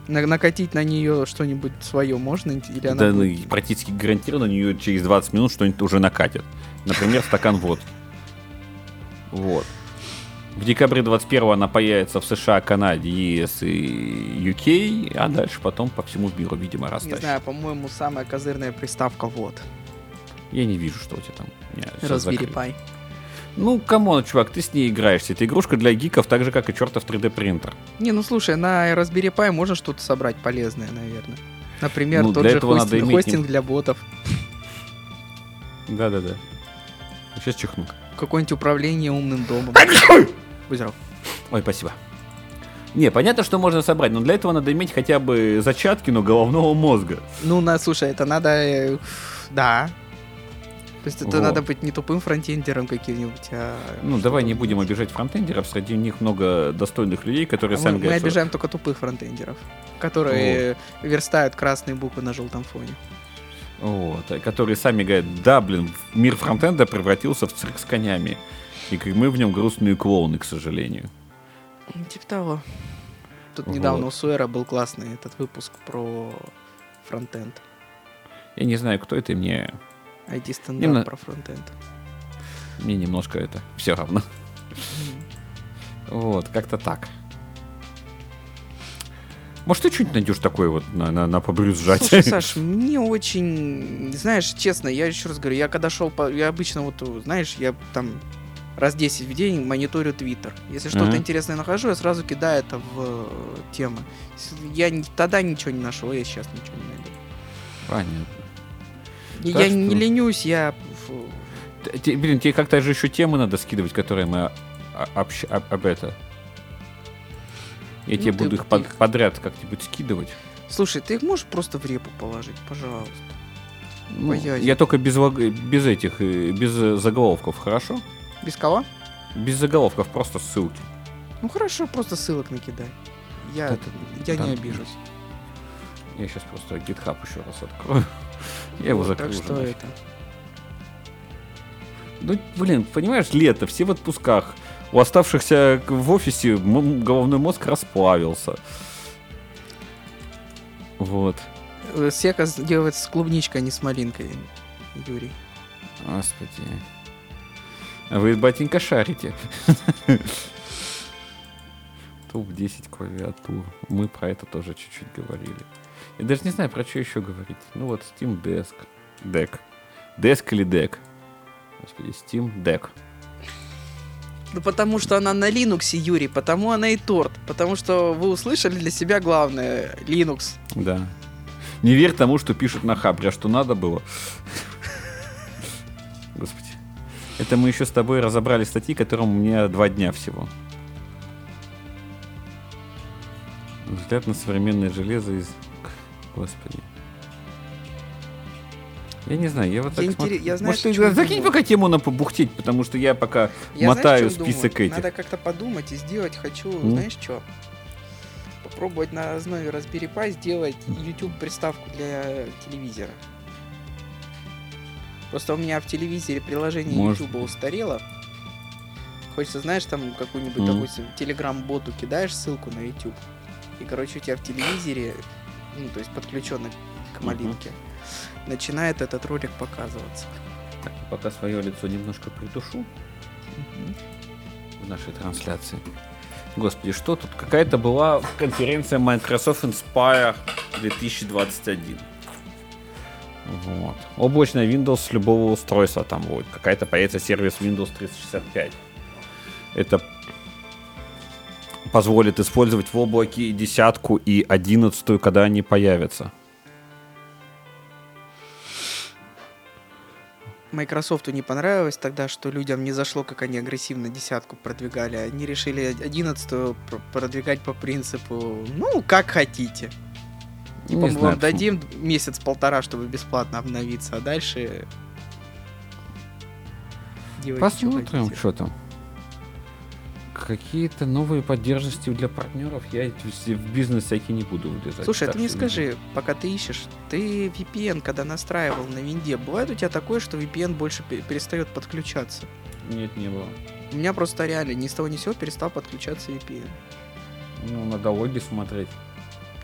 на- 0.06 0.26
накатить 0.26 0.72
на 0.74 0.84
нее 0.84 1.26
что-нибудь 1.26 1.72
свое 1.80 2.16
можно? 2.16 2.52
Или 2.52 2.86
она 2.86 2.96
да, 3.06 3.10
ну, 3.10 3.16
будет- 3.24 3.48
практически 3.48 3.90
гарантированно, 3.90 4.46
на 4.46 4.50
нее 4.50 4.78
через 4.78 5.02
20 5.02 5.32
минут 5.32 5.50
что-нибудь 5.52 5.82
уже 5.82 5.98
накатит. 5.98 6.44
Например, 6.86 7.20
стакан 7.22 7.56
водки. 7.56 7.84
Вот. 9.32 9.66
В 10.58 10.64
декабре 10.64 11.02
21 11.02 11.50
она 11.52 11.68
появится 11.68 12.20
в 12.20 12.24
США, 12.24 12.60
Канаде, 12.60 13.08
ЕС 13.08 13.62
и 13.62 14.42
UK, 14.42 15.16
а 15.16 15.28
дальше 15.28 15.60
потом 15.62 15.88
по 15.88 16.02
всему 16.02 16.32
миру, 16.36 16.56
видимо, 16.56 16.88
Не 16.88 16.92
растащит. 16.92 17.20
знаю, 17.20 17.40
по-моему, 17.40 17.88
самая 17.88 18.24
козырная 18.24 18.72
приставка 18.72 19.26
вот. 19.28 19.54
Я 20.50 20.64
не 20.66 20.76
вижу, 20.76 20.98
что 20.98 21.14
у 21.14 21.20
тебя 21.20 21.34
там. 21.36 21.46
Закрою. 22.18 22.50
Pi. 22.50 22.74
Ну, 23.56 23.78
come 23.78 24.05
on, 24.05 24.24
чувак, 24.24 24.50
ты 24.50 24.60
с 24.60 24.74
ней 24.74 24.88
играешься. 24.88 25.32
Это 25.32 25.44
игрушка 25.44 25.76
для 25.76 25.92
гиков, 25.94 26.26
так 26.26 26.42
же, 26.42 26.50
как 26.50 26.68
и 26.68 26.74
чертов 26.74 27.04
3D 27.04 27.30
принтер. 27.30 27.74
Не, 28.00 28.10
ну 28.10 28.24
слушай, 28.24 28.56
на 28.56 28.92
Raspberry 28.94 29.32
Pi 29.32 29.52
можно 29.52 29.76
что-то 29.76 30.02
собрать 30.02 30.34
полезное, 30.36 30.88
наверное. 30.90 31.38
Например, 31.80 32.24
Ну, 32.24 32.32
тот 32.32 32.42
для 32.42 32.50
же 32.52 32.60
хостинг, 32.60 33.02
иметь 33.04 33.14
хостинг 33.14 33.46
для 33.46 33.62
ботов. 33.62 33.96
Да-да-да. 35.86 36.34
Сейчас 37.36 37.54
чихну. 37.54 37.86
Какое-нибудь 38.16 38.52
управление 38.52 39.12
умным 39.12 39.44
домом. 39.44 39.72
Будь 40.68 40.78
здоров. 40.78 40.94
Ой, 41.50 41.60
спасибо. 41.62 41.92
Не, 42.94 43.10
понятно, 43.10 43.42
что 43.44 43.58
можно 43.58 43.82
собрать, 43.82 44.12
но 44.12 44.20
для 44.20 44.34
этого 44.34 44.52
надо 44.52 44.72
иметь 44.72 44.92
хотя 44.92 45.18
бы 45.18 45.60
зачатки, 45.62 46.10
но 46.10 46.22
головного 46.22 46.74
мозга. 46.74 47.18
Ну, 47.42 47.60
на, 47.60 47.78
слушай, 47.78 48.10
это 48.10 48.24
надо... 48.24 48.48
э, 48.48 48.98
Да. 49.50 49.90
То 51.04 51.08
есть 51.10 51.22
это 51.22 51.36
Вот. 51.36 51.42
надо 51.42 51.62
быть 51.62 51.82
не 51.82 51.90
тупым 51.92 52.20
фронтендером 52.20 52.86
каким-нибудь, 52.86 53.48
а... 53.52 53.76
Ну, 54.02 54.18
давай 54.18 54.42
не 54.42 54.52
будем 54.54 54.80
обижать 54.80 55.10
фронтендеров, 55.10 55.66
среди 55.66 55.96
них 55.96 56.20
много 56.20 56.72
достойных 56.72 57.24
людей, 57.24 57.46
которые 57.46 57.76
А 57.76 57.80
сами 57.80 57.92
мы, 57.92 57.98
мы 57.98 58.02
говорят, 58.04 58.18
что- 58.20 58.26
обижаем 58.26 58.48
только 58.50 58.68
тупых 58.68 58.98
фронтендеров, 58.98 59.56
которые 60.00 60.76
верстают 61.02 61.54
красные 61.54 61.94
буквы 61.94 62.22
на 62.22 62.32
желтом 62.34 62.64
фоне. 62.64 62.94
Вот, 63.80 64.24
а 64.30 64.40
которые 64.40 64.74
сами 64.76 65.04
говорят, 65.04 65.24
да, 65.44 65.60
блин, 65.60 65.90
мир 66.14 66.34
фронтенда 66.36 66.84
превратился 66.84 67.46
в 67.46 67.52
цирк 67.54 67.78
с 67.78 67.84
конями. 67.84 68.36
И 68.90 68.96
как 68.96 69.14
мы 69.14 69.30
в 69.30 69.36
нем 69.36 69.52
грустные 69.52 69.96
клоуны, 69.96 70.38
к 70.38 70.44
сожалению. 70.44 71.10
Ну, 71.94 72.04
Типа 72.04 72.26
того. 72.26 72.60
Тут 73.54 73.66
Вот. 73.66 73.76
недавно 73.76 74.06
у 74.06 74.10
Суэра 74.10 74.46
был 74.46 74.64
классный 74.64 75.14
этот 75.14 75.38
выпуск 75.38 75.72
про 75.86 76.32
фронтенд. 77.08 77.60
Я 78.56 78.64
не 78.66 78.76
знаю, 78.76 78.98
кто 78.98 79.16
это, 79.16 79.32
и 79.32 79.34
мне, 79.34 79.72
IT-стендап 80.28 80.80
Не 80.80 80.86
на- 80.86 81.02
про 81.04 81.16
фронтенд. 81.16 81.72
мне 82.80 82.96
немножко 82.96 83.38
это 83.38 83.60
все 83.76 83.94
равно. 83.94 84.22
Вот, 86.08 86.48
как-то 86.48 86.78
так. 86.78 87.08
Может, 89.66 89.82
ты 89.82 89.90
что-нибудь 89.92 90.14
найдешь 90.14 90.38
такое 90.38 90.70
вот 90.70 90.84
на, 90.94 91.10
на, 91.10 91.26
на 91.26 91.40
побрюзжать? 91.40 92.02
Слушай, 92.02 92.22
Саш, 92.22 92.56
мне 92.56 92.98
очень... 92.98 94.10
Знаешь, 94.14 94.46
честно, 94.54 94.88
я 94.88 95.06
еще 95.06 95.28
раз 95.28 95.38
говорю, 95.38 95.56
я 95.58 95.68
когда 95.68 95.90
шел 95.90 96.10
по... 96.10 96.30
Я 96.30 96.48
обычно 96.48 96.80
вот, 96.82 97.02
знаешь, 97.24 97.56
я 97.58 97.74
там 97.92 98.12
раз 98.78 98.94
10 98.94 99.26
в 99.26 99.34
день 99.34 99.64
мониторю 99.64 100.12
Твиттер. 100.12 100.54
Если 100.70 100.88
что-то 100.88 101.06
Мгм. 101.06 101.16
интересное 101.16 101.56
нахожу, 101.56 101.88
я 101.88 101.94
сразу 101.94 102.22
кидаю 102.24 102.60
это 102.60 102.78
в 102.78 102.82
э, 102.98 103.26
темы. 103.72 103.98
Я 104.74 104.90
тогда 105.16 105.42
ничего 105.42 105.72
не 105.72 105.82
нашел, 105.82 106.12
я 106.12 106.24
сейчас 106.24 106.46
ничего 106.54 106.76
не 106.76 106.88
найду. 106.94 107.10
Понятно. 107.88 108.26
И 109.44 109.52
Так 109.52 109.62
я 109.62 109.68
не 109.68 109.88
что- 109.90 109.96
ленюсь, 109.98 110.46
я... 110.46 110.74
Т- 112.02 112.16
Блин, 112.16 112.38
тебе 112.40 112.52
как-то 112.52 112.80
же 112.80 112.90
еще 112.90 113.08
темы 113.08 113.38
надо 113.38 113.56
скидывать, 113.56 113.92
которые 113.92 114.26
мы 114.26 114.46
о- 114.94 115.08
общ- 115.14 115.44
об, 115.48 115.62
об 115.72 115.86
это. 115.86 116.14
Я 118.06 118.16
Ну, 118.16 118.22
тебе 118.22 118.32
буду 118.32 118.56
их 118.56 118.66
под- 118.66 118.82
их- 118.82 118.94
подряд 118.96 119.38
как-нибудь 119.38 119.82
скидывать. 119.82 120.28
Слушай, 120.68 121.02
ты 121.02 121.14
их 121.14 121.22
можешь 121.22 121.46
просто 121.46 121.78
в 121.78 121.84
репу 121.86 122.10
положить, 122.18 122.56
пожалуйста? 122.68 123.12
Ну, 124.10 124.32
я 124.32 124.74
только 124.76 124.98
без, 124.98 125.16
без 125.16 125.86
этих, 125.86 126.20
э, 126.20 126.50
без 126.52 126.74
э, 126.76 126.96
заголовков, 126.96 127.58
хорошо? 127.58 128.00
Без 128.42 128.56
кого? 128.56 128.84
Без 129.34 129.56
заголовков, 129.56 130.08
просто 130.08 130.38
ссылки. 130.38 130.80
Ну 131.42 131.48
хорошо, 131.48 131.86
просто 131.86 132.16
ссылок 132.16 132.50
накидай. 132.50 132.88
Я, 133.54 133.68
Это- 133.68 133.90
я 134.26 134.36
да. 134.36 134.44
не 134.46 134.52
обижусь. 134.54 134.88
Я 136.18 136.26
сейчас 136.28 136.42
просто 136.44 136.76
GitHub 136.76 137.16
еще 137.24 137.40
раз 137.46 137.62
открою. 137.62 138.04
Я 138.80 138.88
его 138.90 139.04
закрыл. 139.04 139.30
Так 139.32 139.42
что 139.42 139.52
нафиг. 139.54 139.76
это... 139.76 139.86
Ну, 142.20 142.38
блин, 142.56 142.82
понимаешь, 142.84 143.32
лето, 143.32 143.66
все 143.66 143.84
в 143.84 143.90
отпусках. 143.92 144.54
У 144.90 144.98
оставшихся 144.98 145.80
в 145.86 146.10
офисе 146.10 146.56
головной 146.56 147.38
мозг 147.38 147.64
расплавился. 147.66 148.56
Вот. 150.98 151.36
Э, 151.94 152.10
Сека 152.12 152.46
делается 152.56 153.04
с 153.04 153.06
клубничкой, 153.06 153.60
а 153.60 153.64
не 153.64 153.70
с 153.70 153.82
малинкой, 153.82 154.30
Юрий. 155.06 155.30
Господи. 156.06 156.50
Вы, 158.10 158.36
батенька, 158.36 158.80
шарите. 158.80 159.34
Топ-10 162.32 162.88
клавиатур. 162.90 163.64
Мы 163.88 164.08
про 164.08 164.30
это 164.30 164.46
тоже 164.46 164.74
чуть-чуть 164.74 165.08
говорили. 165.14 165.56
Я 166.18 166.24
даже 166.24 166.42
не 166.44 166.50
знаю, 166.50 166.70
про 166.70 166.84
что 166.84 166.98
еще 166.98 167.20
говорить. 167.20 167.56
Ну 167.74 167.86
вот, 167.86 168.02
Steam 168.02 168.40
Desk. 168.42 168.74
Deck. 169.24 169.58
Desk 170.16 170.44
или 170.50 170.64
Deck? 170.64 170.96
Господи, 171.80 172.10
Steam 172.10 172.62
Deck. 172.62 172.88
Ну 174.54 174.62
потому 174.62 174.98
что 174.98 175.16
она 175.16 175.34
на 175.34 175.50
Linux, 175.50 175.94
Юрий, 175.96 176.28
потому 176.28 176.72
она 176.72 176.88
и 176.88 176.96
торт. 176.96 177.32
Потому 177.46 177.76
что 177.76 178.14
вы 178.14 178.28
услышали 178.28 178.76
для 178.76 178.90
себя 178.90 179.20
главное, 179.20 179.96
Linux. 180.06 180.56
Да. 180.74 181.06
Не 181.82 181.94
верь 181.94 182.12
тому, 182.12 182.38
что 182.38 182.54
пишут 182.54 182.84
на 182.84 182.96
Хабре, 182.96 183.28
а 183.28 183.32
что 183.32 183.48
надо 183.48 183.74
было. 183.74 184.02
Это 187.38 187.56
мы 187.56 187.68
еще 187.68 187.86
с 187.86 187.90
тобой 187.90 188.20
разобрали 188.20 188.64
статьи, 188.64 188.94
которым 188.94 189.28
мне 189.28 189.68
два 189.68 189.88
дня 189.88 190.10
всего. 190.12 190.48
Взгляд 193.86 194.26
на 194.26 194.34
современное 194.34 194.90
железо 194.90 195.32
из... 195.32 195.48
Господи. 196.34 196.78
Я 199.26 199.36
не 199.36 199.48
знаю, 199.48 199.70
я 199.70 199.82
вот 199.82 199.94
так 199.94 200.04
Я 200.04 200.12
смотрю. 200.12 200.36
я 200.38 200.56
знаешь, 200.56 200.84
Может, 200.84 200.96
ты 201.00 201.10
закинь 201.14 201.36
думаю? 201.38 201.52
пока 201.52 201.62
тему 201.62 201.88
на 201.88 201.98
побухтеть, 201.98 202.50
потому 202.52 202.82
что 202.84 202.96
я 202.96 203.14
пока 203.14 203.50
Я 203.74 203.88
мотаю 203.88 204.30
знаешь, 204.30 204.42
список 204.52 204.72
думаю? 204.72 204.86
этих. 204.86 204.96
Надо 204.96 205.10
как-то 205.10 205.36
подумать 205.36 205.92
и 205.92 205.96
сделать. 205.96 206.36
Хочу, 206.36 206.72
Ну. 206.72 206.90
знаешь 206.92 207.12
что? 207.12 207.42
Попробовать 208.64 209.12
на 209.12 209.36
основе 209.36 209.68
Raspberry 209.68 210.10
Pi 210.12 210.30
сделать 210.32 210.76
YouTube 210.86 211.32
приставку 211.38 211.88
для 211.96 212.46
телевизора. 212.66 213.10
Просто 215.30 215.54
у 215.54 215.56
меня 215.56 215.80
в 215.80 215.86
телевизоре 215.86 216.40
приложение 216.40 216.96
Может 216.96 217.20
YouTube 217.20 217.42
устарело. 217.42 218.00
Хочется, 219.34 219.60
знаешь, 219.60 219.84
там 219.84 220.14
какую-нибудь, 220.18 220.62
Мгм. 220.62 220.66
допустим, 220.80 221.06
телеграм-боту 221.16 221.92
кидаешь 221.92 222.34
ссылку 222.34 222.70
на 222.70 222.80
YouTube. 222.80 223.14
И, 223.80 223.84
короче, 223.84 224.18
у 224.18 224.22
тебя 224.22 224.36
в 224.36 224.42
телевизоре, 224.42 225.14
ну, 225.76 225.88
то 225.90 226.00
есть 226.00 226.10
подключенный 226.10 226.70
к 227.16 227.22
малинке, 227.22 227.70
начинает 228.46 229.00
этот 229.02 229.24
ролик 229.26 229.50
показываться. 229.52 230.26
Так, 230.82 230.92
пока 231.10 231.30
свое 231.30 231.60
лицо 231.62 231.86
немножко 231.86 232.30
притушу. 232.30 232.84
в 234.82 234.88
нашей 234.88 235.12
трансляции. 235.12 235.78
Господи, 236.56 236.92
что 236.92 237.16
тут? 237.16 237.28
Какая-то 237.36 237.76
была 237.78 238.22
конференция 238.38 238.98
Microsoft 239.00 239.64
Inspire 239.64 240.36
2021. 240.80 241.98
Вот. 243.64 243.96
Облачная 244.16 244.66
Windows 244.66 244.98
с 244.98 245.12
любого 245.12 245.52
устройства 245.52 246.04
там 246.04 246.22
будет. 246.22 246.46
Какая-то 246.52 246.86
появится 246.86 247.18
сервис 247.18 247.56
Windows 247.60 247.90
365. 247.98 248.72
Это 249.74 250.00
позволит 251.92 252.38
использовать 252.40 252.92
в 252.92 252.98
облаке 252.98 253.42
и 253.42 253.52
десятку, 253.52 254.16
и 254.16 254.44
одиннадцатую, 254.46 255.18
когда 255.18 255.44
они 255.44 255.62
появятся. 255.62 256.32
Microsoft 260.70 261.28
не 261.28 261.40
понравилось 261.40 261.96
тогда, 261.96 262.28
что 262.28 262.50
людям 262.50 262.84
не 262.84 262.92
зашло, 262.92 263.24
как 263.24 263.40
они 263.40 263.56
агрессивно 263.56 264.10
десятку 264.10 264.54
продвигали. 264.54 265.16
Они 265.16 265.46
решили 265.46 265.96
одиннадцатую 266.02 266.76
пр- 266.90 267.00
продвигать 267.12 267.60
по 267.60 267.72
принципу, 267.72 268.66
ну, 268.76 269.02
как 269.06 269.30
хотите. 269.30 269.90
Типа, 270.88 270.98
Не 271.00 271.04
мы 271.04 271.10
знаю, 271.10 271.24
вам 271.26 271.34
почему. 271.34 271.52
дадим 271.52 271.80
месяц-полтора, 272.02 272.80
чтобы 272.82 273.06
бесплатно 273.06 273.58
обновиться, 273.58 274.16
а 274.16 274.20
дальше... 274.20 274.86
делайте, 277.42 277.68
что 277.68 277.86
Посмотрим, 277.86 278.22
хотите. 278.24 278.36
что 278.36 278.52
там. 278.52 278.72
Какие-то 280.32 281.04
новые 281.04 281.42
поддержки 281.42 282.08
для 282.10 282.28
партнеров. 282.28 282.82
Я 282.92 283.10
в 283.10 283.70
бизнес 283.74 284.04
всякий 284.04 284.32
не 284.32 284.44
буду 284.44 284.70
влезать. 284.70 285.04
Слушай, 285.04 285.28
а 285.28 285.32
ты 285.32 285.38
мне 285.38 285.48
что 285.48 285.58
не 285.58 285.60
скажи, 285.68 285.96
пока 286.14 286.32
ты 286.34 286.50
ищешь, 286.50 286.84
ты 287.10 287.48
VPN, 287.48 288.00
когда 288.00 288.24
настраивал 288.24 288.86
на 288.86 288.98
винде, 289.00 289.36
бывает 289.36 289.68
у 289.70 289.74
тебя 289.74 289.88
такое, 289.90 290.20
что 290.20 290.38
VPN 290.38 290.74
больше 290.74 291.02
пе- 291.10 291.20
перестает 291.22 291.68
подключаться? 291.68 292.46
Нет, 292.88 293.14
не 293.16 293.28
было. 293.28 293.46
У 293.92 293.96
меня 293.96 294.14
просто 294.14 294.46
реально 294.46 294.72
ни 294.72 294.86
с 294.86 294.92
того 294.94 295.08
ни 295.08 295.16
с 295.16 295.22
сего 295.22 295.34
перестал 295.34 295.68
подключаться 295.70 296.30
VPN. 296.30 296.66
Ну, 297.68 297.84
надо 297.84 298.10
логи 298.10 298.38
смотреть. 298.38 298.88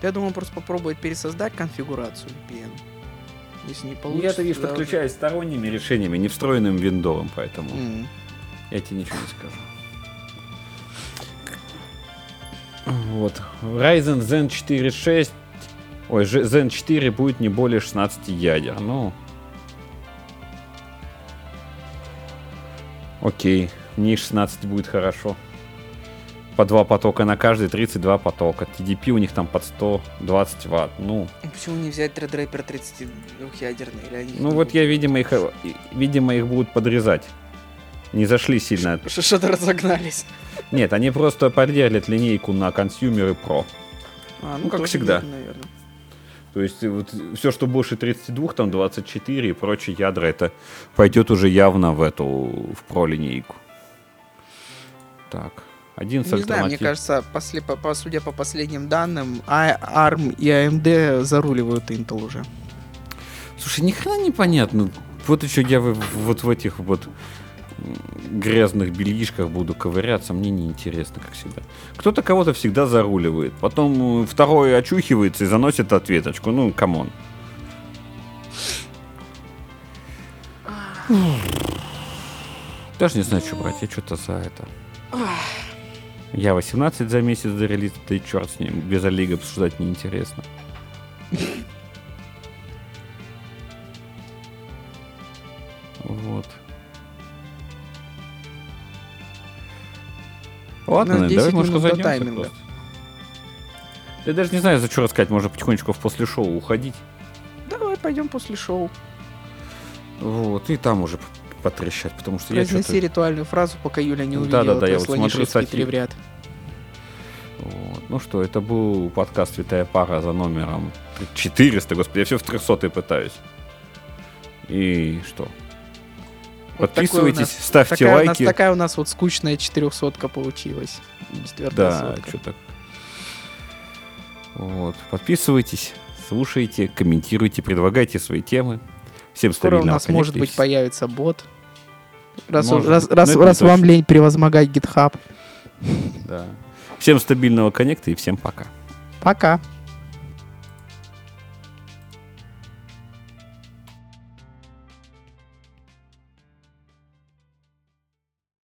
Я 0.01 0.11
думал 0.11 0.31
просто 0.31 0.53
попробовать 0.53 0.97
пересоздать 0.97 1.53
конфигурацию 1.53 2.29
VPN. 2.49 2.69
Если 3.67 3.87
не 3.87 3.95
получится... 3.95 4.27
Я-то, 4.27 4.41
видишь, 4.43 4.57
тогда- 4.57 4.69
подключаюсь 4.69 5.11
сторонними 5.11 5.67
решениями, 5.67 6.17
не 6.17 6.27
встроенным 6.27 6.75
виндовым, 6.77 7.29
поэтому 7.35 7.69
М. 7.71 8.07
я 8.71 8.79
тебе 8.79 8.99
ничего 8.99 9.17
не 9.17 9.27
скажу. 9.27 9.55
Вот. 13.13 13.41
Ryzen 13.63 14.19
Zen 14.19 14.47
4.6 14.49 15.31
Ой, 16.07 16.23
Zen 16.23 16.69
4 16.69 17.09
будет 17.11 17.39
не 17.39 17.49
более 17.49 17.79
16 17.79 18.27
ядер. 18.27 18.79
Ну... 18.79 19.11
Окей. 23.21 23.71
Мне 23.97 24.17
16 24.17 24.65
будет 24.65 24.85
хорошо. 24.85 25.35
По 26.55 26.63
два 26.65 26.85
потока 26.85 27.25
на 27.25 27.35
каждый, 27.35 27.67
32 27.67 28.17
потока. 28.17 28.65
TDP 28.77 29.11
у 29.11 29.17
них 29.17 29.31
там 29.31 29.45
под 29.45 29.65
120 29.65 30.65
ватт. 30.67 30.91
Ну, 30.99 31.27
Почему 31.53 31.75
не 31.75 31.89
взять 31.89 32.13
Threadripper 32.13 32.65
32-ядерный? 32.65 34.07
Или 34.09 34.15
они 34.15 34.33
ну 34.39 34.49
вот 34.51 34.53
будут? 34.55 34.73
я, 34.73 34.85
видимо, 34.85 35.19
их, 35.19 35.33
видимо, 35.91 36.33
их 36.33 36.47
будут 36.47 36.71
подрезать. 36.71 37.23
Не 38.13 38.25
зашли 38.25 38.59
сильно. 38.59 38.99
Что-то 39.07 39.49
разогнались. 39.49 40.25
Нет, 40.71 40.93
они 40.93 41.11
просто 41.11 41.49
поделят 41.49 42.07
линейку 42.07 42.53
на 42.53 42.71
consumer 42.71 43.31
и 43.31 43.33
pro. 43.33 43.65
А, 44.41 44.57
Ну, 44.57 44.69
как 44.69 44.79
тоже 44.79 44.89
всегда. 44.89 45.15
верно, 45.15 45.31
наверное. 45.31 45.63
То 46.53 46.61
есть 46.61 46.81
э, 46.85 46.89
вот 46.89 47.13
все, 47.37 47.51
что 47.51 47.67
больше 47.67 47.97
32, 47.97 48.53
там 48.53 48.71
24 48.71 49.49
и 49.49 49.51
прочие 49.51 49.97
ядра, 49.99 50.27
это 50.27 50.53
пойдет 50.95 51.29
уже 51.31 51.49
явно 51.49 51.91
в 51.91 52.01
эту, 52.01 52.25
в 52.25 52.83
pro 52.87 53.05
линейку. 53.05 53.55
Так, 55.29 55.63
11 55.95 56.33
Не 56.33 56.41
знаю, 56.43 56.65
мне 56.65 56.77
кажется, 56.77 57.23
после, 57.31 57.61
по, 57.61 57.75
по- 57.77 57.93
судя 57.93 58.19
по 58.21 58.31
последним 58.31 58.89
данным, 58.89 59.41
А- 59.47 60.09
ARM 60.09 60.35
и 60.37 60.47
AMD 60.49 61.23
заруливают 61.23 61.89
Intel 61.89 62.21
уже. 62.23 62.43
Слушай, 63.57 63.81
ни 63.85 63.91
хрена 63.91 64.25
непонятно. 64.25 64.89
Вот 65.27 65.43
еще 65.43 65.61
я 65.61 65.79
в- 65.79 65.97
вот 66.15 66.43
в 66.43 66.49
этих 66.49 66.79
вот 66.79 67.07
грязных 68.29 68.91
бельишках 68.95 69.49
буду 69.49 69.73
ковыряться, 69.73 70.33
мне 70.33 70.49
неинтересно, 70.49 71.21
как 71.21 71.31
всегда. 71.33 71.61
Кто-то 71.97 72.21
кого-то 72.23 72.53
всегда 72.53 72.85
заруливает, 72.87 73.53
потом 73.53 74.23
э, 74.23 74.25
второй 74.25 74.77
очухивается 74.77 75.43
и 75.45 75.47
заносит 75.47 75.93
ответочку. 75.93 76.51
Ну, 76.51 76.71
come 76.73 76.94
on. 76.94 77.09
Даже 82.99 83.17
не 83.17 83.23
знаю, 83.23 83.43
что 83.45 83.55
брать, 83.55 83.75
я 83.81 83.87
что-то 83.89 84.15
за 84.15 84.33
это. 84.33 84.67
Я 86.35 86.53
18 86.53 87.09
за 87.09 87.21
месяц 87.21 87.49
до 87.49 87.65
релиза, 87.65 87.95
и 88.09 88.19
черт 88.19 88.49
с 88.49 88.59
ним. 88.59 88.81
Без 88.81 89.05
Олега 89.05 89.35
обсуждать 89.35 89.79
неинтересно. 89.79 90.43
Вот. 96.03 96.45
Ладно, 100.87 101.29
10 101.29 101.35
давай, 101.37 101.51
может, 101.53 101.73
разойдемся 101.73 102.03
тайминга. 102.03 102.43
просто. 102.43 102.57
Я 104.25 104.33
даже 104.33 104.51
не 104.51 104.59
знаю, 104.59 104.79
за 104.79 104.87
что 104.87 105.03
рассказать. 105.03 105.29
Можно 105.29 105.47
потихонечку 105.47 105.93
после 105.93 106.25
шоу 106.25 106.57
уходить. 106.57 106.95
Давай 107.69 107.95
пойдем 107.95 108.27
после 108.27 108.57
шоу. 108.57 108.91
Вот, 110.19 110.69
и 110.69 110.75
там 110.75 111.01
уже 111.03 111.17
потрещать, 111.65 112.13
потому 112.13 112.37
что 112.37 112.53
я 112.53 112.59
Произнеси 112.61 112.83
что-то... 112.83 112.99
ритуальную 112.99 113.43
фразу, 113.45 113.75
пока 113.81 113.99
Юля 113.99 114.23
не 114.25 114.37
увидела 114.37 114.63
да, 114.63 114.73
да, 114.73 114.79
твой 114.81 114.91
я 114.91 114.99
вот 114.99 115.07
смотрю 115.07 115.45
статью. 115.47 115.71
тревряд. 115.71 116.11
Вот. 117.57 118.03
Ну 118.07 118.19
что, 118.19 118.43
это 118.43 118.61
был 118.61 119.09
подкаст 119.09 119.55
«Святая 119.55 119.83
пара» 119.83 120.21
за 120.21 120.31
номером 120.31 120.91
400, 121.33 121.95
господи, 121.95 122.19
я 122.19 122.25
все 122.25 122.37
в 122.37 122.43
300 122.43 122.91
пытаюсь. 122.91 123.31
И 124.67 125.21
что? 125.27 125.47
Вот 126.77 126.91
Подписывайтесь, 126.91 127.39
нас- 127.39 127.65
ставьте 127.65 127.95
Такая 127.95 128.13
у, 128.13 128.17
нас, 128.19 128.27
лайки. 128.27 128.45
такая 128.45 128.71
у 128.71 128.75
нас 128.75 128.97
вот 128.97 129.09
скучная 129.09 129.57
четырехсотка 129.57 130.27
получилась. 130.27 130.99
Четвертая 131.47 132.15
Да, 132.15 132.15
что 132.27 132.37
так. 132.37 132.55
Вот. 134.53 134.95
Подписывайтесь, 135.09 135.93
слушайте, 136.29 136.89
комментируйте, 136.89 137.63
предлагайте 137.63 138.19
свои 138.19 138.43
темы. 138.43 138.79
Всем 139.33 139.51
Скоро 139.51 139.79
у 139.79 139.83
нас, 139.83 140.07
может 140.09 140.37
быть, 140.37 140.55
появится 140.55 141.07
бот. 141.07 141.43
Раз, 142.47 142.69
Может 142.69 142.89
раз, 142.89 143.09
но 143.09 143.15
раз, 143.15 143.29
это 143.29 143.39
не 143.39 143.45
раз 143.45 143.61
вам 143.61 143.83
лень 143.83 144.03
превозмогать 144.03 144.69
GitHub. 144.69 145.13
Да. 146.27 146.45
Всем 146.99 147.19
стабильного 147.19 147.71
коннекта 147.71 148.11
и 148.11 148.15
всем 148.15 148.37
пока. 148.37 148.65
Пока. 149.21 149.59